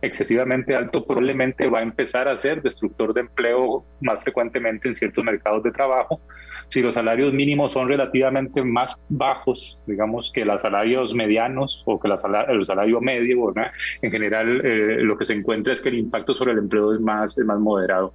excesivamente 0.00 0.74
alto, 0.74 1.04
probablemente 1.04 1.68
va 1.68 1.80
a 1.80 1.82
empezar 1.82 2.28
a 2.28 2.38
ser 2.38 2.62
destructor 2.62 3.12
de 3.12 3.20
empleo 3.20 3.84
más 4.00 4.22
frecuentemente 4.22 4.88
en 4.88 4.96
ciertos 4.96 5.22
mercados 5.22 5.62
de 5.64 5.70
trabajo. 5.70 6.20
Si 6.68 6.80
los 6.80 6.94
salarios 6.94 7.32
mínimos 7.32 7.72
son 7.72 7.88
relativamente 7.88 8.62
más 8.62 8.94
bajos, 9.08 9.78
digamos, 9.86 10.30
que 10.34 10.44
los 10.44 10.62
salarios 10.62 11.14
medianos 11.14 11.82
o 11.86 11.98
que 11.98 12.08
la 12.08 12.16
el 12.48 12.64
salario 12.64 13.00
medio, 13.00 13.52
en 14.02 14.10
general 14.10 14.60
eh, 14.64 14.98
lo 15.02 15.16
que 15.16 15.24
se 15.24 15.34
encuentra 15.34 15.72
es 15.72 15.82
que 15.82 15.88
el 15.90 15.98
impacto 15.98 16.34
sobre 16.34 16.52
el 16.52 16.58
empleo 16.58 16.94
es 16.94 17.00
más, 17.00 17.36
es 17.36 17.44
más 17.44 17.58
moderado. 17.58 18.14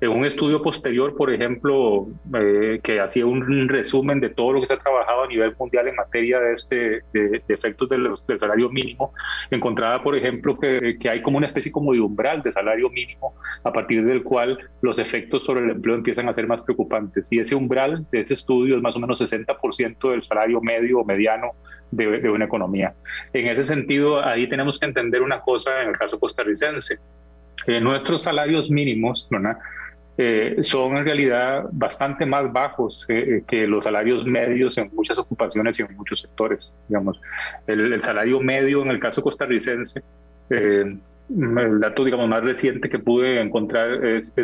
En 0.00 0.10
un 0.10 0.24
estudio 0.24 0.62
posterior, 0.62 1.14
por 1.14 1.30
ejemplo, 1.30 2.08
eh, 2.34 2.80
que 2.82 3.00
hacía 3.00 3.26
un 3.26 3.68
resumen 3.68 4.18
de 4.18 4.30
todo 4.30 4.54
lo 4.54 4.60
que 4.60 4.66
se 4.66 4.74
ha 4.74 4.78
trabajado 4.78 5.24
a 5.24 5.26
nivel 5.26 5.54
mundial 5.58 5.88
en 5.88 5.96
materia 5.96 6.40
de, 6.40 6.54
este, 6.54 7.02
de, 7.12 7.42
efectos 7.48 7.86
del, 7.90 8.08
del, 8.26 8.38
salario 8.38 8.70
mínimo, 8.70 9.12
encontraba, 9.50 10.02
por 10.02 10.16
ejemplo, 10.16 10.58
que, 10.58 10.96
que 10.98 11.10
hay 11.10 11.20
como 11.20 11.36
una 11.36 11.46
especie 11.46 11.70
como 11.70 11.92
de 11.92 12.00
umbral 12.00 12.42
de 12.42 12.50
salario 12.50 12.88
mínimo 12.88 13.34
a 13.62 13.72
partir 13.72 14.02
del 14.04 14.22
cual 14.22 14.58
los 14.80 14.98
efectos 14.98 15.44
sobre 15.44 15.60
el 15.60 15.70
empleo 15.70 15.96
empiezan 15.96 16.30
a 16.30 16.34
ser 16.34 16.46
más 16.46 16.62
preocupantes. 16.62 17.30
Y 17.30 17.38
ese 17.38 17.54
umbral 17.54 18.06
de 18.10 18.20
ese 18.20 18.32
estudio 18.32 18.76
es 18.76 18.82
más 18.82 18.96
o 18.96 19.00
menos 19.00 19.20
60% 19.20 20.10
del 20.10 20.22
salario 20.22 20.62
medio 20.62 21.00
o 21.00 21.04
mediano 21.04 21.52
de, 21.90 22.20
de, 22.20 22.30
una 22.30 22.46
economía. 22.46 22.94
En 23.34 23.48
ese 23.48 23.64
sentido, 23.64 24.24
ahí 24.24 24.46
tenemos 24.46 24.78
que 24.78 24.86
entender 24.86 25.20
una 25.20 25.40
cosa 25.40 25.82
en 25.82 25.90
el 25.90 25.96
caso 25.98 26.18
costarricense. 26.18 26.98
Eh, 27.66 27.80
nuestros 27.80 28.22
salarios 28.22 28.70
mínimos 28.70 29.28
eh, 30.18 30.56
son 30.60 30.96
en 30.96 31.04
realidad 31.04 31.64
bastante 31.72 32.26
más 32.26 32.52
bajos 32.52 33.06
eh, 33.08 33.42
que 33.46 33.66
los 33.66 33.84
salarios 33.84 34.26
medios 34.26 34.76
en 34.78 34.90
muchas 34.94 35.18
ocupaciones 35.18 35.78
y 35.78 35.82
en 35.82 35.96
muchos 35.96 36.20
sectores. 36.20 36.74
Digamos. 36.88 37.20
El, 37.66 38.00
salario 38.02 38.40
medio 38.40 38.82
en 38.82 38.90
el 38.90 39.00
caso 39.00 39.22
costarricense 39.22 40.02
el 40.50 41.78
dato 41.78 42.04
digamos 42.04 42.28
más 42.28 42.42
reciente 42.42 42.88
que 42.88 42.98
pude 42.98 43.40
encontrar 43.40 44.04
es 44.04 44.34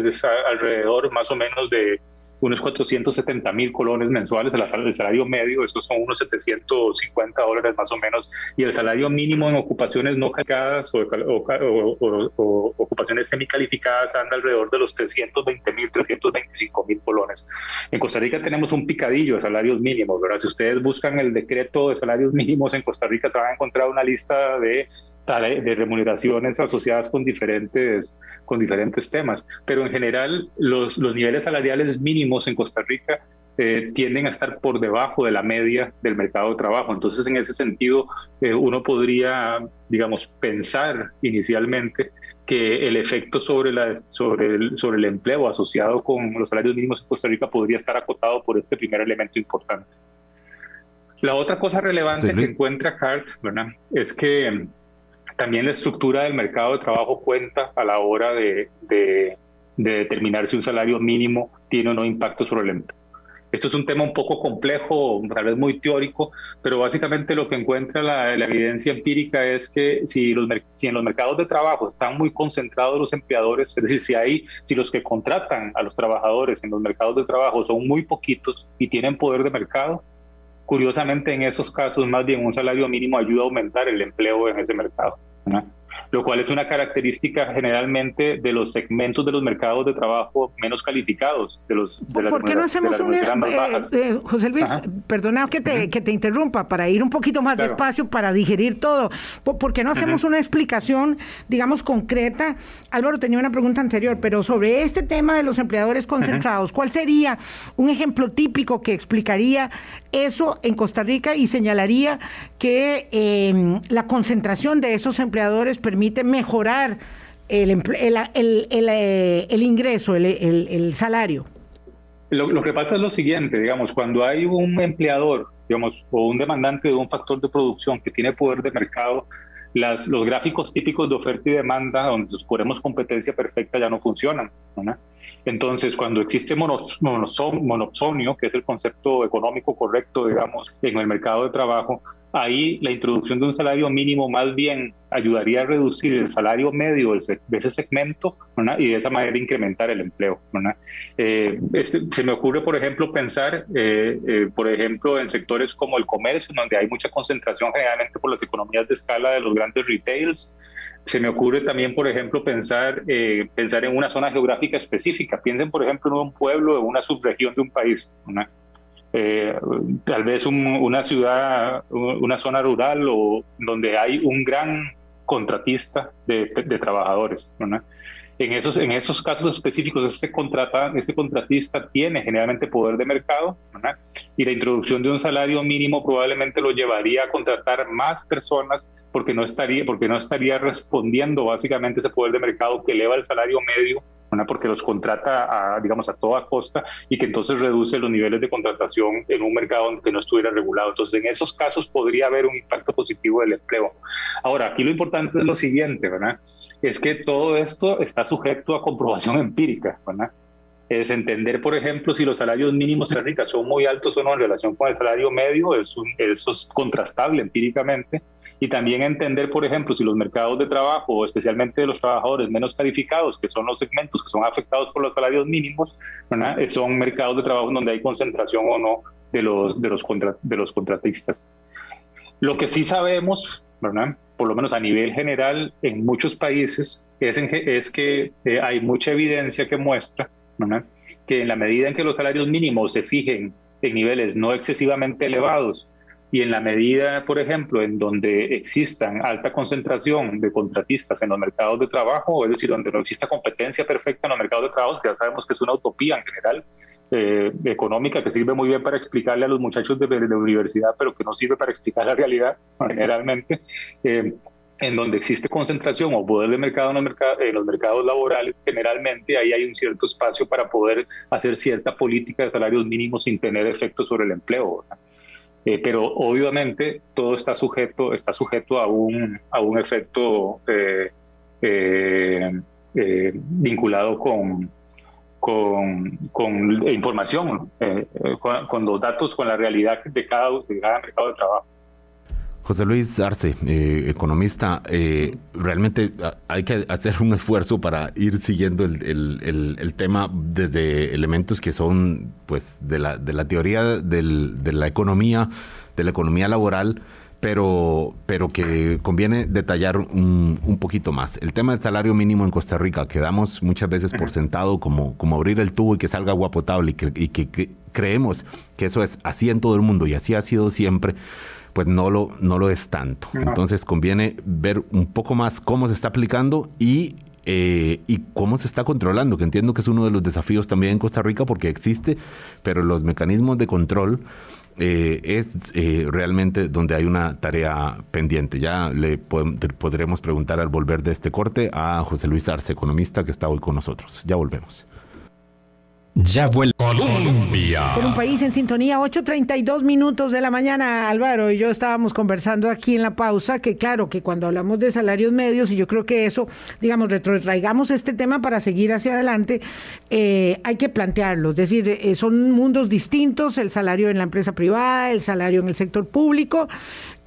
alrededor 0.48 1.10
más 1.12 1.30
o 1.32 1.36
menos 1.36 1.68
de 1.68 2.00
unos 2.40 2.60
470 2.60 3.52
mil 3.52 3.72
colones 3.72 4.08
mensuales 4.08 4.54
el 4.54 4.94
salario 4.94 5.24
medio, 5.24 5.64
esos 5.64 5.84
son 5.86 6.02
unos 6.02 6.18
750 6.18 7.42
dólares 7.42 7.74
más 7.76 7.90
o 7.90 7.96
menos, 7.96 8.30
y 8.56 8.64
el 8.64 8.72
salario 8.72 9.08
mínimo 9.08 9.48
en 9.48 9.56
ocupaciones 9.56 10.16
no 10.16 10.30
calificadas 10.30 10.94
o, 10.94 11.00
o, 11.00 12.74
ocupaciones 12.76 13.28
semicalificadas 13.28 14.14
anda 14.14 14.36
alrededor 14.36 14.70
de 14.70 14.78
los 14.78 14.94
320 14.94 15.72
mil, 15.72 15.90
325 15.90 16.86
mil 16.86 17.00
colones. 17.00 17.46
En 17.90 17.98
Costa 17.98 18.20
Rica 18.20 18.42
tenemos 18.42 18.72
un 18.72 18.86
picadillo 18.86 19.36
de 19.36 19.40
salarios 19.40 19.80
mínimos, 19.80 20.20
¿verdad? 20.20 20.38
Si 20.38 20.46
ustedes 20.46 20.82
buscan 20.82 21.18
el 21.18 21.32
decreto 21.32 21.88
de 21.88 21.96
salarios 21.96 22.32
mínimos 22.32 22.74
en 22.74 22.82
Costa 22.82 23.06
Rica, 23.06 23.30
se 23.30 23.38
van 23.38 23.50
a 23.50 23.54
encontrar 23.54 23.88
una 23.88 24.04
lista 24.04 24.58
de 24.58 24.88
de 25.26 25.74
remuneraciones 25.74 26.60
asociadas 26.60 27.08
con 27.08 27.24
diferentes, 27.24 28.16
con 28.44 28.60
diferentes 28.60 29.10
temas. 29.10 29.44
Pero 29.64 29.82
en 29.82 29.90
general, 29.90 30.48
los, 30.56 30.98
los 30.98 31.14
niveles 31.14 31.44
salariales 31.44 32.00
mínimos 32.00 32.46
en 32.46 32.54
Costa 32.54 32.82
Rica 32.86 33.20
eh, 33.58 33.90
tienden 33.94 34.26
a 34.26 34.30
estar 34.30 34.60
por 34.60 34.80
debajo 34.80 35.24
de 35.24 35.30
la 35.32 35.42
media 35.42 35.92
del 36.02 36.14
mercado 36.14 36.50
de 36.50 36.56
trabajo. 36.56 36.92
Entonces, 36.92 37.26
en 37.26 37.36
ese 37.38 37.52
sentido, 37.52 38.06
eh, 38.40 38.54
uno 38.54 38.82
podría, 38.82 39.58
digamos, 39.88 40.26
pensar 40.40 41.10
inicialmente 41.22 42.10
que 42.44 42.86
el 42.86 42.96
efecto 42.96 43.40
sobre, 43.40 43.72
la, 43.72 43.96
sobre, 44.08 44.54
el, 44.54 44.78
sobre 44.78 44.98
el 44.98 45.06
empleo 45.06 45.48
asociado 45.48 46.04
con 46.04 46.34
los 46.34 46.50
salarios 46.50 46.76
mínimos 46.76 47.00
en 47.00 47.08
Costa 47.08 47.28
Rica 47.28 47.50
podría 47.50 47.78
estar 47.78 47.96
acotado 47.96 48.42
por 48.44 48.58
este 48.58 48.76
primer 48.76 49.00
elemento 49.00 49.38
importante. 49.38 49.88
La 51.22 51.34
otra 51.34 51.58
cosa 51.58 51.80
relevante 51.80 52.34
que 52.34 52.44
encuentra 52.44 52.96
CART 52.96 53.42
¿verdad? 53.42 53.68
es 53.92 54.14
que 54.14 54.66
también 55.36 55.66
la 55.66 55.72
estructura 55.72 56.24
del 56.24 56.34
mercado 56.34 56.72
de 56.72 56.78
trabajo 56.78 57.20
cuenta 57.20 57.72
a 57.76 57.84
la 57.84 57.98
hora 57.98 58.32
de, 58.32 58.68
determinar 59.76 60.48
si 60.48 60.56
un 60.56 60.62
salario 60.62 60.98
mínimo 60.98 61.50
tiene 61.68 61.90
o 61.90 61.94
no 61.94 62.04
impacto 62.04 62.46
sobre 62.46 62.62
el 62.62 62.70
empleo. 62.70 62.98
Esto 63.52 63.68
es 63.68 63.74
un 63.74 63.86
tema 63.86 64.02
un 64.02 64.12
poco 64.12 64.40
complejo, 64.40 65.22
tal 65.32 65.44
vez 65.44 65.56
muy 65.56 65.78
teórico, 65.78 66.32
pero 66.62 66.80
básicamente 66.80 67.34
lo 67.34 67.48
que 67.48 67.54
encuentra 67.54 68.02
la, 68.02 68.34
evidencia 68.34 68.92
empírica 68.92 69.46
es 69.46 69.68
que 69.68 70.02
si, 70.06 70.32
en 70.32 70.94
los 70.94 71.02
mercados 71.02 71.38
de 71.38 71.46
trabajo 71.46 71.86
están 71.86 72.18
muy 72.18 72.32
concentrados 72.32 72.98
los 72.98 73.12
empleadores, 73.12 73.74
es 73.76 73.82
decir, 73.82 74.00
si 74.64 74.74
los 74.74 74.90
que 74.90 75.02
contratan 75.02 75.72
a 75.74 75.82
los 75.82 75.94
trabajadores 75.94 76.64
en 76.64 76.70
los 76.70 76.80
mercados 76.80 77.16
de 77.16 77.24
trabajo 77.24 77.62
son 77.62 77.86
muy 77.86 78.02
poquitos 78.02 78.66
y 78.78 78.88
tienen 78.88 79.16
poder 79.16 79.44
de 79.44 79.50
mercado, 79.50 80.02
Curiosamente, 80.66 81.32
en 81.32 81.42
esos 81.42 81.70
casos, 81.70 82.06
más 82.06 82.26
bien 82.26 82.44
un 82.44 82.52
salario 82.52 82.88
mínimo 82.88 83.18
ayuda 83.18 83.42
a 83.42 83.44
aumentar 83.44 83.88
el 83.88 84.02
empleo 84.02 84.48
en 84.48 84.58
ese 84.58 84.74
mercado 84.74 85.18
lo 86.10 86.22
cual 86.22 86.40
es 86.40 86.50
una 86.50 86.68
característica 86.68 87.52
generalmente 87.52 88.38
de 88.38 88.52
los 88.52 88.72
segmentos 88.72 89.26
de 89.26 89.32
los 89.32 89.42
mercados 89.42 89.86
de 89.86 89.94
trabajo 89.94 90.52
menos 90.60 90.82
calificados. 90.82 91.60
De 91.68 91.74
los, 91.74 92.00
¿Por 92.12 92.44
qué 92.44 92.54
no 92.54 92.62
hacemos 92.62 92.98
un... 93.00 93.14
Eh, 93.14 93.20
eh, 93.92 94.18
José 94.22 94.48
Luis, 94.48 94.68
perdona 95.06 95.48
que 95.48 95.60
te, 95.60 95.90
que 95.90 96.00
te 96.00 96.10
interrumpa, 96.10 96.68
para 96.68 96.88
ir 96.88 97.02
un 97.02 97.10
poquito 97.10 97.42
más 97.42 97.56
despacio, 97.56 98.08
para 98.08 98.32
digerir 98.32 98.80
todo. 98.80 99.10
¿Por, 99.44 99.72
qué 99.72 99.84
no 99.84 99.92
hacemos 99.92 100.24
una 100.24 100.38
explicación, 100.38 101.18
digamos, 101.48 101.82
concreta? 101.82 102.56
Álvaro 102.90 103.18
tenía 103.18 103.38
una 103.38 103.50
pregunta 103.50 103.80
anterior, 103.80 104.18
pero 104.20 104.42
sobre 104.42 104.82
este 104.82 105.02
tema 105.02 105.34
de 105.36 105.42
los 105.42 105.58
empleadores 105.58 106.06
concentrados, 106.06 106.72
¿cuál 106.72 106.90
sería 106.90 107.38
un 107.76 107.90
ejemplo 107.90 108.30
típico 108.30 108.80
que 108.82 108.92
explicaría 108.92 109.70
eso 110.12 110.58
en 110.62 110.74
Costa 110.74 111.02
Rica 111.02 111.36
y 111.36 111.46
señalaría 111.46 112.18
que 112.58 113.08
em, 113.10 113.80
la 113.88 114.06
concentración 114.06 114.80
de 114.80 114.94
esos 114.94 115.18
empleadores 115.18 115.78
permite 115.78 115.95
mejorar 115.96 116.98
el, 117.48 117.70
el, 117.70 118.88
eh, 118.88 119.46
el, 119.48 119.62
ingreso, 119.62 120.16
el, 120.16 120.94
salario? 120.94 121.44
Lo, 122.30 122.62
que 122.62 122.72
pasa 122.72 122.96
es 122.96 123.00
lo 123.00 123.10
siguiente, 123.10 123.58
digamos, 123.58 123.92
cuando 123.92 124.24
hay 124.24 124.44
un 124.44 124.80
empleador, 124.80 125.48
digamos, 125.68 126.04
o 126.10 126.26
un 126.28 126.38
demandante 126.38 126.88
de 126.88 126.94
un 126.94 127.08
factor 127.08 127.40
de 127.40 127.48
producción 127.48 128.00
que 128.00 128.10
tiene 128.10 128.32
poder 128.32 128.62
de 128.62 128.72
mercado, 128.72 129.26
las, 129.74 130.08
los 130.08 130.24
gráficos 130.24 130.72
típicos 130.72 131.08
de 131.08 131.14
oferta 131.16 131.50
y 131.50 131.52
demanda, 131.52 132.06
donde 132.06 132.26
suponemos 132.28 132.80
competencia 132.80 133.34
perfecta, 133.34 133.78
ya 133.78 133.90
no 133.90 134.00
funcionan. 134.00 134.50
Entonces, 135.44 135.96
cuando 135.96 136.20
existe 136.20 136.56
monopsonio, 136.56 138.36
que 138.36 138.46
es 138.48 138.54
el 138.54 138.64
concepto 138.64 139.24
económico 139.24 139.76
correcto, 139.76 140.26
digamos, 140.26 140.66
en 140.82 140.98
el 140.98 141.06
mercado 141.06 141.44
de 141.44 141.50
trabajo, 141.50 142.02
ahí 142.36 142.78
la 142.82 142.90
introducción 142.90 143.40
de 143.40 143.46
un 143.46 143.52
salario 143.52 143.88
mínimo 143.88 144.28
más 144.28 144.54
bien 144.54 144.94
ayudaría 145.10 145.62
a 145.62 145.64
reducir 145.64 146.12
el 146.12 146.30
salario 146.30 146.70
medio 146.70 147.14
de 147.14 147.58
ese 147.58 147.70
segmento 147.70 148.36
y 148.78 148.88
de 148.88 148.96
esa 148.96 149.08
manera 149.08 149.36
incrementar 149.38 149.88
el 149.90 150.00
empleo. 150.00 150.38
Eh, 151.16 151.58
este, 151.72 152.02
se 152.10 152.22
me 152.22 152.32
ocurre, 152.32 152.60
por 152.60 152.76
ejemplo, 152.76 153.10
pensar, 153.12 153.64
eh, 153.74 154.18
eh, 154.28 154.48
por 154.54 154.68
ejemplo, 154.68 155.18
en 155.18 155.28
sectores 155.28 155.74
como 155.74 155.96
el 155.96 156.04
comercio, 156.04 156.54
donde 156.54 156.76
hay 156.76 156.86
mucha 156.88 157.08
concentración 157.08 157.72
generalmente 157.72 158.18
por 158.18 158.30
las 158.30 158.42
economías 158.42 158.86
de 158.86 158.94
escala 158.94 159.30
de 159.30 159.40
los 159.40 159.54
grandes 159.54 159.86
retails. 159.86 160.54
Se 161.06 161.20
me 161.20 161.28
ocurre 161.28 161.60
también, 161.60 161.94
por 161.94 162.06
ejemplo, 162.08 162.42
pensar, 162.42 163.04
pensar 163.54 163.84
en 163.84 163.96
una 163.96 164.10
zona 164.10 164.32
geográfica 164.32 164.76
específica. 164.76 165.40
Piensen, 165.40 165.70
por 165.70 165.84
ejemplo, 165.84 166.10
en 166.10 166.26
un 166.28 166.32
pueblo, 166.32 166.78
en 166.80 166.84
una 166.84 167.00
subregión 167.00 167.54
de 167.54 167.62
un 167.62 167.70
país. 167.70 168.10
Eh, 169.12 169.58
tal 170.04 170.24
vez 170.24 170.44
una 170.46 171.02
ciudad, 171.02 171.84
una 171.90 172.36
zona 172.36 172.60
rural 172.62 173.06
o 173.08 173.44
donde 173.58 173.96
hay 173.96 174.20
un 174.22 174.44
gran 174.44 174.90
contratista 175.24 176.10
de, 176.26 176.46
trabajadores. 176.80 177.50
En 178.38 178.52
esos, 178.52 178.76
en 178.76 178.92
esos 178.92 179.22
casos 179.22 179.54
específicos, 179.54 180.14
ese, 180.14 180.30
contratista 181.14 181.88
tiene 181.88 182.22
generalmente 182.22 182.66
poder 182.66 182.96
de 182.98 183.06
mercado 183.06 183.56
y 184.36 184.44
la 184.44 184.52
introducción 184.52 185.02
de 185.02 185.10
un 185.10 185.18
salario 185.18 185.62
mínimo 185.62 186.04
probablemente 186.04 186.60
lo 186.60 186.70
llevaría 186.70 187.24
a 187.24 187.30
contratar 187.30 187.88
más 187.90 188.26
personas 188.26 188.92
porque 189.10 189.32
no 189.32 189.44
estaría, 189.44 189.86
porque 189.86 190.08
no 190.08 190.18
estaría 190.18 190.58
respondiendo 190.58 191.46
básicamente 191.46 192.00
ese 192.00 192.10
poder 192.10 192.32
de 192.32 192.40
mercado 192.40 192.84
que 192.84 192.92
eleva 192.92 193.14
el 193.14 193.24
salario 193.24 193.58
medio 193.62 194.02
porque 194.44 194.68
los 194.68 194.82
contrata 194.82 195.76
a, 195.76 195.80
digamos, 195.80 196.08
a 196.08 196.14
toda 196.14 196.46
costa 196.46 196.84
y 197.08 197.16
que 197.16 197.26
entonces 197.26 197.58
reduce 197.58 197.98
los 197.98 198.10
niveles 198.10 198.40
de 198.40 198.50
contratación 198.50 199.24
en 199.28 199.42
un 199.42 199.54
mercado 199.54 199.84
donde 199.84 200.12
no 200.12 200.20
estuviera 200.20 200.50
regulado. 200.50 200.90
Entonces, 200.90 201.22
en 201.22 201.30
esos 201.30 201.52
casos 201.52 201.86
podría 201.86 202.26
haber 202.26 202.46
un 202.46 202.56
impacto 202.56 202.92
positivo 202.92 203.40
del 203.40 203.54
empleo. 203.54 203.92
Ahora, 204.42 204.66
aquí 204.66 204.82
lo 204.82 204.90
importante 204.90 205.38
es 205.38 205.44
lo 205.44 205.56
siguiente, 205.56 206.08
¿verdad? 206.08 206.40
Es 206.82 207.00
que 207.00 207.14
todo 207.14 207.56
esto 207.56 208.00
está 208.00 208.24
sujeto 208.24 208.74
a 208.74 208.82
comprobación 208.82 209.38
empírica, 209.38 209.98
¿verdad? 210.06 210.30
Es 210.88 211.10
entender, 211.10 211.60
por 211.60 211.74
ejemplo, 211.74 212.14
si 212.14 212.24
los 212.24 212.36
salarios 212.36 212.72
mínimos 212.72 213.10
en 213.10 213.24
Rica 213.24 213.44
son 213.44 213.66
muy 213.66 213.86
altos 213.86 214.16
o 214.16 214.22
no 214.22 214.34
en 214.34 214.40
relación 214.40 214.76
con 214.76 214.88
el 214.88 214.94
salario 214.94 215.30
medio, 215.30 215.74
es 215.74 215.96
eso 216.18 216.50
es 216.52 216.68
contrastable 216.72 217.42
empíricamente 217.42 218.22
y 218.58 218.68
también 218.68 219.02
entender, 219.02 219.50
por 219.50 219.64
ejemplo, 219.64 219.94
si 219.94 220.02
los 220.02 220.16
mercados 220.16 220.58
de 220.58 220.66
trabajo, 220.66 221.24
especialmente 221.24 221.82
de 221.82 221.86
los 221.86 222.00
trabajadores 222.00 222.48
menos 222.48 222.74
calificados, 222.74 223.38
que 223.38 223.48
son 223.48 223.66
los 223.66 223.78
segmentos 223.78 224.22
que 224.22 224.30
son 224.30 224.44
afectados 224.44 224.90
por 224.92 225.02
los 225.02 225.14
salarios 225.14 225.46
mínimos, 225.46 225.96
eh, 226.58 226.68
son 226.68 226.98
mercados 226.98 227.36
de 227.36 227.42
trabajo 227.42 227.70
donde 227.70 227.92
hay 227.92 228.00
concentración 228.00 228.64
o 228.68 228.78
no 228.78 229.02
de 229.32 229.42
los, 229.42 229.80
de 229.80 229.88
los, 229.90 230.02
de 230.42 230.56
los 230.56 230.72
contratistas. 230.72 231.46
Lo 232.40 232.56
que 232.56 232.68
sí 232.68 232.84
sabemos, 232.84 233.64
¿verdad? 233.80 234.16
por 234.36 234.48
lo 234.48 234.54
menos 234.54 234.72
a 234.72 234.80
nivel 234.80 235.12
general, 235.12 235.72
en 235.82 236.04
muchos 236.04 236.36
países, 236.36 237.04
es, 237.20 237.38
es 237.38 237.90
que 237.90 238.32
eh, 238.44 238.60
hay 238.60 238.80
mucha 238.80 239.12
evidencia 239.12 239.68
que 239.68 239.76
muestra 239.76 240.28
que 241.26 241.42
en 241.42 241.48
la 241.48 241.56
medida 241.56 241.88
en 241.88 241.94
que 241.94 242.04
los 242.04 242.16
salarios 242.16 242.48
mínimos 242.48 242.92
se 242.92 243.02
fijen 243.02 243.52
en 243.82 243.94
niveles 243.94 244.36
no 244.36 244.52
excesivamente 244.54 245.26
elevados 245.26 245.86
y 246.36 246.42
en 246.42 246.50
la 246.50 246.60
medida, 246.60 247.24
por 247.24 247.38
ejemplo, 247.38 247.80
en 247.80 247.98
donde 247.98 248.56
existan 248.56 249.24
alta 249.24 249.54
concentración 249.54 250.38
de 250.38 250.52
contratistas 250.52 251.22
en 251.22 251.30
los 251.30 251.38
mercados 251.38 251.80
de 251.80 251.86
trabajo, 251.86 252.44
es 252.44 252.50
decir, 252.50 252.68
donde 252.68 252.92
no 252.92 253.00
exista 253.00 253.26
competencia 253.26 253.86
perfecta 253.86 254.26
en 254.26 254.32
los 254.32 254.38
mercados 254.38 254.66
de 254.66 254.74
trabajo, 254.74 255.00
que 255.00 255.08
ya 255.08 255.14
sabemos 255.14 255.46
que 255.46 255.54
es 255.54 255.62
una 255.62 255.72
utopía 255.72 256.18
en 256.18 256.24
general, 256.24 256.64
eh, 257.10 257.52
económica 257.64 258.22
que 258.22 258.30
sirve 258.30 258.52
muy 258.52 258.68
bien 258.68 258.82
para 258.82 258.98
explicarle 258.98 259.46
a 259.46 259.48
los 259.48 259.58
muchachos 259.58 259.98
de, 259.98 260.06
de, 260.06 260.36
universidad, 260.36 260.90
pero 260.98 261.14
que 261.14 261.24
no 261.24 261.32
sirve 261.32 261.56
para 261.56 261.72
explicar 261.72 262.04
la 262.04 262.14
realidad 262.14 262.58
generalmente. 262.86 263.62
Eh, 264.04 264.34
en 264.78 264.94
donde 264.94 265.16
existe 265.16 265.48
concentración 265.48 266.12
o 266.12 266.26
poder 266.26 266.50
de 266.50 266.58
mercado 266.58 266.90
en 266.90 266.96
los, 266.96 267.04
mercados, 267.04 267.38
en 267.40 267.54
los 267.54 267.64
mercados 267.64 268.04
laborales, 268.04 268.54
generalmente 268.66 269.38
ahí 269.38 269.54
hay 269.54 269.64
un 269.64 269.74
cierto 269.74 270.04
espacio 270.04 270.46
para 270.46 270.68
poder 270.68 271.08
hacer 271.30 271.56
cierta 271.56 271.96
política 271.96 272.44
de 272.44 272.50
salarios 272.50 272.84
mínimos 272.84 273.22
sin 273.22 273.38
tener 273.38 273.66
efecto 273.66 274.04
sobre 274.04 274.26
el 274.26 274.32
empleo. 274.32 274.84
Eh, 275.68 275.80
pero 275.82 276.04
obviamente 276.14 277.02
todo 277.12 277.34
está 277.34 277.56
sujeto, 277.56 278.14
está 278.14 278.32
sujeto 278.32 278.78
a 278.78 278.86
un, 278.86 279.40
a 279.50 279.58
un 279.58 279.80
efecto 279.80 280.60
eh, 280.68 281.10
eh, 281.60 283.32
vinculado 283.34 284.16
con, 284.16 284.70
con, 285.40 286.16
con 286.30 286.88
información, 286.88 287.68
con, 288.38 288.66
con, 288.68 288.86
los 288.86 289.00
datos, 289.00 289.34
con 289.34 289.48
la 289.48 289.56
realidad 289.56 290.04
de 290.04 290.26
cada, 290.28 290.50
de 290.68 290.80
cada 290.80 291.00
mercado 291.00 291.28
de 291.28 291.34
trabajo. 291.34 291.66
José 292.66 292.84
Luis 292.84 293.20
Arce, 293.20 293.54
eh, 293.64 294.06
economista, 294.08 294.82
eh, 294.88 295.36
realmente 295.54 296.12
hay 296.48 296.64
que 296.64 296.84
hacer 296.88 297.22
un 297.22 297.32
esfuerzo 297.32 297.80
para 297.80 298.10
ir 298.16 298.40
siguiendo 298.40 298.84
el, 298.84 299.94
tema 299.96 300.28
desde 300.34 301.14
elementos 301.14 301.60
que 301.60 301.72
son 301.72 302.32
pues 302.46 302.80
de 302.82 302.98
la, 302.98 303.18
de 303.18 303.34
la 303.34 303.46
teoría 303.46 303.84
de 303.84 304.72
la 304.72 304.88
economía, 304.88 305.48
de 305.94 306.02
la 306.02 306.10
economía 306.10 306.48
laboral, 306.48 307.02
pero, 307.38 308.16
pero 308.26 308.48
que 308.48 308.98
conviene 309.00 309.46
detallar 309.46 309.98
un, 309.98 310.78
poquito 310.80 311.12
más. 311.12 311.38
El 311.40 311.52
tema 311.52 311.70
del 311.70 311.80
salario 311.80 312.14
mínimo 312.14 312.44
en 312.44 312.50
Costa 312.50 312.78
Rica, 312.78 313.06
que 313.06 313.20
damos 313.20 313.62
muchas 313.62 313.88
veces 313.88 314.12
por 314.12 314.32
sentado 314.32 314.80
como, 314.80 315.16
como 315.16 315.36
abrir 315.36 315.60
el 315.60 315.72
tubo 315.72 315.94
y 315.94 315.98
que 315.98 316.08
salga 316.08 316.32
agua 316.32 316.50
potable 316.50 316.90
y 316.90 316.94
que, 316.94 317.12
y 317.14 317.28
que 317.28 317.70
creemos 317.92 318.44
que 318.76 318.86
eso 318.86 319.04
es 319.04 319.20
así 319.22 319.50
en 319.50 319.60
todo 319.60 319.76
el 319.76 319.82
mundo 319.82 320.08
y 320.08 320.14
así 320.14 320.34
ha 320.34 320.42
sido 320.42 320.70
siempre 320.70 321.14
pues 321.76 321.86
no 321.86 322.08
lo, 322.08 322.30
no 322.40 322.58
lo 322.58 322.70
es 322.70 322.88
tanto. 322.88 323.28
Entonces 323.34 323.84
conviene 323.84 324.34
ver 324.46 324.82
un 324.92 325.04
poco 325.04 325.34
más 325.34 325.60
cómo 325.60 325.88
se 325.88 325.92
está 325.92 326.08
aplicando 326.08 326.70
y, 326.78 327.16
eh, 327.44 328.00
y 328.06 328.20
cómo 328.32 328.56
se 328.56 328.66
está 328.66 328.82
controlando, 328.82 329.36
que 329.36 329.44
entiendo 329.44 329.74
que 329.74 329.82
es 329.82 329.88
uno 329.88 330.06
de 330.06 330.10
los 330.10 330.22
desafíos 330.22 330.66
también 330.68 330.94
en 330.94 330.98
Costa 330.98 331.20
Rica 331.20 331.44
porque 331.44 331.68
existe, 331.68 332.16
pero 332.62 332.82
los 332.82 333.04
mecanismos 333.04 333.58
de 333.58 333.66
control 333.66 334.20
eh, 334.78 335.20
es 335.22 335.70
eh, 335.74 336.08
realmente 336.10 336.70
donde 336.70 336.94
hay 336.94 337.04
una 337.04 337.38
tarea 337.40 338.02
pendiente. 338.10 338.58
Ya 338.58 338.88
le 338.88 339.18
podremos 339.18 340.22
preguntar 340.22 340.60
al 340.60 340.68
volver 340.68 341.02
de 341.02 341.12
este 341.12 341.30
corte 341.30 341.68
a 341.74 342.02
José 342.04 342.26
Luis 342.26 342.48
Arce, 342.48 342.72
economista, 342.72 343.22
que 343.22 343.32
está 343.32 343.48
hoy 343.48 343.58
con 343.58 343.74
nosotros. 343.74 344.22
Ya 344.24 344.36
volvemos. 344.36 344.86
Ya 346.18 346.46
vuelve 346.46 346.72
Colombia. 346.78 347.92
Por 347.94 348.06
un 348.06 348.14
país 348.14 348.40
en 348.40 348.50
sintonía, 348.50 348.98
8.32 348.98 349.82
minutos 349.82 350.32
de 350.32 350.40
la 350.40 350.50
mañana, 350.50 351.10
Álvaro 351.10 351.50
y 351.50 351.58
yo 351.58 351.68
estábamos 351.68 352.14
conversando 352.14 352.70
aquí 352.70 352.96
en 352.96 353.02
la 353.02 353.14
pausa, 353.14 353.58
que 353.58 353.76
claro, 353.76 354.08
que 354.08 354.22
cuando 354.22 354.46
hablamos 354.46 354.78
de 354.78 354.90
salarios 354.90 355.30
medios, 355.32 355.70
y 355.70 355.76
yo 355.76 355.86
creo 355.86 356.06
que 356.06 356.24
eso, 356.24 356.48
digamos, 356.80 357.10
retrotraigamos 357.10 357.90
este 357.90 358.14
tema 358.14 358.40
para 358.40 358.60
seguir 358.60 358.94
hacia 358.94 359.12
adelante, 359.12 359.60
eh, 360.08 360.58
hay 360.64 360.76
que 360.76 360.88
plantearlo. 360.88 361.50
Es 361.50 361.56
decir, 361.56 361.86
eh, 361.86 362.14
son 362.14 362.50
mundos 362.50 362.88
distintos, 362.88 363.58
el 363.58 363.70
salario 363.70 364.08
en 364.08 364.16
la 364.16 364.24
empresa 364.24 364.52
privada, 364.52 365.10
el 365.10 365.20
salario 365.20 365.60
en 365.60 365.68
el 365.68 365.74
sector 365.74 366.08
público, 366.08 366.66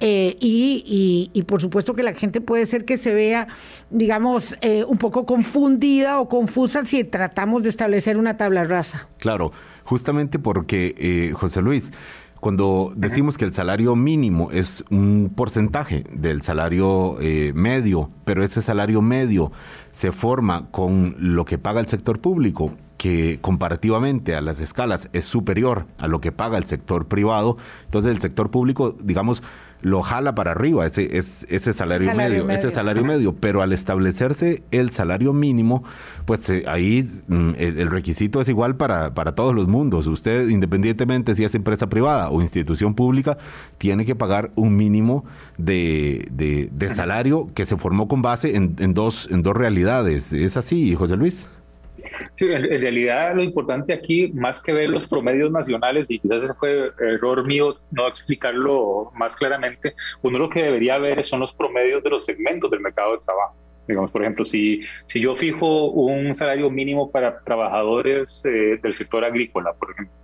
eh, 0.00 0.36
y, 0.40 1.30
y, 1.34 1.42
por 1.42 1.60
supuesto 1.60 1.94
que 1.94 2.02
la 2.02 2.14
gente 2.14 2.40
puede 2.40 2.64
ser 2.64 2.86
que 2.86 2.96
se 2.96 3.12
vea, 3.12 3.48
digamos, 3.90 4.56
eh, 4.62 4.82
un 4.84 4.96
poco 4.96 5.26
confundida 5.26 6.20
o 6.20 6.28
confusa 6.28 6.86
si 6.86 7.04
tratamos 7.04 7.62
de 7.62 7.68
establecer 7.68 8.16
una 8.16 8.38
tabla 8.38 8.64
rasa. 8.64 9.08
Claro, 9.18 9.52
justamente 9.84 10.38
porque, 10.38 10.94
eh, 10.96 11.32
José 11.34 11.60
Luis, 11.60 11.92
cuando 12.40 12.90
decimos 12.96 13.36
que 13.36 13.44
el 13.44 13.52
salario 13.52 13.94
mínimo 13.94 14.50
es 14.50 14.82
un 14.90 15.30
porcentaje 15.36 16.04
del 16.10 16.40
salario 16.40 17.18
medio, 17.52 18.10
pero 18.24 18.42
ese 18.42 18.62
salario 18.62 19.02
medio 19.02 19.52
se 19.90 20.10
forma 20.10 20.70
con 20.70 21.14
lo 21.18 21.44
que 21.44 21.58
paga 21.58 21.80
el 21.80 21.86
sector 21.86 22.18
público, 22.18 22.72
que 22.96 23.38
comparativamente 23.42 24.34
a 24.34 24.40
las 24.40 24.60
escalas 24.60 25.10
es 25.12 25.26
superior 25.26 25.86
a 25.98 26.08
lo 26.08 26.22
que 26.22 26.32
paga 26.32 26.56
el 26.56 26.64
sector 26.64 27.08
privado, 27.08 27.58
entonces 27.84 28.10
el 28.10 28.22
sector 28.22 28.50
público, 28.50 28.96
digamos, 29.02 29.42
lo 29.82 30.02
jala 30.02 30.34
para 30.34 30.52
arriba, 30.52 30.86
ese, 30.86 31.16
es, 31.16 31.46
ese 31.48 31.72
salario, 31.72 32.14
medio, 32.14 32.48
ese 32.50 32.70
salario 32.70 33.04
medio, 33.04 33.34
pero 33.34 33.62
al 33.62 33.72
establecerse 33.72 34.62
el 34.70 34.90
salario 34.90 35.32
mínimo, 35.32 35.84
pues 36.26 36.48
eh, 36.50 36.64
ahí 36.66 37.04
mm, 37.28 37.50
el, 37.56 37.90
requisito 37.90 38.40
es 38.40 38.48
igual 38.48 38.76
para, 38.76 39.14
para 39.14 39.34
todos 39.34 39.54
los 39.54 39.68
mundos. 39.68 40.06
Usted, 40.06 40.48
independientemente 40.48 41.34
si 41.34 41.44
es 41.44 41.54
empresa 41.54 41.88
privada 41.88 42.30
o 42.30 42.42
institución 42.42 42.94
pública, 42.94 43.38
tiene 43.78 44.04
que 44.04 44.14
pagar 44.14 44.50
un 44.54 44.76
mínimo 44.76 45.24
de, 45.56 46.28
de, 46.30 46.90
salario 46.94 47.48
que 47.54 47.66
se 47.66 47.76
formó 47.76 48.08
con 48.08 48.22
base 48.22 48.56
en, 48.56 48.76
en, 48.78 48.94
dos, 48.94 49.28
en 49.30 49.42
dos 49.42 49.56
realidades. 49.56 50.32
¿Es 50.32 50.56
así, 50.56 50.94
José 50.94 51.16
Luis? 51.16 51.48
Sí, 52.34 52.46
en, 52.46 52.62
realidad 52.62 53.34
lo 53.34 53.42
importante 53.42 53.92
aquí, 53.92 54.28
más 54.34 54.62
que 54.62 54.72
ver 54.72 54.90
los 54.90 55.06
promedios 55.08 55.50
nacionales, 55.50 56.10
y 56.10 56.18
quizás 56.18 56.44
ese 56.44 56.54
fue 56.54 56.90
error 56.98 57.46
mío 57.46 57.74
no 57.90 58.06
explicarlo 58.06 59.10
más 59.14 59.36
claramente, 59.36 59.94
uno 60.22 60.38
lo 60.38 60.50
que 60.50 60.62
debería 60.62 60.98
ver 60.98 61.24
son 61.24 61.40
los 61.40 61.52
promedios 61.52 62.02
de 62.02 62.10
los 62.10 62.24
segmentos 62.24 62.70
del 62.70 62.80
mercado 62.80 63.12
de 63.12 63.24
trabajo. 63.24 63.54
Digamos, 63.86 64.10
por 64.10 64.22
ejemplo, 64.22 64.44
si, 64.44 64.82
si 65.06 65.20
yo 65.20 65.34
fijo 65.34 65.90
un 65.90 66.34
salario 66.34 66.70
mínimo 66.70 67.10
para 67.10 67.40
trabajadores 67.40 68.44
eh, 68.44 68.78
del 68.80 68.94
sector 68.94 69.24
agrícola, 69.24 69.72
por 69.72 69.90
ejemplo, 69.90 70.14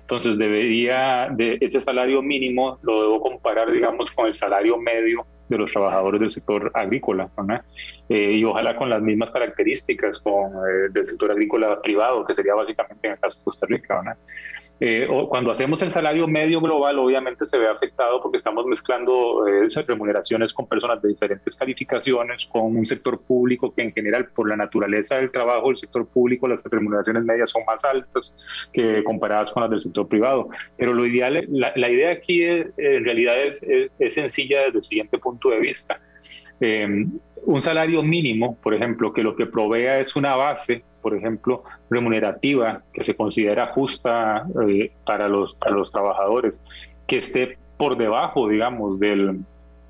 entonces 0.00 0.36
debería, 0.36 1.28
de 1.30 1.58
ese 1.60 1.80
salario 1.80 2.20
mínimo 2.22 2.78
lo 2.82 3.02
debo 3.02 3.20
comparar, 3.20 3.70
digamos, 3.70 4.10
con 4.10 4.26
el 4.26 4.34
salario 4.34 4.76
medio 4.76 5.24
de 5.48 5.58
los 5.58 5.72
trabajadores 5.72 6.20
del 6.20 6.30
sector 6.30 6.70
agrícola, 6.74 7.30
eh, 8.08 8.32
y 8.32 8.44
ojalá 8.44 8.76
con 8.76 8.88
las 8.90 9.02
mismas 9.02 9.30
características 9.30 10.18
con 10.18 10.52
eh, 10.52 10.88
del 10.90 11.06
sector 11.06 11.30
agrícola 11.30 11.80
privado, 11.82 12.24
que 12.24 12.34
sería 12.34 12.54
básicamente 12.54 13.06
en 13.08 13.12
el 13.14 13.20
caso 13.20 13.38
de 13.38 13.44
Costa 13.44 13.66
Rica. 13.66 14.02
¿no? 14.02 14.12
Eh, 14.80 15.06
cuando 15.28 15.52
hacemos 15.52 15.80
el 15.82 15.90
salario 15.90 16.26
medio 16.26 16.60
global, 16.60 16.98
obviamente 16.98 17.44
se 17.44 17.58
ve 17.58 17.68
afectado 17.68 18.20
porque 18.20 18.38
estamos 18.38 18.66
mezclando 18.66 19.46
eh, 19.46 19.68
remuneraciones 19.86 20.52
con 20.52 20.66
personas 20.66 21.00
de 21.00 21.10
diferentes 21.10 21.54
calificaciones, 21.54 22.46
con 22.46 22.76
un 22.76 22.84
sector 22.84 23.20
público 23.20 23.72
que 23.72 23.82
en 23.82 23.92
general, 23.92 24.28
por 24.34 24.48
la 24.48 24.56
naturaleza 24.56 25.16
del 25.16 25.30
trabajo 25.30 25.68
del 25.68 25.76
sector 25.76 26.06
público, 26.06 26.48
las 26.48 26.64
remuneraciones 26.64 27.24
medias 27.24 27.50
son 27.50 27.62
más 27.66 27.84
altas 27.84 28.34
que 28.72 29.04
comparadas 29.04 29.52
con 29.52 29.62
las 29.62 29.70
del 29.70 29.80
sector 29.80 30.08
privado. 30.08 30.48
Pero 30.76 30.92
lo 30.92 31.06
ideal, 31.06 31.46
la, 31.48 31.88
idea 31.88 32.10
aquí 32.10 32.44
en 32.44 33.04
realidad 33.04 33.40
es, 33.40 33.62
es, 33.98 34.14
sencilla 34.14 34.64
desde 34.64 34.78
el 34.78 34.84
siguiente 34.84 35.18
punto 35.18 35.50
de 35.50 35.60
vista. 35.60 36.00
Eh, 36.60 37.06
un 37.46 37.60
salario 37.60 38.02
mínimo, 38.02 38.58
por 38.62 38.74
ejemplo, 38.74 39.12
que 39.12 39.22
lo 39.22 39.36
que 39.36 39.46
provea 39.46 40.00
es 40.00 40.16
una 40.16 40.34
base 40.34 40.84
por 41.04 41.14
ejemplo, 41.14 41.62
remunerativa 41.90 42.82
que 42.94 43.02
se 43.02 43.14
considera 43.14 43.66
justa 43.66 44.46
eh, 44.66 44.90
para, 45.04 45.28
los, 45.28 45.54
para 45.56 45.72
los 45.72 45.92
trabajadores, 45.92 46.64
que 47.06 47.18
esté 47.18 47.58
por 47.76 47.98
debajo, 47.98 48.48
digamos, 48.48 48.98
del, 48.98 49.40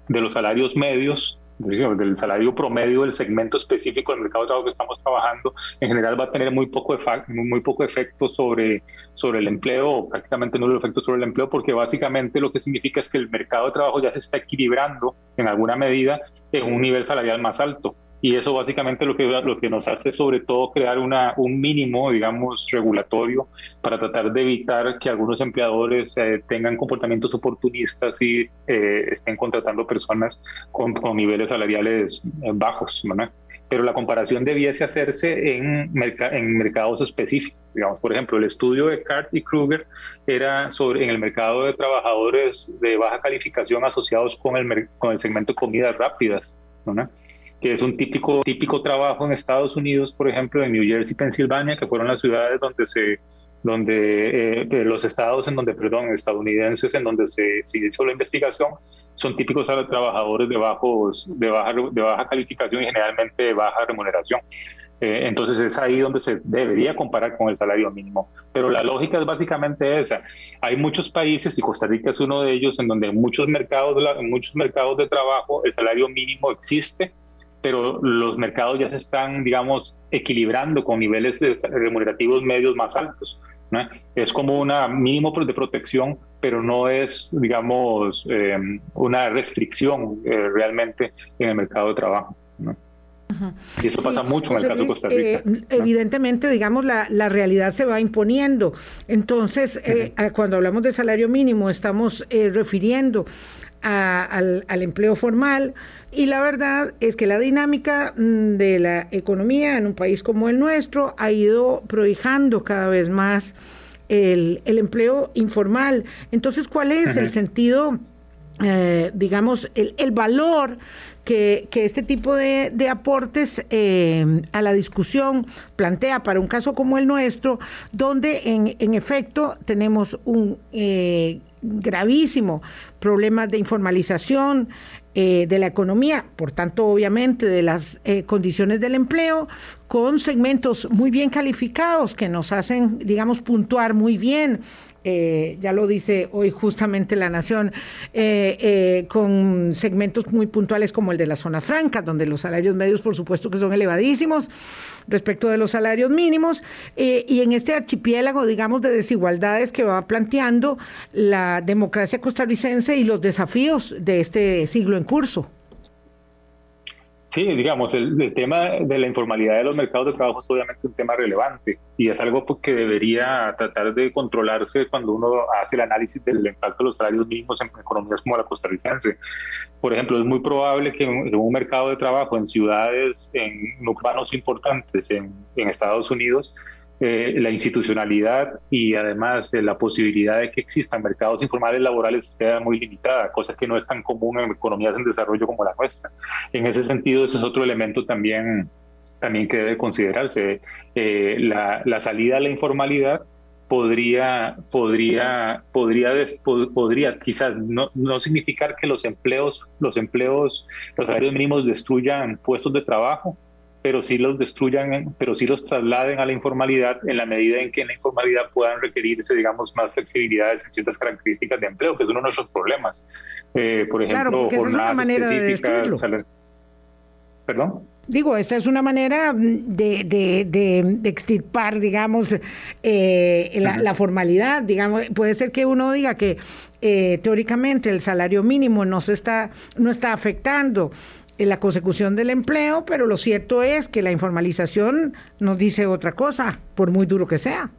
de 0.08 0.20
los 0.20 0.32
salarios 0.32 0.74
medios, 0.74 1.38
del 1.58 2.16
salario 2.16 2.52
promedio 2.52 3.02
del 3.02 3.12
segmento 3.12 3.58
específico 3.58 4.10
del 4.10 4.22
mercado 4.22 4.42
de 4.42 4.48
trabajo 4.48 4.64
que 4.64 4.70
estamos 4.70 5.00
trabajando, 5.04 5.54
en 5.78 5.88
general 5.88 6.18
va 6.18 6.24
a 6.24 6.32
tener 6.32 6.50
muy 6.50 6.66
poco, 6.66 6.98
muy 7.28 7.60
poco 7.60 7.84
efecto 7.84 8.28
sobre, 8.28 8.82
sobre 9.14 9.38
el 9.38 9.46
empleo, 9.46 10.08
prácticamente 10.08 10.58
nulo 10.58 10.76
efecto 10.76 11.00
sobre 11.00 11.18
el 11.18 11.28
empleo, 11.28 11.48
porque 11.48 11.72
básicamente 11.72 12.40
lo 12.40 12.50
que 12.50 12.58
significa 12.58 12.98
es 12.98 13.08
que 13.08 13.18
el 13.18 13.30
mercado 13.30 13.66
de 13.66 13.72
trabajo 13.72 14.02
ya 14.02 14.10
se 14.10 14.18
está 14.18 14.38
equilibrando 14.38 15.14
en 15.36 15.46
alguna 15.46 15.76
medida 15.76 16.20
en 16.50 16.74
un 16.74 16.80
nivel 16.80 17.04
salarial 17.04 17.40
más 17.40 17.60
alto 17.60 17.94
y 18.24 18.36
eso 18.36 18.54
básicamente 18.54 19.04
lo 19.04 19.14
que, 19.18 19.24
lo 19.24 19.60
que 19.60 19.68
nos 19.68 19.86
hace 19.86 20.10
sobre 20.10 20.40
todo 20.40 20.72
crear 20.72 20.98
una, 20.98 21.34
un 21.36 21.60
mínimo, 21.60 22.10
digamos, 22.10 22.66
regulatorio 22.72 23.48
para 23.82 23.98
tratar 23.98 24.32
de 24.32 24.40
evitar 24.40 24.98
que 24.98 25.10
algunos 25.10 25.42
empleadores 25.42 26.14
eh, 26.16 26.42
tengan 26.48 26.78
comportamientos 26.78 27.34
oportunistas 27.34 28.22
y 28.22 28.48
eh, 28.66 29.08
estén 29.12 29.36
contratando 29.36 29.86
personas 29.86 30.40
con, 30.72 30.94
con 30.94 31.18
niveles 31.18 31.50
salariales 31.50 32.22
eh, 32.42 32.52
bajos. 32.54 33.04
pero 33.68 33.82
la 33.82 33.92
comparación 33.92 34.42
debiese 34.42 34.84
hacerse 34.84 35.58
en, 35.58 35.92
en 35.92 36.56
mercados 36.56 37.02
específicos. 37.02 37.60
Digamos, 37.74 38.00
por 38.00 38.10
ejemplo, 38.10 38.38
el 38.38 38.44
estudio 38.44 38.86
de 38.86 39.02
Cart 39.02 39.28
y 39.34 39.42
Kruger 39.42 39.86
era 40.26 40.72
sobre 40.72 41.04
en 41.04 41.10
el 41.10 41.18
mercado 41.18 41.66
de 41.66 41.74
trabajadores 41.74 42.70
de 42.80 42.96
baja 42.96 43.20
calificación 43.20 43.84
asociados 43.84 44.34
con 44.38 44.56
el, 44.56 44.88
con 44.96 45.12
el 45.12 45.18
segmento 45.18 45.52
de 45.52 45.56
comidas 45.56 45.94
rápidas, 45.98 46.54
¿no? 46.86 47.06
Que 47.64 47.72
es 47.72 47.80
un 47.80 47.96
típico, 47.96 48.42
típico 48.44 48.82
trabajo 48.82 49.24
en 49.24 49.32
Estados 49.32 49.74
Unidos, 49.74 50.12
por 50.12 50.28
ejemplo, 50.28 50.62
en 50.62 50.72
New 50.72 50.84
Jersey, 50.84 51.16
Pensilvania, 51.16 51.78
que 51.78 51.86
fueron 51.86 52.08
las 52.08 52.20
ciudades 52.20 52.60
donde 52.60 52.84
se 52.84 53.18
donde 53.62 54.60
eh, 54.60 54.84
los 54.84 55.02
estados 55.02 55.48
en 55.48 55.56
donde, 55.56 55.72
perdón, 55.72 56.10
estadounidenses 56.10 56.94
en 56.94 57.04
donde 57.04 57.26
se, 57.26 57.62
se 57.64 57.78
hizo 57.78 58.04
la 58.04 58.12
investigación, 58.12 58.72
son 59.14 59.34
típicos 59.34 59.66
trabajadores 59.66 60.46
de, 60.50 60.58
bajos, 60.58 61.26
de, 61.38 61.48
baja, 61.48 61.72
de 61.72 62.02
baja 62.02 62.28
calificación 62.28 62.82
y 62.82 62.84
generalmente 62.84 63.42
de 63.42 63.54
baja 63.54 63.86
remuneración. 63.86 64.40
Eh, 65.00 65.20
entonces 65.22 65.58
es 65.58 65.78
ahí 65.78 66.00
donde 66.00 66.20
se 66.20 66.42
debería 66.44 66.94
comparar 66.94 67.38
con 67.38 67.48
el 67.48 67.56
salario 67.56 67.90
mínimo. 67.90 68.28
Pero 68.52 68.68
la 68.68 68.82
lógica 68.82 69.18
es 69.18 69.24
básicamente 69.24 70.00
esa. 70.00 70.22
Hay 70.60 70.76
muchos 70.76 71.08
países, 71.08 71.58
y 71.58 71.62
Costa 71.62 71.86
Rica 71.86 72.10
es 72.10 72.20
uno 72.20 72.42
de 72.42 72.52
ellos, 72.52 72.78
en 72.78 72.88
donde 72.88 73.06
en 73.08 73.14
muchos 73.14 73.48
mercados, 73.48 73.96
en 74.18 74.28
muchos 74.28 74.54
mercados 74.54 74.98
de 74.98 75.08
trabajo 75.08 75.64
el 75.64 75.72
salario 75.72 76.10
mínimo 76.10 76.50
existe, 76.50 77.14
pero 77.64 77.98
los 78.02 78.36
mercados 78.36 78.78
ya 78.78 78.90
se 78.90 78.98
están, 78.98 79.42
digamos, 79.42 79.96
equilibrando 80.10 80.84
con 80.84 81.00
niveles 81.00 81.40
remunerativos 81.62 82.42
medios 82.42 82.76
más 82.76 82.94
altos. 82.94 83.40
Es 84.14 84.34
como 84.34 84.60
un 84.60 84.70
mínimo 85.02 85.32
de 85.32 85.54
protección, 85.54 86.18
pero 86.42 86.62
no 86.62 86.90
es, 86.90 87.30
digamos, 87.32 88.26
eh, 88.28 88.58
una 88.92 89.30
restricción 89.30 90.20
eh, 90.26 90.50
realmente 90.54 91.14
en 91.38 91.48
el 91.48 91.54
mercado 91.54 91.88
de 91.88 91.94
trabajo. 91.94 92.36
Y 93.82 93.86
eso 93.86 94.02
pasa 94.02 94.22
mucho 94.22 94.50
en 94.50 94.58
el 94.58 94.68
caso 94.68 94.82
de 94.82 94.86
Costa 94.86 95.08
Rica. 95.08 95.22
Eh, 95.22 95.42
evidentemente, 95.70 96.50
digamos, 96.50 96.84
la, 96.84 97.06
la, 97.08 97.30
realidad 97.30 97.72
se 97.72 97.86
va 97.86 97.98
imponiendo. 97.98 98.74
Entonces, 99.08 99.80
cuando 100.34 100.56
hablamos 100.56 100.82
de 100.82 100.92
salario 100.92 101.30
mínimo, 101.30 101.70
estamos 101.70 102.26
refiriendo 102.28 103.24
al, 103.84 104.64
al, 104.66 104.82
empleo 104.82 105.14
formal 105.14 105.74
y 106.10 106.26
la 106.26 106.40
verdad 106.40 106.94
es 107.00 107.16
que 107.16 107.26
la 107.26 107.38
dinámica 107.38 108.14
mm, 108.16 108.56
de 108.56 108.78
la 108.78 109.08
economía 109.10 109.76
en 109.76 109.86
un 109.86 109.94
país 109.94 110.22
como 110.22 110.48
el 110.48 110.58
nuestro 110.58 111.14
ha 111.18 111.30
ido 111.30 111.82
prohijando 111.86 112.64
cada 112.64 112.88
vez 112.88 113.08
más 113.08 113.54
el, 114.08 114.62
el 114.64 114.78
empleo 114.78 115.30
informal. 115.34 116.04
Entonces, 116.32 116.68
¿cuál 116.68 116.92
es 116.92 117.16
el 117.16 117.30
sentido, 117.30 117.98
eh, 118.62 119.10
digamos, 119.14 119.70
el, 119.74 119.94
el 119.98 120.10
valor 120.10 120.78
que, 121.24 121.68
que, 121.70 121.84
este 121.84 122.02
tipo 122.02 122.34
de, 122.34 122.70
de 122.72 122.88
aportes 122.88 123.64
eh, 123.70 124.42
a 124.52 124.62
la 124.62 124.72
discusión 124.72 125.46
plantea 125.76 126.22
para 126.22 126.38
un 126.38 126.46
caso 126.46 126.74
como 126.74 126.98
el 126.98 127.06
nuestro, 127.06 127.58
donde 127.92 128.42
en, 128.44 128.76
en 128.78 128.94
efecto 128.94 129.56
tenemos 129.64 130.18
un 130.24 130.58
eh, 130.72 131.40
gravísimo 131.64 132.62
problema 133.00 133.46
de 133.46 133.58
informalización, 133.58 134.68
eh, 135.16 135.46
de 135.48 135.60
la 135.60 135.68
economía, 135.68 136.24
por 136.34 136.50
tanto, 136.50 136.86
obviamente, 136.86 137.46
de 137.46 137.62
las 137.62 138.00
eh, 138.04 138.24
condiciones 138.24 138.80
del 138.80 138.96
empleo, 138.96 139.46
con 139.86 140.18
segmentos 140.18 140.88
muy 140.90 141.12
bien 141.12 141.30
calificados 141.30 142.16
que 142.16 142.28
nos 142.28 142.50
hacen, 142.50 142.98
digamos, 142.98 143.40
puntuar 143.40 143.94
muy 143.94 144.18
bien 144.18 144.60
eh, 145.04 145.58
ya 145.60 145.72
lo 145.72 145.86
dice 145.86 146.28
hoy 146.32 146.50
justamente 146.50 147.14
la 147.14 147.28
Nación, 147.28 147.72
eh, 148.14 148.56
eh, 148.60 149.06
con 149.08 149.74
segmentos 149.74 150.32
muy 150.32 150.46
puntuales 150.46 150.92
como 150.92 151.12
el 151.12 151.18
de 151.18 151.26
la 151.26 151.36
zona 151.36 151.60
franca, 151.60 152.02
donde 152.02 152.26
los 152.26 152.40
salarios 152.40 152.74
medios, 152.74 153.02
por 153.02 153.14
supuesto, 153.14 153.50
que 153.50 153.58
son 153.58 153.72
elevadísimos 153.72 154.48
respecto 155.06 155.48
de 155.48 155.58
los 155.58 155.72
salarios 155.72 156.10
mínimos, 156.10 156.62
y 156.96 157.42
en 157.42 157.52
este 157.52 157.74
archipiélago, 157.74 158.46
digamos, 158.46 158.80
de 158.80 158.90
desigualdades 158.90 159.70
que 159.70 159.84
va 159.84 160.06
planteando 160.06 160.78
la 161.12 161.60
democracia 161.60 162.22
costarricense 162.22 162.96
y 162.96 163.04
los 163.04 163.20
desafíos 163.20 163.94
de 164.00 164.20
este 164.20 164.66
siglo 164.66 164.96
en 164.96 165.04
curso. 165.04 165.50
Sí, 167.34 167.42
digamos, 167.42 167.92
el, 167.94 168.32
tema 168.32 168.78
de 168.78 168.96
la 168.96 169.08
informalidad 169.08 169.56
de 169.56 169.64
los 169.64 169.74
mercados 169.74 170.06
de 170.06 170.12
trabajo 170.12 170.38
es 170.38 170.48
obviamente 170.48 170.86
un 170.86 170.94
tema 170.94 171.16
relevante 171.16 171.80
y 171.96 172.08
es 172.08 172.20
algo 172.20 172.46
pues, 172.46 172.60
que 172.62 172.72
debería 172.72 173.52
tratar 173.58 173.92
de 173.92 174.12
controlarse 174.12 174.86
cuando 174.86 175.14
uno 175.14 175.32
hace 175.60 175.74
el 175.74 175.82
análisis 175.82 176.24
del 176.24 176.46
impacto 176.46 176.76
de 176.78 176.84
los 176.84 176.96
salarios 176.96 177.26
mínimos 177.26 177.60
en 177.60 177.66
economías 177.66 178.20
como 178.20 178.36
la 178.36 178.44
costarricense. 178.44 179.18
Por 179.80 179.92
ejemplo, 179.92 180.20
es 180.20 180.24
muy 180.24 180.38
probable 180.42 180.92
que 180.92 181.02
en, 181.02 181.34
un 181.34 181.52
mercado 181.52 181.90
de 181.90 181.96
trabajo 181.96 182.36
en 182.36 182.46
ciudades, 182.46 183.32
en 183.32 183.84
urbanos 183.84 184.32
importantes 184.32 185.10
en, 185.10 185.34
en 185.56 185.68
Estados 185.68 186.12
Unidos, 186.12 186.54
eh, 187.00 187.34
la 187.38 187.50
institucionalidad 187.50 188.60
y 188.70 188.94
además 188.94 189.50
de 189.50 189.62
la 189.62 189.76
posibilidad 189.76 190.40
de 190.40 190.50
que 190.50 190.60
existan 190.60 191.02
mercados 191.02 191.42
informales 191.42 191.80
laborales 191.80 192.28
esté 192.28 192.58
muy 192.60 192.78
limitada, 192.78 193.32
cosa 193.32 193.54
que 193.54 193.66
no 193.66 193.76
es 193.76 193.86
tan 193.86 194.02
común 194.02 194.38
en 194.38 194.52
economías 194.52 194.94
en 194.96 195.04
desarrollo 195.04 195.46
como 195.46 195.64
la 195.64 195.74
nuestra. 195.78 196.10
En 196.52 196.66
ese 196.66 196.84
sentido, 196.84 197.24
ese 197.24 197.38
es 197.38 197.44
otro 197.44 197.64
elemento 197.64 198.04
también, 198.04 198.70
también 199.20 199.48
que 199.48 199.56
debe 199.56 199.76
considerarse. 199.76 200.60
Eh, 200.94 201.36
la, 201.40 201.82
la 201.84 202.00
salida 202.00 202.36
a 202.36 202.40
la 202.40 202.48
informalidad 202.48 203.22
podría, 203.68 204.56
podría, 204.70 205.64
podría, 205.72 206.12
podría 206.74 207.18
quizás 207.18 207.56
no, 207.56 207.90
no, 207.94 208.20
significar 208.20 208.76
que 208.76 208.86
los 208.86 209.04
empleos, 209.04 209.66
los 209.80 209.96
empleos, 209.96 210.66
los 210.96 211.06
salarios 211.06 211.32
mínimos 211.32 211.66
destruyan 211.66 212.38
puestos 212.38 212.72
de 212.72 212.82
trabajo, 212.82 213.36
pero 213.84 214.02
sí 214.02 214.16
los 214.16 214.38
destruyan, 214.38 215.14
pero 215.18 215.34
sí 215.34 215.46
los 215.46 215.62
trasladen 215.62 216.18
a 216.18 216.24
la 216.24 216.32
informalidad 216.32 217.06
en 217.06 217.18
la 217.18 217.26
medida 217.26 217.60
en 217.60 217.70
que 217.70 217.82
en 217.82 217.88
la 217.88 217.92
informalidad 217.92 218.44
puedan 218.54 218.80
requerirse, 218.80 219.34
digamos, 219.34 219.76
más 219.76 219.92
flexibilidades 219.92 220.64
en 220.64 220.72
ciertas 220.72 220.96
características 220.96 221.60
de 221.60 221.66
empleo, 221.66 221.94
que 221.94 222.04
es 222.04 222.08
uno 222.08 222.20
de 222.20 222.22
nuestros 222.22 222.48
problemas. 222.48 223.06
Eh, 223.52 223.86
por 223.90 224.02
ejemplo, 224.02 224.48
jornadas 224.48 224.96
manera 224.96 225.26
específicas. 225.26 226.00
De 226.00 226.24
¿Perdón? 227.44 227.82
Digo, 228.06 228.38
esta 228.38 228.56
es 228.56 228.66
una 228.66 228.80
manera 228.80 229.34
de, 229.34 230.04
de, 230.04 230.46
de, 230.48 231.08
extirpar, 231.10 231.78
digamos, 231.78 232.34
eh, 232.82 233.50
la, 233.82 233.94
formalidad. 233.94 234.62
Digamos, 234.62 235.10
puede 235.14 235.34
ser 235.34 235.52
que 235.52 235.66
uno 235.66 235.92
diga 235.92 236.14
que 236.14 236.38
eh, 236.80 237.18
teóricamente 237.22 237.90
el 237.90 238.00
salario 238.00 238.42
mínimo 238.42 238.86
no 238.86 239.02
se 239.02 239.12
está, 239.12 239.50
no 239.76 239.90
está 239.90 240.14
afectando 240.14 240.90
la 241.38 241.58
consecución 241.58 242.16
del 242.16 242.30
empleo, 242.30 242.84
pero 242.84 243.06
lo 243.06 243.16
cierto 243.16 243.62
es 243.62 243.88
que 243.88 244.02
la 244.02 244.12
informalización 244.12 245.14
nos 245.40 245.58
dice 245.58 245.86
otra 245.86 246.12
cosa, 246.12 246.60
por 246.74 246.90
muy 246.90 247.06
duro 247.06 247.26
que 247.26 247.38
sea. 247.38 247.70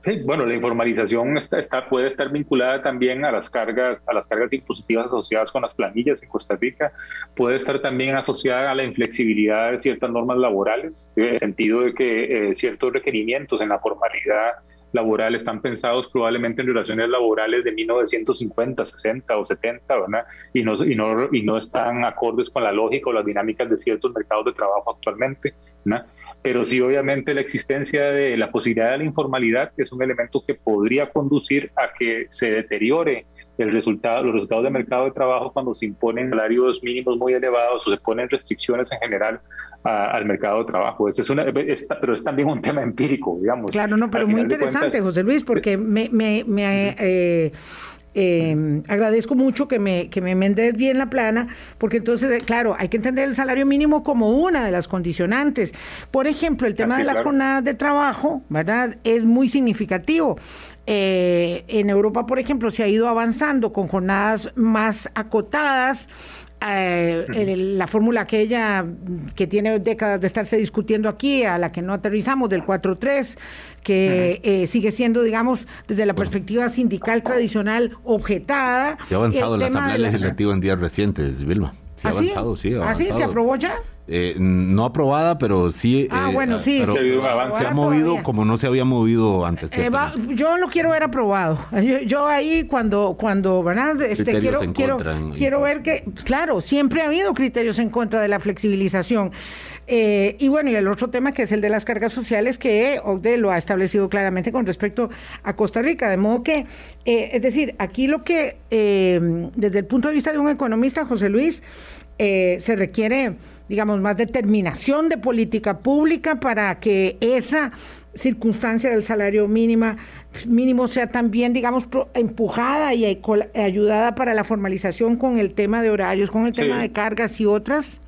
Sí, 0.00 0.22
bueno, 0.24 0.46
la 0.46 0.54
informalización 0.54 1.36
está, 1.36 1.58
está, 1.58 1.86
puede 1.86 2.08
estar 2.08 2.30
vinculada 2.30 2.82
también 2.82 3.22
a 3.26 3.30
las 3.30 3.50
cargas, 3.50 4.08
a 4.08 4.14
las 4.14 4.26
cargas 4.26 4.50
impositivas 4.54 5.06
asociadas 5.06 5.52
con 5.52 5.60
las 5.60 5.74
planillas 5.74 6.22
en 6.22 6.30
Costa 6.30 6.56
Rica, 6.56 6.90
puede 7.36 7.58
estar 7.58 7.82
también 7.82 8.16
asociada 8.16 8.70
a 8.70 8.74
la 8.74 8.84
inflexibilidad 8.84 9.72
de 9.72 9.78
ciertas 9.78 10.10
normas 10.10 10.38
laborales, 10.38 11.12
en 11.16 11.24
el 11.24 11.38
sentido 11.38 11.82
de 11.82 11.92
que 11.92 12.50
eh, 12.50 12.54
ciertos 12.54 12.94
requerimientos 12.94 13.60
en 13.60 13.68
la 13.68 13.78
formalidad 13.78 14.52
laboral 14.92 15.34
están 15.34 15.60
pensados 15.60 16.08
probablemente 16.08 16.62
en 16.62 16.68
relaciones 16.68 17.08
laborales 17.08 17.64
de 17.64 17.72
1950, 17.72 18.84
60 18.84 19.36
o 19.36 19.44
70, 19.44 20.00
¿verdad? 20.00 20.24
Y 20.52 20.62
no, 20.62 20.74
y 20.84 20.94
no, 20.94 21.28
y 21.32 21.42
no 21.42 21.58
están 21.58 22.04
acordes 22.04 22.50
con 22.50 22.64
la 22.64 22.72
lógica 22.72 23.10
o 23.10 23.12
las 23.12 23.24
dinámicas 23.24 23.68
de 23.70 23.76
ciertos 23.76 24.12
mercados 24.12 24.46
de 24.46 24.52
trabajo 24.52 24.94
actualmente, 24.94 25.54
¿verdad? 25.84 26.06
Pero 26.42 26.64
sí, 26.64 26.80
obviamente, 26.80 27.34
la 27.34 27.42
existencia 27.42 28.12
de 28.12 28.36
la 28.36 28.50
posibilidad 28.50 28.92
de 28.92 28.98
la 28.98 29.04
informalidad 29.04 29.72
es 29.76 29.92
un 29.92 30.02
elemento 30.02 30.42
que 30.46 30.54
podría 30.54 31.10
conducir 31.10 31.70
a 31.76 31.92
que 31.92 32.26
se 32.30 32.50
deteriore 32.50 33.26
el 33.58 33.72
resultado, 33.72 34.22
los 34.24 34.34
resultados 34.34 34.64
del 34.64 34.72
mercado 34.72 35.04
de 35.04 35.10
trabajo 35.10 35.52
cuando 35.52 35.74
se 35.74 35.86
imponen 35.86 36.30
salarios 36.30 36.82
mínimos 36.82 37.18
muy 37.18 37.34
elevados 37.34 37.86
o 37.86 37.90
se 37.90 37.96
ponen 37.98 38.28
restricciones 38.28 38.90
en 38.92 38.98
general 38.98 39.40
al 39.82 40.24
mercado 40.24 40.60
de 40.60 40.64
trabajo. 40.66 41.08
Es, 41.08 41.18
es 41.18 41.30
una, 41.30 41.44
pero 41.44 42.14
es 42.14 42.24
también 42.24 42.48
un 42.48 42.60
tema 42.62 42.82
empírico, 42.82 43.38
digamos. 43.40 43.70
Claro, 43.70 43.96
no, 43.96 44.10
pero 44.10 44.26
muy 44.26 44.40
interesante, 44.42 45.00
José 45.00 45.22
Luis, 45.22 45.42
porque 45.42 45.76
me, 45.76 46.08
me, 46.10 46.44
me 46.46 46.96
eh, 46.98 47.52
eh, 48.14 48.82
agradezco 48.88 49.36
mucho 49.36 49.68
que 49.68 49.78
me, 49.78 50.08
que 50.08 50.20
me 50.20 50.34
mendes 50.34 50.76
bien 50.76 50.98
la 50.98 51.06
plana, 51.06 51.48
porque 51.78 51.98
entonces, 51.98 52.30
eh, 52.30 52.44
claro, 52.44 52.74
hay 52.78 52.88
que 52.88 52.96
entender 52.96 53.28
el 53.28 53.34
salario 53.34 53.66
mínimo 53.66 54.02
como 54.02 54.30
una 54.30 54.64
de 54.64 54.72
las 54.72 54.88
condicionantes. 54.88 55.72
Por 56.10 56.26
ejemplo, 56.26 56.66
el 56.66 56.74
tema 56.74 56.98
de 56.98 57.04
la 57.04 57.22
jornada 57.22 57.62
de 57.62 57.74
trabajo, 57.74 58.42
¿verdad? 58.48 58.96
Es 59.04 59.24
muy 59.24 59.48
significativo. 59.48 60.38
Eh, 60.86 61.64
en 61.68 61.90
Europa, 61.90 62.26
por 62.26 62.38
ejemplo, 62.38 62.70
se 62.70 62.82
ha 62.82 62.88
ido 62.88 63.08
avanzando 63.08 63.72
con 63.72 63.86
jornadas 63.88 64.50
más 64.56 65.08
acotadas. 65.14 66.08
la 66.60 67.86
fórmula 67.86 68.22
aquella 68.22 68.84
que 69.34 69.46
tiene 69.46 69.78
décadas 69.78 70.20
de 70.20 70.26
estarse 70.26 70.56
discutiendo 70.56 71.08
aquí, 71.08 71.44
a 71.44 71.58
la 71.58 71.72
que 71.72 71.80
no 71.80 71.94
aterrizamos, 71.94 72.50
del 72.50 72.64
4-3, 72.64 73.38
que 73.82 74.40
eh, 74.42 74.66
sigue 74.66 74.90
siendo, 74.92 75.22
digamos, 75.22 75.66
desde 75.88 76.04
la 76.06 76.14
perspectiva 76.14 76.68
sindical 76.68 77.22
tradicional, 77.22 77.96
objetada. 78.04 78.98
Se 79.08 79.14
ha 79.14 79.18
avanzado 79.18 79.56
la 79.56 79.66
Asamblea 79.66 79.98
Legislativa 79.98 80.52
en 80.52 80.60
días 80.60 80.78
recientes, 80.78 81.44
Vilma. 81.44 81.74
Se 81.96 82.08
ha 82.08 82.10
¿Ah, 82.10 82.14
avanzado, 82.14 82.56
sí, 82.56 82.74
ha 82.74 82.82
avanzado. 82.82 83.10
¿Ah, 83.10 83.12
sí? 83.12 83.18
¿Se 83.18 83.24
aprobó 83.24 83.56
ya? 83.56 83.78
Eh, 84.08 84.34
no 84.38 84.84
aprobada, 84.84 85.38
pero 85.38 85.70
sí. 85.70 86.08
Ah, 86.10 86.30
bueno, 86.32 86.58
sí. 86.58 86.82
se 87.52 87.66
ha 87.66 87.72
movido 87.72 88.22
como 88.22 88.44
no 88.44 88.56
se 88.56 88.66
había 88.66 88.84
movido 88.84 89.46
antes. 89.46 89.70
yo 90.28 90.56
lo 90.56 90.68
quiero 90.68 90.90
ver 90.90 91.04
aprobado. 91.04 91.58
Yo, 92.06 92.26
ahí 92.26 92.64
cuando, 92.64 93.16
cuando 93.18 93.62
¿verdad? 93.62 94.00
Este, 94.02 94.38
quiero, 94.40 94.60
quiero, 94.72 94.98
quiero 95.34 95.60
ver 95.60 95.82
que, 95.82 96.04
claro, 96.24 96.60
siempre 96.60 97.02
ha 97.02 97.06
habido 97.06 97.34
criterios 97.34 97.78
en 97.78 97.90
contra 97.90 98.20
de 98.20 98.28
la 98.28 98.40
flexibilización. 98.40 99.32
Eh, 99.92 100.36
y 100.38 100.46
bueno, 100.46 100.70
y 100.70 100.76
el 100.76 100.86
otro 100.86 101.10
tema 101.10 101.32
que 101.32 101.42
es 101.42 101.50
el 101.50 101.60
de 101.60 101.68
las 101.68 101.84
cargas 101.84 102.12
sociales, 102.12 102.58
que 102.58 103.00
OCDE 103.02 103.38
lo 103.38 103.50
ha 103.50 103.58
establecido 103.58 104.08
claramente 104.08 104.52
con 104.52 104.64
respecto 104.64 105.10
a 105.42 105.56
Costa 105.56 105.82
Rica. 105.82 106.08
De 106.08 106.16
modo 106.16 106.44
que, 106.44 106.66
eh, 107.04 107.30
es 107.32 107.42
decir, 107.42 107.74
aquí 107.78 108.06
lo 108.06 108.22
que, 108.22 108.58
eh, 108.70 109.50
desde 109.56 109.80
el 109.80 109.86
punto 109.86 110.06
de 110.06 110.14
vista 110.14 110.30
de 110.32 110.38
un 110.38 110.48
economista, 110.48 111.04
José 111.04 111.28
Luis, 111.28 111.62
se 112.18 112.76
requiere, 112.76 113.36
digamos, 113.70 114.00
más 114.00 114.16
determinación 114.16 115.08
de 115.08 115.16
política 115.16 115.78
pública 115.78 116.40
para 116.40 116.80
que 116.80 117.16
esa 117.20 117.70
circunstancia 118.14 118.90
del 118.90 119.04
salario 119.04 119.46
mínima, 119.46 119.96
mínimo 120.44 120.88
sea 120.88 121.06
también, 121.06 121.52
digamos, 121.52 121.84
empujada 122.14 122.92
y 122.94 123.04
ayudada 123.54 124.16
para 124.16 124.34
la 124.34 124.42
formalización 124.42 125.14
con 125.14 125.38
el 125.38 125.54
tema 125.54 125.82
de 125.82 125.90
horarios, 125.90 126.32
con 126.32 126.48
el 126.48 126.54
tema 126.54 126.82
de 126.82 126.90
cargas 126.90 127.40
y 127.40 127.46
otras? 127.46 128.00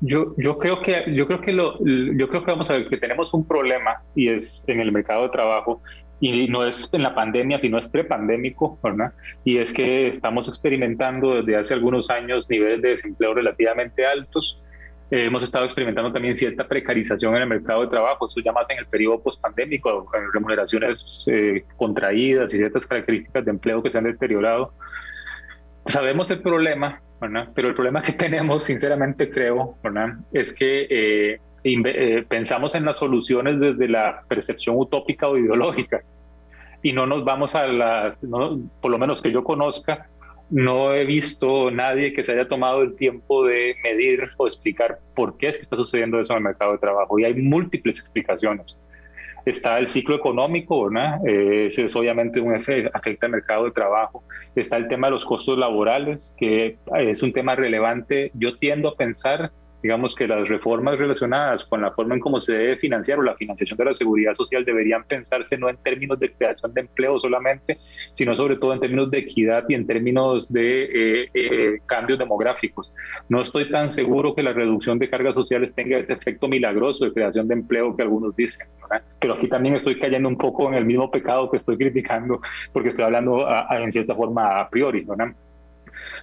Yo, 0.00 0.32
yo 0.38 0.58
creo 0.58 0.80
que 0.80 1.12
yo 1.12 1.26
creo 1.26 1.40
que 1.40 1.52
lo, 1.52 1.76
yo 1.84 2.28
creo 2.28 2.44
que 2.44 2.50
vamos 2.52 2.70
a 2.70 2.74
ver 2.74 2.88
que 2.88 2.96
tenemos 2.96 3.34
un 3.34 3.44
problema 3.44 4.02
y 4.14 4.28
es 4.28 4.64
en 4.68 4.78
el 4.78 4.92
mercado 4.92 5.24
de 5.24 5.30
trabajo 5.30 5.82
y 6.20 6.46
no 6.46 6.64
es 6.64 6.94
en 6.94 7.02
la 7.02 7.16
pandemia, 7.16 7.58
sino 7.58 7.78
es 7.78 7.88
prepandémico, 7.88 8.78
¿verdad? 8.80 9.12
Y 9.42 9.56
es 9.56 9.72
que 9.72 10.06
estamos 10.06 10.46
experimentando 10.46 11.42
desde 11.42 11.56
hace 11.56 11.74
algunos 11.74 12.10
años 12.10 12.48
niveles 12.48 12.80
de 12.80 12.90
desempleo 12.90 13.34
relativamente 13.34 14.06
altos. 14.06 14.62
Eh, 15.10 15.24
hemos 15.24 15.42
estado 15.42 15.64
experimentando 15.64 16.12
también 16.12 16.36
cierta 16.36 16.68
precarización 16.68 17.34
en 17.34 17.42
el 17.42 17.48
mercado 17.48 17.82
de 17.82 17.88
trabajo, 17.88 18.26
eso 18.26 18.40
ya 18.40 18.52
más 18.52 18.70
en 18.70 18.78
el 18.78 18.86
periodo 18.86 19.20
pospandémico, 19.20 20.08
remuneraciones 20.32 21.24
eh, 21.26 21.64
contraídas 21.76 22.54
y 22.54 22.58
ciertas 22.58 22.86
características 22.86 23.44
de 23.44 23.50
empleo 23.50 23.82
que 23.82 23.90
se 23.90 23.98
han 23.98 24.04
deteriorado. 24.04 24.72
Sabemos 25.86 26.30
el 26.30 26.40
problema, 26.40 27.00
pero 27.54 27.68
el 27.68 27.74
problema 27.74 28.02
que 28.02 28.12
tenemos, 28.26 28.64
sinceramente 28.64 29.30
creo, 29.30 29.76
es 30.32 30.54
que 30.54 30.86
eh, 30.88 31.40
eh, 31.64 32.24
pensamos 32.28 32.74
en 32.74 32.84
las 32.84 32.98
soluciones 32.98 33.60
desde 33.60 33.88
la 33.88 34.22
percepción 34.28 34.76
utópica 34.78 35.28
o 35.28 35.36
ideológica 35.36 36.02
y 36.82 36.92
no 36.92 37.06
nos 37.06 37.24
vamos 37.24 37.54
a 37.54 37.66
las, 37.66 38.26
por 38.80 38.90
lo 38.90 38.98
menos 38.98 39.20
que 39.20 39.30
yo 39.30 39.44
conozca, 39.44 40.08
no 40.50 40.94
he 40.94 41.04
visto 41.04 41.70
nadie 41.70 42.12
que 42.12 42.22
se 42.24 42.32
haya 42.32 42.48
tomado 42.48 42.82
el 42.82 42.96
tiempo 42.96 43.44
de 43.44 43.76
medir 43.82 44.30
o 44.36 44.46
explicar 44.46 44.98
por 45.14 45.36
qué 45.38 45.48
es 45.48 45.56
que 45.58 45.62
está 45.62 45.76
sucediendo 45.76 46.18
eso 46.20 46.32
en 46.32 46.38
el 46.38 46.44
mercado 46.44 46.72
de 46.72 46.78
trabajo. 46.78 47.18
Y 47.18 47.24
hay 47.24 47.34
múltiples 47.34 47.98
explicaciones 48.00 48.76
está 49.44 49.78
el 49.78 49.88
ciclo 49.88 50.16
económico, 50.16 50.88
¿verdad? 50.88 51.26
Eh, 51.26 51.66
ese 51.66 51.84
es 51.84 51.96
obviamente 51.96 52.40
un 52.40 52.54
efecto, 52.54 52.90
afecta 52.94 53.26
al 53.26 53.32
mercado 53.32 53.64
de 53.64 53.70
trabajo. 53.72 54.24
Está 54.54 54.76
el 54.76 54.88
tema 54.88 55.06
de 55.06 55.12
los 55.12 55.24
costos 55.24 55.58
laborales, 55.58 56.34
que 56.38 56.78
es 56.98 57.22
un 57.22 57.32
tema 57.32 57.54
relevante. 57.54 58.30
Yo 58.34 58.56
tiendo 58.58 58.90
a 58.90 58.96
pensar 58.96 59.52
digamos 59.82 60.14
que 60.14 60.26
las 60.26 60.48
reformas 60.48 60.98
relacionadas 60.98 61.64
con 61.64 61.80
la 61.80 61.90
forma 61.92 62.14
en 62.14 62.20
cómo 62.20 62.40
se 62.40 62.52
debe 62.52 62.76
financiar 62.76 63.18
o 63.18 63.22
la 63.22 63.34
financiación 63.34 63.76
de 63.78 63.84
la 63.86 63.94
seguridad 63.94 64.34
social 64.34 64.64
deberían 64.64 65.04
pensarse 65.04 65.56
no 65.56 65.68
en 65.68 65.76
términos 65.78 66.18
de 66.18 66.32
creación 66.32 66.72
de 66.74 66.82
empleo 66.82 67.18
solamente, 67.18 67.78
sino 68.14 68.34
sobre 68.36 68.56
todo 68.56 68.72
en 68.72 68.80
términos 68.80 69.10
de 69.10 69.18
equidad 69.18 69.64
y 69.68 69.74
en 69.74 69.86
términos 69.86 70.52
de 70.52 70.82
eh, 70.84 71.30
eh, 71.34 71.78
cambios 71.86 72.18
demográficos. 72.18 72.92
No 73.28 73.42
estoy 73.42 73.70
tan 73.70 73.92
seguro 73.92 74.34
que 74.34 74.42
la 74.42 74.52
reducción 74.52 74.98
de 74.98 75.08
cargas 75.08 75.34
sociales 75.34 75.74
tenga 75.74 75.98
ese 75.98 76.12
efecto 76.12 76.48
milagroso 76.48 77.04
de 77.04 77.12
creación 77.12 77.48
de 77.48 77.54
empleo 77.54 77.96
que 77.96 78.02
algunos 78.02 78.36
dicen, 78.36 78.68
pero 79.20 79.34
aquí 79.34 79.48
también 79.48 79.74
estoy 79.76 79.98
cayendo 79.98 80.28
un 80.28 80.36
poco 80.36 80.68
en 80.68 80.74
el 80.74 80.84
mismo 80.84 81.10
pecado 81.10 81.50
que 81.50 81.56
estoy 81.56 81.76
criticando 81.76 82.40
porque 82.72 82.90
estoy 82.90 83.04
hablando 83.04 83.46
en 83.70 83.92
cierta 83.92 84.14
forma 84.14 84.60
a 84.60 84.68
priori. 84.68 85.00
¿verdad? 85.02 85.34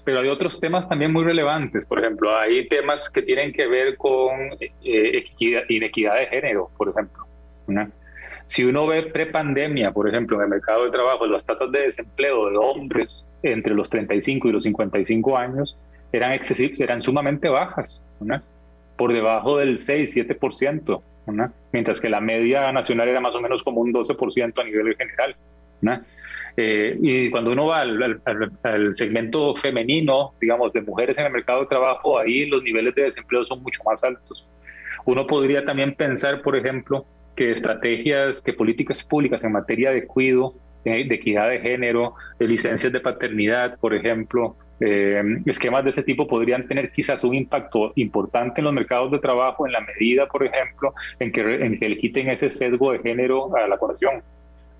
Pero 0.03 0.19
hay 0.19 0.29
otros 0.29 0.59
temas 0.59 0.87
también 0.87 1.11
muy 1.11 1.23
relevantes. 1.23 1.85
Por 1.85 1.99
ejemplo, 1.99 2.35
hay 2.35 2.67
temas 2.67 3.09
que 3.09 3.21
tienen 3.21 3.53
que 3.53 3.67
ver 3.67 3.97
con 3.97 4.57
eh, 4.83 5.25
inequidad 5.69 6.15
de 6.15 6.25
género, 6.27 6.69
por 6.77 6.89
ejemplo. 6.89 7.25
Si 8.45 8.63
uno 8.63 8.87
ve 8.87 9.03
prepandemia, 9.03 9.91
por 9.91 10.07
ejemplo, 10.07 10.37
en 10.37 10.43
el 10.43 10.49
mercado 10.49 10.85
de 10.85 10.91
trabajo, 10.91 11.27
las 11.27 11.45
tasas 11.45 11.69
de 11.71 11.81
desempleo 11.81 12.49
de 12.49 12.57
hombres 12.57 13.25
entre 13.43 13.73
los 13.73 13.89
35 13.89 14.47
y 14.47 14.51
los 14.53 14.63
55 14.63 15.37
años 15.37 15.77
eran 16.13 16.31
excesivas, 16.31 16.79
eran 16.79 17.01
sumamente 17.01 17.49
bajas, 17.49 18.03
por 18.95 19.11
debajo 19.11 19.57
del 19.57 19.77
6-7%, 19.77 21.01
mientras 21.73 21.99
que 21.99 22.09
la 22.09 22.21
media 22.21 22.71
nacional 22.71 23.09
era 23.09 23.19
más 23.19 23.35
o 23.35 23.41
menos 23.41 23.63
como 23.63 23.81
un 23.81 23.93
12% 23.93 24.61
a 24.61 24.63
nivel 24.63 24.95
general. 24.95 25.35
Eh, 26.59 26.97
y 27.01 27.29
cuando 27.29 27.51
uno 27.51 27.67
va 27.67 27.81
al, 27.81 28.93
segmento 28.93 29.53
femenino, 29.53 30.33
digamos, 30.41 30.73
de 30.73 30.81
mujeres 30.81 31.19
en 31.19 31.27
el 31.27 31.31
mercado 31.31 31.61
de 31.61 31.67
trabajo, 31.67 32.17
ahí 32.17 32.47
los 32.47 32.63
niveles 32.63 32.95
de 32.95 33.03
desempleo 33.03 33.45
son 33.45 33.61
mucho 33.61 33.83
más 33.83 34.03
altos. 34.03 34.45
Uno 35.05 35.27
podría 35.27 35.63
también 35.63 35.93
pensar, 35.93 36.41
por 36.41 36.55
ejemplo, 36.55 37.05
que 37.35 37.51
estrategias, 37.51 38.41
que 38.41 38.53
políticas 38.53 39.03
públicas 39.03 39.43
en 39.43 39.51
materia 39.51 39.91
de 39.91 40.07
cuidado, 40.07 40.55
de, 40.83 41.01
equidad 41.01 41.49
de 41.49 41.59
género, 41.59 42.15
de 42.39 42.47
licencias 42.47 42.91
de 42.91 43.01
paternidad, 43.01 43.77
por 43.79 43.93
ejemplo, 43.93 44.55
eh, 44.79 45.21
esquemas 45.45 45.83
de 45.83 45.91
ese 45.91 46.01
tipo 46.01 46.27
podrían 46.27 46.67
tener 46.67 46.91
quizás 46.91 47.23
un 47.23 47.35
impacto 47.35 47.93
importante 47.95 48.61
en 48.61 48.65
los 48.65 48.73
mercados 48.73 49.11
de 49.11 49.19
trabajo 49.19 49.67
en 49.67 49.73
la 49.73 49.81
medida, 49.81 50.27
por 50.27 50.43
ejemplo, 50.43 50.89
en 51.19 51.31
que, 51.31 51.41
en 51.41 51.77
que 51.77 51.89
le 51.89 51.97
quiten 51.97 52.29
ese 52.29 52.49
sesgo 52.49 52.93
de 52.93 52.99
género 52.99 53.55
a 53.55 53.67
la 53.67 53.77
curación. 53.77 54.23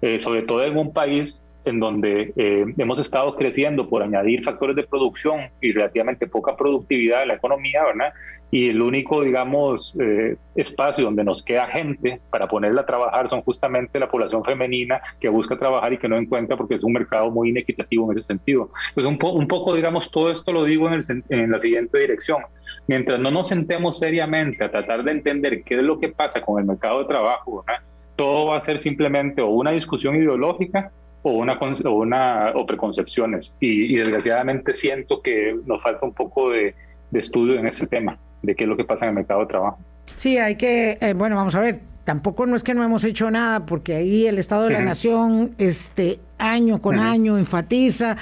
Eh, 0.02 0.20
sobre 0.20 0.44
todo 0.44 0.64
en 0.64 0.78
un 0.78 0.94
país 0.94 1.44
en 1.68 1.80
donde 1.80 2.34
eh, 2.36 2.64
hemos 2.78 3.00
estado 3.00 3.36
creciendo 3.36 3.90
por 3.90 4.02
añadir 4.02 4.44
factores 4.44 4.76
de 4.76 4.84
producción 4.84 5.50
y 5.62 5.74
relativamente 5.74 6.28
poca 6.28 6.56
productividad 6.56 7.22
de 7.22 7.26
la 7.28 7.34
economía, 7.36 7.84
¿verdad? 7.84 8.14
Y 8.50 8.70
el 8.70 8.82
único, 8.82 9.24
digamos, 9.24 9.98
eh, 10.00 10.38
espacio 10.56 11.04
donde 11.04 11.26
nos 11.26 11.44
queda 11.44 11.68
gente 11.68 12.22
para 12.30 12.48
ponerla 12.48 12.82
a 12.82 12.86
trabajar 12.86 13.28
son 13.28 13.42
justamente 13.42 14.00
la 14.00 14.10
población 14.10 14.46
femenina 14.46 15.02
que 15.20 15.28
busca 15.28 15.58
trabajar 15.58 15.92
y 15.92 15.98
que 15.98 16.08
no 16.08 16.16
encuentra 16.16 16.56
porque 16.56 16.76
es 16.76 16.84
un 16.84 16.94
mercado 16.94 17.30
muy 17.30 17.50
inequitativo 17.50 18.10
en 18.10 18.18
ese 18.18 18.28
sentido. 18.28 18.70
Entonces, 18.88 19.12
un, 19.12 19.20
un 19.22 19.48
poco, 19.50 19.76
digamos, 19.76 20.10
todo 20.10 20.32
esto 20.32 20.54
lo 20.54 20.64
digo 20.64 20.90
en, 20.90 21.02
en 21.28 21.52
la 21.52 21.60
siguiente 21.60 22.00
dirección. 22.00 22.44
Mientras 22.88 23.20
no 23.20 23.32
nos 23.32 23.50
sentemos 23.50 24.00
seriamente 24.00 24.64
a 24.64 24.72
tratar 24.72 25.04
de 25.04 25.12
entender 25.12 25.64
qué 25.64 25.76
es 25.76 25.84
lo 25.84 26.00
que 26.00 26.08
pasa 26.08 26.42
con 26.42 26.62
el 26.62 26.66
mercado 26.66 27.00
de 27.00 27.06
trabajo, 27.06 27.64
¿verdad? 27.68 27.84
todo 28.18 28.48
va 28.48 28.58
a 28.58 28.62
ser 28.62 28.82
simplemente 28.82 29.42
o 29.42 29.48
una 29.48 29.72
discusión 29.72 30.16
ideológica 30.16 30.92
o 31.22 31.32
una, 31.32 31.54
o 31.54 31.92
una 31.92 32.52
o 32.56 32.66
preconcepciones. 32.66 33.56
Y, 33.60 33.96
desgraciadamente 33.96 34.74
siento 34.74 35.22
que 35.22 35.56
nos 35.66 35.82
falta 35.82 36.06
un 36.06 36.14
poco 36.14 36.52
de, 36.52 36.76
estudio 37.14 37.58
en 37.58 37.68
ese 37.68 37.88
tema 37.88 38.20
de 38.44 38.54
qué 38.54 38.66
es 38.66 38.70
lo 38.70 38.78
que 38.78 38.84
pasa 38.84 39.06
en 39.06 39.10
el 39.10 39.16
mercado 39.16 39.42
de 39.42 39.48
trabajo. 39.48 39.80
Sí, 40.16 40.38
hay 40.38 40.56
que, 40.56 40.98
eh, 41.02 41.14
bueno, 41.14 41.36
vamos 41.36 41.56
a 41.56 41.62
ver, 41.62 41.80
tampoco 42.04 42.46
no 42.46 42.56
es 42.56 42.64
que 42.64 42.74
no 42.74 42.84
hemos 42.84 43.04
hecho 43.04 43.32
nada, 43.32 43.66
porque 43.66 43.96
ahí 43.96 44.28
el 44.28 44.38
Estado 44.38 44.66
de 44.66 44.74
la 44.74 44.82
Nación, 44.82 45.56
este 45.58 46.20
año 46.38 46.82
con 46.82 47.00
año, 47.00 47.38
enfatiza, 47.38 48.18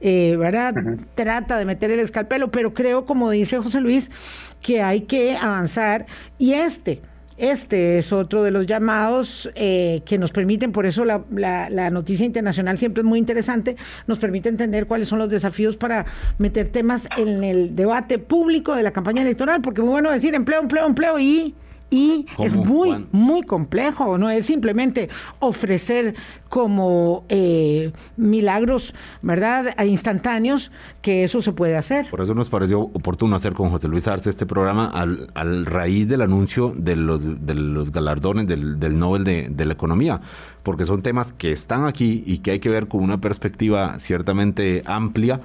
eh, 0.00 0.36
¿verdad? 0.38 0.74
Trata 1.14 1.58
de 1.58 1.64
meter 1.64 1.90
el 1.90 2.00
escalpelo, 2.00 2.50
pero 2.50 2.74
creo, 2.74 3.06
como 3.06 3.30
dice 3.30 3.58
José 3.58 3.80
Luis, 3.80 4.10
que 4.62 4.82
hay 4.82 5.02
que 5.02 5.36
avanzar. 5.36 6.06
Y 6.38 6.52
este 6.52 7.00
este 7.36 7.98
es 7.98 8.12
otro 8.12 8.42
de 8.42 8.50
los 8.50 8.66
llamados 8.66 9.50
eh, 9.54 10.02
que 10.04 10.18
nos 10.18 10.32
permiten, 10.32 10.72
por 10.72 10.86
eso 10.86 11.04
la, 11.04 11.24
la, 11.30 11.90
noticia 11.90 12.24
internacional 12.24 12.78
siempre 12.78 13.02
es 13.02 13.04
muy 13.04 13.18
interesante, 13.18 13.76
nos 14.06 14.18
permite 14.18 14.48
entender 14.48 14.86
cuáles 14.86 15.08
son 15.08 15.18
los 15.18 15.28
desafíos 15.28 15.76
para 15.76 16.06
meter 16.38 16.68
temas 16.68 17.08
en 17.16 17.44
el 17.44 17.76
debate 17.76 18.18
público 18.18 18.74
de 18.74 18.82
la 18.82 18.92
campaña 18.92 19.22
electoral, 19.22 19.60
porque 19.60 19.82
muy 19.82 19.90
bueno 19.90 20.10
decir 20.10 20.34
empleo, 20.34 20.60
empleo, 20.60 20.86
empleo 20.86 21.18
y 21.18 21.54
y 21.90 22.26
es 22.38 22.54
muy, 22.54 23.06
muy 23.12 23.42
complejo, 23.42 24.18
no 24.18 24.28
es 24.28 24.46
simplemente 24.46 25.08
ofrecer 25.38 26.14
como 26.48 27.24
eh, 27.28 27.92
milagros, 28.16 28.94
¿verdad?, 29.22 29.74
instantáneos, 29.84 30.70
que 31.00 31.24
eso 31.24 31.42
se 31.42 31.52
puede 31.52 31.76
hacer. 31.76 32.08
Por 32.10 32.20
eso 32.20 32.34
nos 32.34 32.48
pareció 32.48 32.80
oportuno 32.80 33.36
hacer 33.36 33.52
con 33.52 33.70
José 33.70 33.88
Luis 33.88 34.08
Arce 34.08 34.30
este 34.30 34.46
programa 34.46 34.86
al, 34.86 35.30
al 35.34 35.66
raíz 35.66 36.08
del 36.08 36.22
anuncio 36.22 36.72
de 36.76 36.96
los, 36.96 37.46
de 37.46 37.54
los 37.54 37.92
galardones 37.92 38.46
del, 38.46 38.80
del 38.80 38.98
Nobel 38.98 39.24
de, 39.24 39.48
de 39.50 39.64
la 39.64 39.72
Economía, 39.72 40.20
porque 40.62 40.86
son 40.86 41.02
temas 41.02 41.32
que 41.32 41.52
están 41.52 41.86
aquí 41.86 42.24
y 42.26 42.38
que 42.38 42.52
hay 42.52 42.58
que 42.58 42.68
ver 42.68 42.88
con 42.88 43.02
una 43.02 43.20
perspectiva 43.20 43.98
ciertamente 43.98 44.82
amplia 44.86 45.40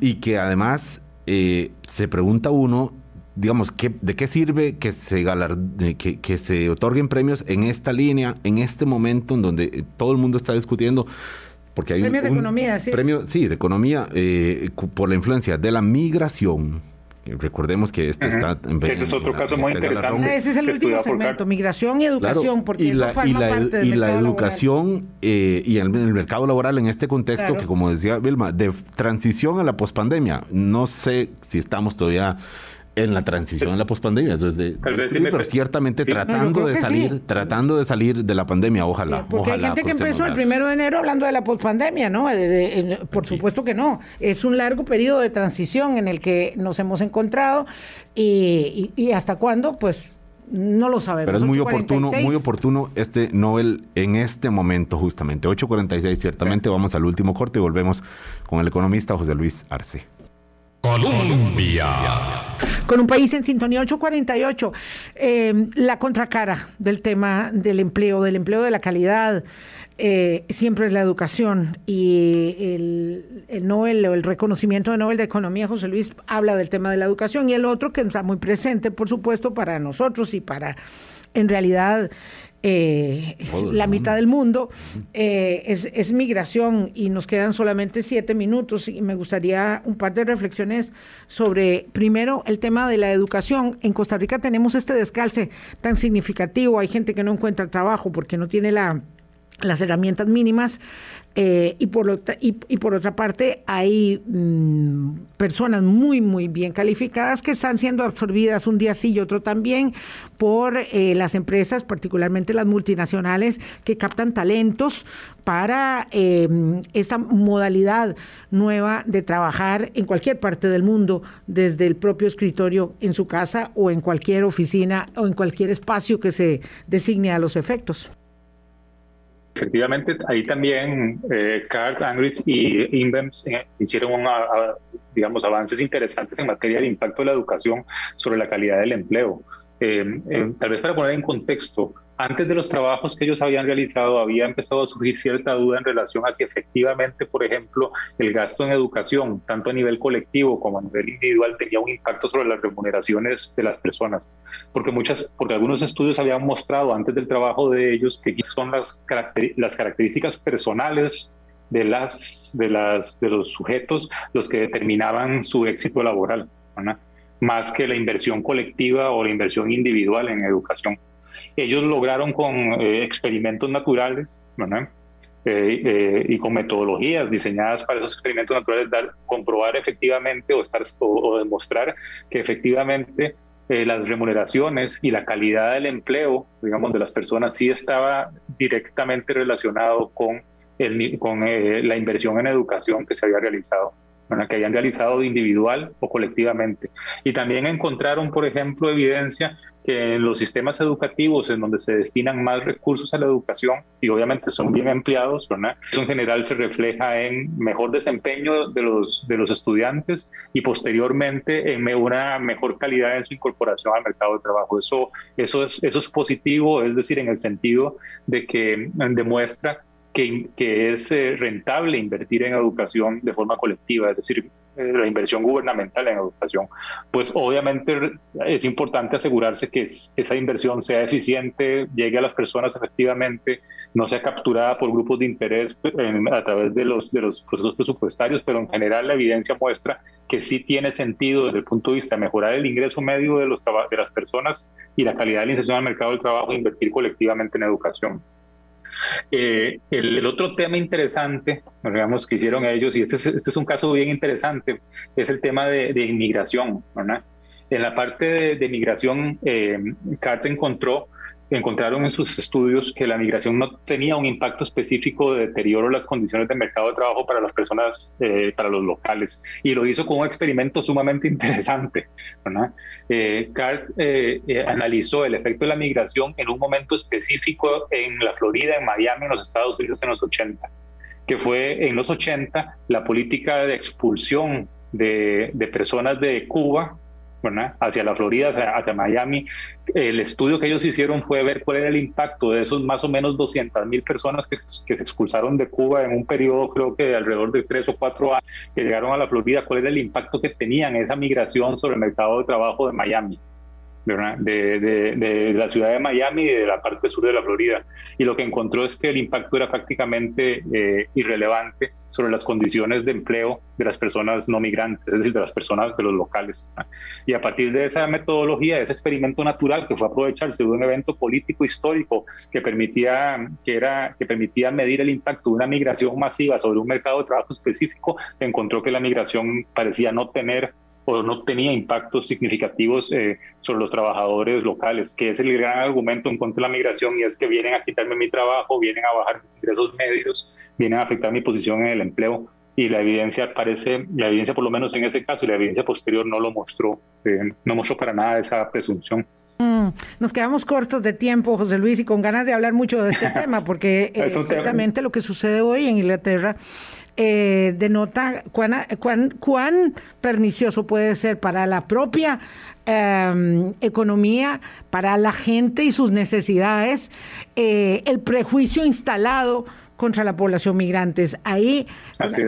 y 0.00 0.14
que 0.14 0.38
además 0.38 1.02
eh, 1.26 1.72
se 1.88 2.08
pregunta 2.08 2.50
uno 2.50 2.92
digamos, 3.36 3.72
¿de 3.76 4.16
qué 4.16 4.26
sirve 4.26 4.76
que 4.76 4.92
se, 4.92 5.24
que, 5.98 6.20
que, 6.20 6.38
se 6.38 6.70
otorguen 6.70 7.08
premios 7.08 7.44
en 7.48 7.64
esta 7.64 7.92
línea, 7.92 8.34
en 8.44 8.58
este 8.58 8.86
momento 8.86 9.34
en 9.34 9.42
donde 9.42 9.64
eh, 9.64 9.84
todo 9.96 10.12
el 10.12 10.18
mundo 10.18 10.36
está 10.36 10.52
discutiendo? 10.52 11.06
Porque 11.74 11.94
hay 11.94 12.00
premio 12.02 12.22
de 12.22 12.28
economía, 12.28 12.78
sí. 12.78 12.90
Premio, 12.90 13.26
sí, 13.26 13.48
de 13.48 13.54
economía 13.54 14.08
eh, 14.14 14.70
por 14.94 15.08
la 15.08 15.16
influencia 15.16 15.58
de 15.58 15.72
la 15.72 15.82
migración 15.82 16.82
Recordemos 17.26 17.90
que 17.90 18.10
esto 18.10 18.26
está 18.26 18.58
en 18.68 18.82
Ese 18.82 19.04
es 19.04 19.12
otro 19.14 19.32
caso 19.32 19.56
muy 19.56 19.72
interesante. 19.72 20.36
Ese 20.36 20.50
es 20.50 20.56
el 20.58 20.68
último 20.68 21.02
segmento, 21.02 21.46
migración 21.46 22.02
y 22.02 22.06
educación, 22.06 22.64
porque 22.64 22.90
eso 22.90 23.08
forma 23.08 23.40
parte 23.40 23.78
del 23.78 23.88
Y 23.88 23.94
la 23.94 24.18
educación 24.18 25.06
eh, 25.22 25.62
y 25.64 25.78
el, 25.78 25.94
el, 25.94 26.12
mercado 26.12 26.46
laboral 26.46 26.78
en 26.78 26.86
este 26.86 27.08
contexto 27.08 27.56
que, 27.56 27.64
como 27.64 27.90
decía 27.90 28.18
Vilma, 28.18 28.52
de 28.52 28.72
transición 28.94 29.58
a 29.58 29.64
la 29.64 29.74
pospandemia. 29.76 30.42
No 30.50 30.86
sé 30.86 31.30
si 31.48 31.58
estamos 31.58 31.96
todavía 31.96 32.36
en 32.96 33.14
la 33.14 33.24
transición 33.24 33.70
en 33.70 33.78
la 33.78 33.86
pospandemia. 33.86 34.34
Eso 34.34 34.48
es 34.48 34.56
de, 34.56 34.76
pero 34.80 35.44
ciertamente 35.44 36.04
tratando 36.04 36.66
de 36.66 36.80
salir, 36.80 37.20
tratando 37.26 37.76
de 37.76 37.84
salir 37.84 38.24
de 38.24 38.34
la 38.34 38.46
pandemia, 38.46 38.86
ojalá. 38.86 39.26
porque 39.28 39.52
hay 39.52 39.60
gente 39.60 39.82
que 39.82 39.90
empezó 39.90 40.26
el 40.26 40.34
primero 40.34 40.66
de 40.66 40.74
enero 40.74 40.98
hablando 40.98 41.26
de 41.26 41.32
la 41.32 41.44
pospandemia, 41.44 42.10
¿no? 42.10 42.28
por 43.10 43.26
supuesto 43.26 43.64
que 43.64 43.74
no. 43.74 44.00
Es 44.20 44.44
un 44.44 44.56
largo 44.56 44.84
periodo 44.84 45.20
de 45.20 45.30
transición 45.30 45.98
en 45.98 46.08
el 46.08 46.20
que 46.20 46.54
nos 46.56 46.78
hemos 46.78 47.00
encontrado 47.00 47.66
y, 48.14 48.92
y, 48.96 49.12
hasta 49.12 49.36
cuándo, 49.36 49.78
pues 49.78 50.12
no 50.50 50.88
lo 50.88 51.00
sabemos. 51.00 51.26
Pero 51.26 51.38
es 51.38 51.44
muy 51.44 51.58
oportuno, 51.58 52.10
muy 52.12 52.34
oportuno 52.34 52.90
este 52.94 53.30
Nobel 53.32 53.84
en 53.94 54.16
este 54.16 54.50
momento, 54.50 54.98
justamente. 54.98 55.48
8.46, 55.48 56.16
ciertamente. 56.16 56.68
Vamos 56.68 56.94
al 56.94 57.04
último 57.04 57.34
corte 57.34 57.58
y 57.58 57.62
volvemos 57.62 58.02
con 58.46 58.60
el 58.60 58.68
economista 58.68 59.16
José 59.16 59.34
Luis 59.34 59.66
Arce. 59.70 60.04
Colombia. 60.84 61.86
Con 62.86 63.00
un 63.00 63.06
país 63.06 63.32
en 63.32 63.42
sintonía 63.42 63.80
848, 63.80 64.72
eh, 65.14 65.66
la 65.76 65.98
contracara 65.98 66.68
del 66.78 67.00
tema 67.00 67.50
del 67.54 67.80
empleo, 67.80 68.22
del 68.22 68.36
empleo 68.36 68.62
de 68.62 68.70
la 68.70 68.80
calidad, 68.80 69.44
eh, 69.96 70.44
siempre 70.50 70.86
es 70.86 70.92
la 70.92 71.00
educación 71.00 71.78
y 71.86 72.54
el, 72.58 73.44
el, 73.48 73.66
Nobel 73.66 74.04
o 74.04 74.12
el 74.12 74.22
reconocimiento 74.22 74.90
de 74.90 74.98
Nobel 74.98 75.16
de 75.16 75.24
Economía, 75.24 75.68
José 75.68 75.88
Luis, 75.88 76.12
habla 76.26 76.54
del 76.54 76.68
tema 76.68 76.90
de 76.90 76.98
la 76.98 77.06
educación 77.06 77.48
y 77.48 77.54
el 77.54 77.64
otro 77.64 77.90
que 77.94 78.02
está 78.02 78.22
muy 78.22 78.36
presente, 78.36 78.90
por 78.90 79.08
supuesto, 79.08 79.54
para 79.54 79.78
nosotros 79.78 80.34
y 80.34 80.42
para, 80.42 80.76
en 81.32 81.48
realidad, 81.48 82.10
eh, 82.66 83.36
la 83.72 83.86
mitad 83.86 84.16
del 84.16 84.26
mundo, 84.26 84.70
eh, 85.12 85.64
es, 85.66 86.12
migración 86.12 86.92
y 86.94 87.10
nos 87.10 87.26
quedan 87.26 87.52
solamente 87.52 88.02
siete 88.02 88.34
minutos 88.34 88.88
y 88.88 89.02
me 89.02 89.14
gustaría 89.14 89.82
un 89.84 89.96
par 89.96 90.14
de 90.14 90.24
reflexiones 90.24 90.94
sobre, 91.26 91.84
primero, 91.92 92.42
el 92.46 92.58
tema 92.60 92.88
de 92.88 92.96
la 92.96 93.12
educación. 93.12 93.76
En 93.82 93.92
Costa 93.92 94.16
Rica 94.16 94.38
tenemos 94.38 94.74
este 94.74 94.94
descalce 94.94 95.50
tan 95.82 95.98
significativo, 95.98 96.78
hay 96.78 96.88
gente 96.88 97.12
que 97.12 97.22
no 97.22 97.32
encuentra 97.32 97.68
trabajo 97.68 98.10
porque 98.12 98.38
no 98.38 98.48
tiene 98.48 98.72
la 98.72 99.02
las 99.60 99.80
herramientas 99.80 100.26
mínimas 100.26 100.80
eh, 101.36 101.74
y, 101.80 101.88
por 101.88 102.20
y, 102.40 102.76
por 102.76 102.94
otra 102.94 103.16
parte 103.16 103.64
hay 103.66 104.22
mm, 104.24 105.16
personas 105.36 105.82
muy 105.82 106.20
muy 106.20 106.46
bien 106.46 106.70
calificadas 106.70 107.42
que 107.42 107.50
están 107.50 107.78
siendo 107.78 108.04
absorbidas 108.04 108.68
un 108.68 108.78
día 108.78 108.94
sí 108.94 109.12
y 109.12 109.18
otro 109.18 109.42
también 109.42 109.94
por 110.38 110.76
eh, 110.76 111.14
las 111.16 111.34
empresas, 111.34 111.82
particularmente 111.82 112.54
las 112.54 112.66
multinacionales 112.66 113.58
que 113.82 113.96
captan 113.96 114.32
talentos 114.32 115.06
para 115.42 116.06
eh, 116.12 116.48
esta 116.92 117.18
modalidad 117.18 118.14
nueva 118.52 119.02
de 119.06 119.22
trabajar 119.22 119.90
en 119.94 120.06
cualquier 120.06 120.38
parte 120.38 120.68
del 120.68 120.84
mundo, 120.84 121.22
desde 121.48 121.86
el 121.86 121.96
propio 121.96 122.28
escritorio 122.28 122.94
en 123.00 123.12
su 123.12 123.26
casa 123.26 123.72
o 123.74 123.90
en 123.90 124.00
cualquier 124.00 124.44
oficina 124.44 125.06
o 125.16 125.26
en 125.26 125.32
cualquier 125.32 125.70
espacio 125.70 126.20
que 126.20 126.30
se 126.30 126.60
designe 126.86 127.32
a 127.32 127.40
los 127.40 127.56
efectos. 127.56 128.08
Efectivamente, 129.54 130.16
ahí 130.26 130.42
también 130.44 131.20
eh, 131.30 131.62
Carl 131.68 132.02
Angris 132.02 132.42
y 132.44 133.00
Invems 133.00 133.46
eh, 133.46 133.66
hicieron 133.78 134.24
digamos, 135.14 135.44
avances 135.44 135.80
interesantes 135.80 136.38
en 136.40 136.48
materia 136.48 136.80
de 136.80 136.86
impacto 136.86 137.22
de 137.22 137.26
la 137.26 137.32
educación 137.32 137.84
sobre 138.16 138.36
la 138.36 138.48
calidad 138.48 138.80
del 138.80 138.92
empleo. 138.92 139.42
Eh, 139.80 140.20
eh, 140.30 140.52
tal 140.58 140.70
vez 140.70 140.80
para 140.82 140.94
poner 140.94 141.12
en 141.12 141.22
contexto, 141.22 141.94
antes 142.16 142.46
de 142.46 142.54
los 142.54 142.68
trabajos 142.68 143.16
que 143.16 143.24
ellos 143.24 143.42
habían 143.42 143.66
realizado, 143.66 144.18
había 144.18 144.46
empezado 144.46 144.82
a 144.82 144.86
surgir 144.86 145.16
cierta 145.16 145.54
duda 145.54 145.78
en 145.78 145.84
relación 145.84 146.24
a 146.26 146.32
si 146.32 146.44
efectivamente, 146.44 147.26
por 147.26 147.42
ejemplo, 147.42 147.90
el 148.18 148.32
gasto 148.32 148.64
en 148.64 148.70
educación, 148.70 149.40
tanto 149.46 149.70
a 149.70 149.72
nivel 149.72 149.98
colectivo 149.98 150.60
como 150.60 150.78
a 150.78 150.82
nivel 150.82 151.08
individual, 151.08 151.56
tenía 151.58 151.80
un 151.80 151.90
impacto 151.90 152.30
sobre 152.30 152.48
las 152.48 152.60
remuneraciones 152.60 153.54
de 153.56 153.62
las 153.64 153.78
personas. 153.78 154.32
Porque, 154.72 154.92
muchas, 154.92 155.32
porque 155.36 155.54
algunos 155.54 155.82
estudios 155.82 156.18
habían 156.18 156.46
mostrado 156.46 156.94
antes 156.94 157.14
del 157.14 157.26
trabajo 157.26 157.70
de 157.70 157.94
ellos 157.94 158.20
que 158.22 158.36
son 158.42 158.70
las, 158.70 159.04
las 159.56 159.76
características 159.76 160.38
personales 160.38 161.30
de, 161.70 161.84
las, 161.84 162.50
de, 162.54 162.68
las, 162.68 163.18
de 163.20 163.30
los 163.30 163.50
sujetos 163.50 164.08
los 164.32 164.48
que 164.48 164.60
determinaban 164.60 165.42
su 165.42 165.66
éxito 165.66 166.02
laboral, 166.02 166.48
más 167.40 167.72
que 167.72 167.88
la 167.88 167.96
inversión 167.96 168.42
colectiva 168.42 169.10
o 169.10 169.24
la 169.24 169.30
inversión 169.30 169.72
individual 169.72 170.28
en 170.28 170.44
educación. 170.44 170.98
Ellos 171.56 171.82
lograron 171.84 172.32
con 172.32 172.54
eh, 172.80 173.04
experimentos 173.04 173.68
naturales, 173.70 174.42
eh, 175.46 175.82
eh, 175.84 176.26
y 176.28 176.38
con 176.38 176.54
metodologías 176.54 177.30
diseñadas 177.30 177.84
para 177.84 178.00
esos 178.00 178.14
experimentos 178.14 178.56
naturales, 178.56 178.90
dar, 178.90 179.10
comprobar 179.26 179.76
efectivamente 179.76 180.54
o, 180.54 180.62
estar, 180.62 180.82
o, 181.00 181.38
demostrar 181.38 181.94
que 182.30 182.40
efectivamente 182.40 183.36
las 183.66 184.06
remuneraciones 184.06 184.98
y 185.00 185.10
la 185.10 185.24
calidad 185.24 185.72
del 185.72 185.86
empleo, 185.86 186.46
digamos, 186.60 186.92
de 186.92 186.98
las 186.98 187.10
personas 187.10 187.56
sí 187.56 187.70
estaba 187.70 188.30
directamente 188.58 189.32
relacionado 189.32 190.10
con, 190.10 190.42
el, 190.78 191.18
con 191.18 191.40
la 191.40 191.96
inversión 191.96 192.38
en 192.38 192.46
educación 192.46 193.06
que 193.06 193.14
se 193.14 193.24
había 193.24 193.38
realizado 193.38 193.94
que 194.48 194.56
hayan 194.56 194.72
realizado 194.72 195.22
individual 195.22 195.92
o 196.00 196.08
colectivamente. 196.08 196.90
Y 197.24 197.32
también 197.32 197.66
encontraron, 197.66 198.30
por 198.30 198.44
ejemplo, 198.44 198.90
evidencia 198.90 199.58
que 199.84 200.14
en 200.14 200.22
los 200.22 200.38
sistemas 200.38 200.80
educativos 200.80 201.50
en 201.50 201.60
donde 201.60 201.78
se 201.78 201.96
destinan 201.96 202.42
más 202.42 202.64
recursos 202.64 203.12
a 203.12 203.18
la 203.18 203.26
educación 203.26 203.80
y 204.00 204.08
obviamente 204.08 204.50
son 204.50 204.72
bien 204.72 204.88
empleados, 204.88 205.46
eso 205.92 206.00
en 206.00 206.06
general 206.06 206.42
se 206.44 206.54
refleja 206.54 207.20
en 207.20 207.56
mejor 207.58 207.90
desempeño 207.90 208.70
de 208.70 208.82
los, 208.82 209.26
de 209.28 209.36
los 209.36 209.50
estudiantes 209.50 210.30
y 210.54 210.62
posteriormente 210.62 211.74
en 211.74 211.86
una 211.94 212.38
mejor 212.38 212.78
calidad 212.78 213.18
en 213.18 213.26
su 213.26 213.34
incorporación 213.34 213.92
al 213.94 214.04
mercado 214.04 214.34
de 214.34 214.40
trabajo. 214.40 214.78
Eso, 214.78 215.10
eso, 215.36 215.64
es, 215.64 215.82
eso 215.84 215.98
es 215.98 216.08
positivo, 216.08 216.82
es 216.82 216.96
decir, 216.96 217.18
en 217.18 217.28
el 217.28 217.36
sentido 217.36 217.98
de 218.26 218.46
que 218.46 218.90
demuestra 218.94 219.82
que, 220.14 220.92
es 220.92 221.10
eh, 221.10 221.36
rentable 221.36 221.98
invertir 221.98 222.44
en 222.44 222.54
educación 222.54 223.20
de 223.22 223.34
forma 223.34 223.56
colectiva, 223.56 224.10
es 224.10 224.16
decir, 224.16 224.48
eh, 224.76 224.92
la 224.92 225.08
inversión 225.08 225.42
gubernamental 225.42 226.06
en 226.06 226.18
educación, 226.18 226.68
pues 227.10 227.32
obviamente 227.34 228.12
es 228.46 228.64
importante 228.64 229.16
asegurarse 229.16 229.70
que 229.70 229.82
esa 229.82 230.36
inversión 230.36 230.82
sea 230.82 231.02
eficiente, 231.02 231.88
llegue 231.96 232.18
a 232.18 232.20
las 232.20 232.32
personas 232.32 232.76
efectivamente, 232.76 233.60
no 233.92 234.06
sea 234.06 234.22
capturada 234.22 234.78
por 234.78 234.92
grupos 234.92 235.18
de 235.18 235.26
interés 235.26 235.76
a 236.32 236.44
través 236.44 236.74
de 236.74 236.84
los, 236.84 237.10
de 237.10 237.20
los 237.20 237.42
procesos 237.42 237.74
presupuestarios, 237.74 238.42
pero 238.44 238.60
en 238.60 238.68
general 238.68 239.08
la 239.08 239.14
evidencia 239.14 239.56
muestra 239.60 240.00
que 240.28 240.40
sí 240.40 240.60
tiene 240.60 240.92
sentido 240.92 241.46
desde 241.46 241.58
el 241.58 241.64
punto 241.64 241.90
de 241.90 241.96
vista 241.96 242.14
de 242.14 242.22
mejorar 242.22 242.54
el 242.54 242.66
ingreso 242.66 243.00
medio 243.00 243.38
de, 243.38 243.46
los 243.46 243.60
de 243.64 243.96
las 243.96 244.12
personas 244.12 244.72
y 244.96 245.02
la 245.02 245.14
calidad 245.14 245.40
de 245.40 245.46
la 245.46 245.52
inserción 245.52 245.78
al 245.78 245.84
mercado 245.84 246.12
del 246.12 246.20
trabajo 246.20 246.52
invertir 246.52 246.90
colectivamente 246.90 247.58
en 247.58 247.64
educación. 247.64 248.22
Eh, 249.30 249.78
el, 249.90 250.24
otro 250.26 250.54
tema 250.54 250.76
interesante, 250.76 251.62
digamos, 251.82 252.26
que 252.26 252.36
hicieron 252.36 252.64
ellos, 252.64 252.96
y 252.96 253.02
este 253.02 253.16
es, 253.16 253.26
este 253.26 253.50
es 253.50 253.56
un 253.56 253.64
caso 253.64 253.92
bien 253.92 254.08
interesante, 254.08 254.80
es 255.16 255.30
el 255.30 255.40
tema 255.40 255.66
de, 255.66 256.04
inmigración. 256.04 256.84
En 257.70 257.82
la 257.82 257.94
parte 257.94 258.26
de, 258.26 258.56
de 258.56 258.68
migración, 258.68 259.38
eh, 259.44 259.78
encontró 260.44 261.08
encontraron 261.50 262.04
en 262.04 262.10
sus 262.10 262.38
estudios 262.38 262.92
que 262.92 263.06
la 263.06 263.18
migración 263.18 263.58
no 263.58 263.76
tenía 263.78 264.16
un 264.16 264.26
impacto 264.26 264.64
específico 264.64 265.34
de 265.34 265.48
deterioro 265.48 265.88
de 265.88 265.92
las 265.92 266.06
condiciones 266.06 266.48
de 266.48 266.54
mercado 266.54 266.88
de 266.88 266.94
trabajo 266.94 267.26
para 267.26 267.40
las 267.40 267.52
personas, 267.52 268.14
eh, 268.20 268.52
para 268.56 268.68
los 268.68 268.82
locales. 268.82 269.42
Y 269.62 269.74
lo 269.74 269.86
hizo 269.86 270.06
con 270.06 270.18
un 270.18 270.26
experimento 270.26 270.82
sumamente 270.82 271.28
interesante. 271.34 272.08
Eh, 273.08 273.50
Cart 273.52 273.90
eh, 273.98 274.40
analizó 274.66 275.24
el 275.24 275.34
efecto 275.34 275.64
de 275.64 275.70
la 275.70 275.76
migración 275.76 276.34
en 276.36 276.48
un 276.48 276.58
momento 276.58 276.96
específico 276.96 277.86
en 277.90 278.18
la 278.18 278.32
Florida, 278.34 278.76
en 278.76 278.84
Miami, 278.84 279.24
en 279.24 279.30
los 279.30 279.42
Estados 279.42 279.78
Unidos 279.78 280.00
en 280.02 280.10
los 280.10 280.22
80, 280.22 280.66
que 281.26 281.38
fue 281.38 281.86
en 281.86 281.96
los 281.96 282.10
80 282.10 282.76
la 282.88 283.04
política 283.04 283.66
de 283.66 283.74
expulsión 283.74 284.68
de, 284.92 285.50
de 285.52 285.66
personas 285.68 286.20
de 286.20 286.46
Cuba 286.46 286.96
hacia 287.80 288.04
la 288.04 288.14
Florida, 288.14 288.50
hacia, 288.76 288.94
Miami. 288.94 289.46
El 289.94 290.20
estudio 290.20 290.58
que 290.58 290.66
ellos 290.66 290.84
hicieron 290.84 291.22
fue 291.22 291.42
ver 291.42 291.62
cuál 291.64 291.78
era 291.78 291.88
el 291.88 291.96
impacto 291.96 292.52
de 292.52 292.62
esos 292.62 292.82
más 292.82 293.04
o 293.04 293.08
menos 293.08 293.36
200 293.36 293.86
mil 293.86 294.02
personas 294.02 294.46
que, 294.46 294.56
se 294.58 295.02
expulsaron 295.02 295.56
de 295.56 295.68
Cuba 295.68 296.04
en 296.04 296.12
un 296.12 296.26
periodo, 296.26 296.70
creo 296.70 296.96
que 296.96 297.04
de 297.04 297.16
alrededor 297.16 297.52
de 297.52 297.62
tres 297.62 297.88
o 297.88 297.96
cuatro 297.96 298.32
años, 298.34 298.44
que 298.74 298.82
llegaron 298.82 299.12
a 299.12 299.16
la 299.16 299.28
Florida, 299.28 299.64
cuál 299.64 299.80
era 299.80 299.88
el 299.88 299.98
impacto 299.98 300.40
que 300.40 300.50
tenían 300.50 300.96
esa 300.96 301.16
migración 301.16 301.76
sobre 301.76 301.94
el 301.94 302.00
mercado 302.00 302.38
de 302.38 302.44
trabajo 302.44 302.86
de 302.86 302.92
Miami. 302.92 303.38
De, 304.04 305.16
de, 305.16 305.52
la 305.54 305.68
ciudad 305.68 305.90
de 305.90 305.98
Miami 305.98 306.42
y 306.42 306.54
de 306.54 306.66
la 306.66 306.80
parte 306.80 307.08
sur 307.08 307.24
de 307.24 307.32
la 307.32 307.42
Florida. 307.42 307.84
Y 308.18 308.24
lo 308.24 308.36
que 308.36 308.42
encontró 308.42 308.84
es 308.84 308.96
que 308.96 309.10
el 309.10 309.16
impacto 309.16 309.56
era 309.56 309.70
prácticamente 309.70 310.62
eh, 310.72 311.08
irrelevante 311.14 311.92
sobre 312.08 312.30
las 312.30 312.44
condiciones 312.44 313.04
de 313.04 313.10
empleo 313.10 313.60
de 313.76 313.84
las 313.84 313.98
personas 313.98 314.48
no 314.48 314.60
migrantes, 314.60 315.06
es 315.08 315.18
decir, 315.18 315.32
de 315.32 315.40
las 315.40 315.50
personas 315.50 315.96
de 315.96 316.02
los 316.04 316.12
locales. 316.12 316.64
Y 317.26 317.34
a 317.34 317.40
partir 317.40 317.72
de 317.72 317.86
esa 317.86 318.06
metodología, 318.06 318.76
de 318.76 318.84
ese 318.84 318.92
experimento 318.92 319.42
natural 319.42 319.88
que 319.88 319.96
fue 319.96 320.06
aprovecharse 320.06 320.62
de 320.62 320.70
un 320.70 320.82
evento 320.82 321.16
político 321.16 321.64
histórico 321.64 322.24
que 322.52 322.60
permitía, 322.60 323.48
que 323.64 323.74
era, 323.74 324.14
que 324.16 324.26
permitía 324.26 324.70
medir 324.70 325.00
el 325.00 325.10
impacto 325.10 325.50
de 325.50 325.56
una 325.56 325.66
migración 325.66 326.16
masiva 326.16 326.58
sobre 326.60 326.78
un 326.78 326.86
mercado 326.86 327.18
de 327.18 327.24
trabajo 327.24 327.52
específico, 327.52 328.16
encontró 328.38 328.80
que 328.80 328.92
la 328.92 329.00
migración 329.00 329.66
parecía 329.74 330.12
no 330.12 330.28
tener 330.28 330.72
o 331.04 331.22
no 331.22 331.42
tenía 331.44 331.72
impactos 331.72 332.28
significativos 332.28 333.12
eh, 333.12 333.38
sobre 333.60 333.80
los 333.80 333.90
trabajadores 333.90 334.62
locales, 334.62 335.14
que 335.14 335.30
es 335.30 335.40
el 335.40 335.52
gran 335.56 335.78
argumento 335.78 336.28
en 336.28 336.38
contra 336.38 336.62
de 336.62 336.68
la 336.68 336.76
migración 336.76 337.18
y 337.18 337.22
es 337.22 337.38
que 337.38 337.46
vienen 337.46 337.74
a 337.74 337.84
quitarme 337.84 338.16
mi 338.16 338.30
trabajo, 338.30 338.78
vienen 338.78 339.04
a 339.04 339.16
bajar 339.18 339.42
mis 339.42 339.54
ingresos 339.54 339.94
medios, 339.94 340.72
vienen 340.78 340.98
a 340.98 341.02
afectar 341.02 341.32
mi 341.32 341.40
posición 341.40 341.80
en 341.80 341.88
el 341.88 342.00
empleo 342.00 342.44
y 342.76 342.88
la 342.88 343.00
evidencia 343.00 343.54
parece, 343.54 344.06
la 344.16 344.28
evidencia 344.28 344.54
por 344.54 344.64
lo 344.64 344.70
menos 344.70 344.94
en 344.94 345.04
ese 345.04 345.24
caso 345.24 345.44
y 345.44 345.48
la 345.48 345.54
evidencia 345.54 345.84
posterior 345.84 346.26
no 346.26 346.40
lo 346.40 346.52
mostró, 346.52 347.00
eh, 347.24 347.52
no 347.64 347.74
mostró 347.74 347.96
para 347.96 348.12
nada 348.12 348.38
esa 348.38 348.70
presunción. 348.70 349.26
Mm, 349.58 349.88
nos 350.18 350.32
quedamos 350.32 350.64
cortos 350.64 351.02
de 351.02 351.12
tiempo, 351.12 351.56
José 351.56 351.78
Luis, 351.78 352.00
y 352.00 352.04
con 352.04 352.22
ganas 352.22 352.44
de 352.44 352.52
hablar 352.52 352.72
mucho 352.72 353.02
de 353.04 353.12
este 353.12 353.30
tema, 353.40 353.64
porque 353.64 354.10
exactamente 354.14 355.02
lo 355.02 355.12
que 355.12 355.20
sucede 355.20 355.60
hoy 355.60 355.86
en 355.86 355.98
Inglaterra 355.98 356.56
eh, 357.16 357.74
denota 357.78 358.42
cuán, 358.50 358.86
cuán, 358.98 359.30
cuán, 359.38 359.94
pernicioso 360.20 360.86
puede 360.86 361.14
ser 361.14 361.38
para 361.38 361.66
la 361.66 361.86
propia 361.86 362.40
em, 362.86 363.74
economía, 363.80 364.60
para 364.90 365.16
la 365.16 365.32
gente 365.32 365.84
y 365.84 365.92
sus 365.92 366.10
necesidades, 366.10 367.10
eh, 367.54 368.02
el 368.06 368.20
prejuicio 368.20 368.84
instalado 368.84 369.64
contra 369.96 370.24
la 370.24 370.36
población 370.36 370.76
migrante. 370.76 371.24
Ahí, 371.44 371.86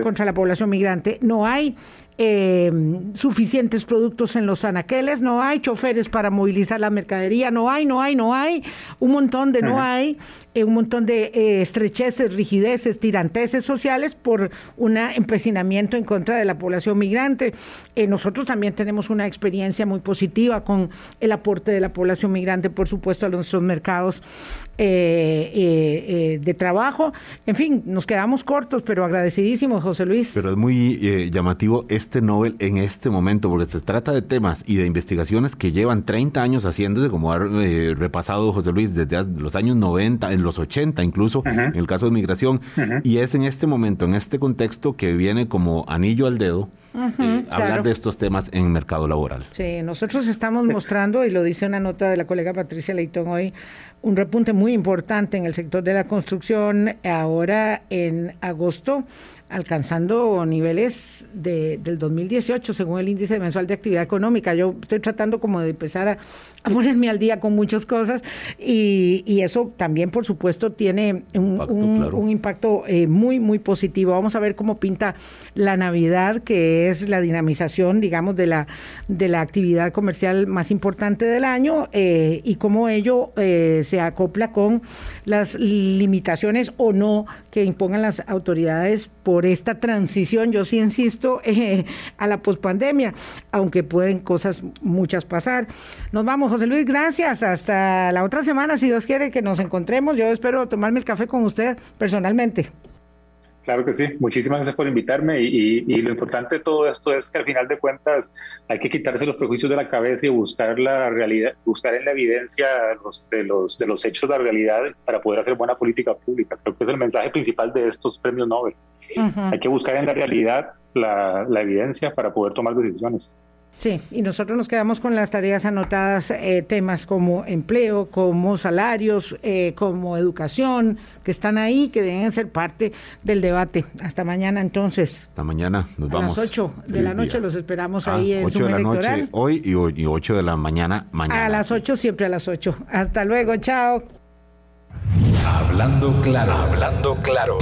contra 0.02 0.24
la 0.24 0.34
población 0.34 0.68
migrante, 0.68 1.18
no 1.22 1.46
hay 1.46 1.76
eh, 2.18 2.72
suficientes 3.12 3.84
productos 3.84 4.36
en 4.36 4.46
los 4.46 4.64
anaqueles, 4.64 5.20
no 5.20 5.42
hay 5.42 5.60
choferes 5.60 6.08
para 6.08 6.30
movilizar 6.30 6.80
la 6.80 6.88
mercadería, 6.88 7.50
no 7.50 7.70
hay, 7.70 7.84
no 7.84 8.00
hay, 8.00 8.16
no 8.16 8.34
hay, 8.34 8.64
un 9.00 9.12
montón 9.12 9.52
de 9.52 9.60
no 9.60 9.82
hay, 9.82 10.16
eh, 10.54 10.64
un 10.64 10.72
montón 10.72 11.04
de 11.04 11.30
eh, 11.34 11.60
estrecheces, 11.60 12.32
rigideces, 12.32 12.98
tiranteses 12.98 13.66
sociales 13.66 14.14
por 14.14 14.50
un 14.78 14.96
empecinamiento 14.96 15.98
en 15.98 16.04
contra 16.04 16.38
de 16.38 16.46
la 16.46 16.56
población 16.56 16.96
migrante. 16.98 17.52
nosotros 18.08 18.46
también 18.46 18.72
tenemos 18.72 19.10
una 19.10 19.26
experiencia 19.26 19.84
muy 19.84 20.00
positiva 20.00 20.64
con 20.64 20.88
el 21.20 21.32
aporte 21.32 21.70
de 21.70 21.80
la 21.80 21.92
población 21.92 22.32
migrante, 22.32 22.70
por 22.70 22.88
supuesto, 22.88 23.26
a 23.26 23.28
nuestros 23.28 23.62
mercados 23.62 24.22
de 24.78 26.56
trabajo. 26.58 27.12
En 27.46 27.54
fin, 27.54 27.82
nos 27.86 28.06
quedamos 28.06 28.44
cortos, 28.44 28.82
pero 28.82 29.04
agradecidísimos, 29.04 29.82
José 29.82 30.06
Luis. 30.06 30.30
Pero 30.34 30.50
es 30.50 30.56
muy 30.56 31.30
llamativo 31.30 31.86
este 31.88 32.20
Nobel 32.20 32.56
en 32.58 32.76
este 32.78 33.10
momento, 33.10 33.48
porque 33.48 33.66
se 33.66 33.80
trata 33.80 34.12
de 34.12 34.22
temas 34.22 34.64
y 34.66 34.76
de 34.76 34.86
investigaciones 34.86 35.56
que 35.56 35.72
llevan 35.72 36.04
30 36.04 36.42
años 36.42 36.64
haciéndose, 36.64 37.10
como 37.10 37.32
ha 37.32 37.36
eh, 37.36 37.94
repasado 37.96 38.52
José 38.52 38.72
Luis, 38.72 38.94
desde 38.94 39.24
los 39.40 39.54
años 39.54 39.76
90, 39.76 40.32
en 40.32 40.42
los 40.42 40.58
80 40.58 41.02
incluso, 41.04 41.42
en 41.46 41.76
el 41.76 41.86
caso 41.86 42.06
de 42.06 42.12
migración, 42.12 42.60
y 43.02 43.18
es 43.18 43.34
en 43.34 43.42
este 43.44 43.66
momento, 43.66 44.04
en 44.04 44.14
este 44.14 44.38
contexto 44.38 44.96
que 44.96 45.12
viene 45.14 45.48
como 45.48 45.84
anillo 45.88 46.26
al 46.26 46.38
dedo. 46.38 46.68
Eh, 47.18 47.44
hablar 47.50 47.82
de 47.82 47.92
estos 47.92 48.16
temas 48.16 48.48
en 48.54 48.72
mercado 48.72 49.06
laboral. 49.06 49.44
Sí, 49.50 49.82
nosotros 49.82 50.26
estamos 50.28 50.64
mostrando, 50.64 51.26
y 51.26 51.30
lo 51.30 51.42
dice 51.42 51.66
una 51.66 51.78
nota 51.78 52.08
de 52.08 52.16
la 52.16 52.26
colega 52.26 52.54
Patricia 52.54 52.94
Leitón 52.94 53.28
hoy, 53.28 53.52
un 54.06 54.14
repunte 54.14 54.52
muy 54.52 54.72
importante 54.72 55.36
en 55.36 55.46
el 55.46 55.54
sector 55.54 55.82
de 55.82 55.92
la 55.92 56.04
construcción 56.04 56.94
ahora 57.02 57.82
en 57.90 58.36
agosto 58.40 59.02
alcanzando 59.48 60.44
niveles 60.44 61.24
de, 61.32 61.78
del 61.78 61.98
2018 61.98 62.74
según 62.74 62.98
el 62.98 63.08
índice 63.08 63.38
mensual 63.38 63.66
de 63.66 63.74
actividad 63.74 64.02
económica. 64.02 64.54
Yo 64.54 64.74
estoy 64.82 65.00
tratando 65.00 65.38
como 65.38 65.60
de 65.60 65.70
empezar 65.70 66.08
a, 66.08 66.18
ponerme 66.72 67.08
al 67.08 67.20
día 67.20 67.38
con 67.38 67.54
muchas 67.54 67.86
cosas 67.86 68.22
y, 68.58 69.22
eso 69.36 69.72
también 69.76 70.10
por 70.10 70.24
supuesto 70.24 70.72
tiene 70.72 71.22
un 71.34 72.28
impacto, 72.28 72.82
eh, 72.88 73.06
muy, 73.06 73.38
muy 73.38 73.58
positivo. 73.58 74.12
Vamos 74.12 74.34
a 74.34 74.40
ver 74.40 74.56
cómo 74.56 74.80
pinta 74.80 75.14
la 75.54 75.76
Navidad, 75.76 76.42
que 76.42 76.88
es 76.88 77.08
la 77.08 77.20
dinamización, 77.20 78.00
digamos, 78.00 78.34
de 78.34 78.46
la, 78.46 78.66
de 79.06 79.28
la 79.28 79.42
actividad 79.42 79.92
comercial 79.92 80.46
más 80.46 80.70
importante 80.70 81.26
del 81.26 81.44
año 81.44 81.88
eh, 81.92 82.40
y 82.44 82.56
cómo 82.56 82.88
ello 82.88 83.32
eh, 83.36 83.82
se 83.84 84.00
acopla 84.00 84.50
con 84.50 84.82
las 85.24 85.54
limitaciones 85.54 86.72
o 86.78 86.92
no 86.92 87.26
que 87.50 87.64
impongan 87.64 88.02
las 88.02 88.22
autoridades 88.26 89.08
por 89.22 89.35
esta 89.44 89.80
transición, 89.80 90.52
yo 90.52 90.64
sí 90.64 90.78
insisto, 90.78 91.40
eh, 91.44 91.84
a 92.16 92.26
la 92.26 92.38
pospandemia, 92.38 93.12
aunque 93.52 93.82
pueden 93.82 94.20
cosas 94.20 94.62
muchas 94.80 95.24
pasar. 95.24 95.66
Nos 96.12 96.24
vamos, 96.24 96.50
José 96.50 96.66
Luis, 96.66 96.86
gracias. 96.86 97.42
Hasta 97.42 98.12
la 98.12 98.24
otra 98.24 98.42
semana, 98.42 98.78
si 98.78 98.86
Dios 98.86 99.04
quiere 99.04 99.30
que 99.30 99.42
nos 99.42 99.58
encontremos. 99.58 100.16
Yo 100.16 100.26
espero 100.28 100.68
tomarme 100.68 101.00
el 101.00 101.04
café 101.04 101.26
con 101.26 101.44
usted 101.44 101.76
personalmente. 101.98 102.70
Claro 103.66 103.84
que 103.84 103.94
sí, 103.94 104.06
muchísimas 104.20 104.58
gracias 104.58 104.76
por 104.76 104.86
invitarme 104.86 105.40
y, 105.40 105.80
lo 106.00 106.10
importante 106.10 106.58
de 106.58 106.60
todo 106.62 106.88
esto 106.88 107.12
es 107.12 107.32
que 107.32 107.38
al 107.38 107.44
final 107.44 107.66
de 107.66 107.76
cuentas 107.80 108.32
hay 108.68 108.78
que 108.78 108.88
quitarse 108.88 109.26
los 109.26 109.34
prejuicios 109.34 109.68
de 109.68 109.74
la 109.74 109.88
cabeza 109.88 110.26
y 110.26 110.28
buscar 110.28 110.78
la 110.78 111.10
realidad, 111.10 111.54
buscar 111.64 111.94
en 111.94 112.04
la 112.04 112.12
evidencia 112.12 112.68
los, 113.02 113.28
de, 113.28 113.42
los, 113.42 113.76
de 113.76 113.88
los 113.88 114.04
hechos 114.04 114.30
de 114.30 114.38
la 114.38 114.44
realidad 114.44 114.82
para 115.04 115.20
poder 115.20 115.40
hacer 115.40 115.54
buena 115.54 115.74
política 115.74 116.14
pública. 116.14 116.56
Creo 116.62 116.76
que 116.76 116.84
es 116.84 116.90
el 116.90 116.96
mensaje 116.96 117.28
principal 117.30 117.72
de 117.72 117.88
estos 117.88 118.20
premios 118.20 118.46
Nobel. 118.46 118.76
Hay 119.50 119.58
que 119.58 119.68
buscar 119.68 119.96
en 119.96 120.06
la 120.06 120.14
realidad 120.14 120.74
la, 120.94 121.44
la 121.48 121.60
evidencia 121.60 122.14
para 122.14 122.32
poder 122.32 122.54
tomar 122.54 122.76
decisiones. 122.76 123.28
Sí, 123.78 124.00
y 124.10 124.22
nosotros 124.22 124.56
nos 124.56 124.68
quedamos 124.68 125.00
con 125.00 125.14
las 125.14 125.30
tareas 125.30 125.64
anotadas, 125.64 126.30
eh, 126.30 126.64
temas 126.66 127.04
como 127.04 127.44
empleo, 127.44 128.06
como 128.10 128.56
salarios, 128.56 129.36
eh, 129.42 129.74
como 129.76 130.16
educación, 130.16 130.98
que 131.22 131.30
están 131.30 131.58
ahí, 131.58 131.88
que 131.88 132.00
deben 132.02 132.32
ser 132.32 132.48
parte 132.48 132.92
del 133.22 133.42
debate. 133.42 133.84
Hasta 134.00 134.24
mañana 134.24 134.60
entonces. 134.60 135.24
Hasta 135.28 135.44
mañana, 135.44 135.86
nos 135.98 136.08
vamos. 136.08 136.38
A 136.38 136.40
las 136.40 136.50
8 136.50 136.74
de 136.86 137.02
la 137.02 137.14
noche 137.14 137.38
los 137.38 137.54
esperamos 137.54 138.08
ahí 138.08 138.32
en 138.32 138.46
8 138.46 138.64
de 138.64 138.70
la 138.70 138.78
noche 138.78 139.28
hoy 139.32 139.60
y, 139.62 139.70
y 139.72 140.06
8 140.06 140.36
de 140.36 140.42
la 140.42 140.56
mañana 140.56 141.06
mañana. 141.12 141.46
A 141.46 141.48
las 141.48 141.70
8, 141.70 141.96
siempre 141.96 142.26
a 142.26 142.28
las 142.28 142.48
8. 142.48 142.76
Hasta 142.88 143.24
luego, 143.24 143.56
chao. 143.56 144.02
Hablando 145.46 146.20
claro, 146.22 146.52
hablando 146.52 147.16
claro. 147.16 147.58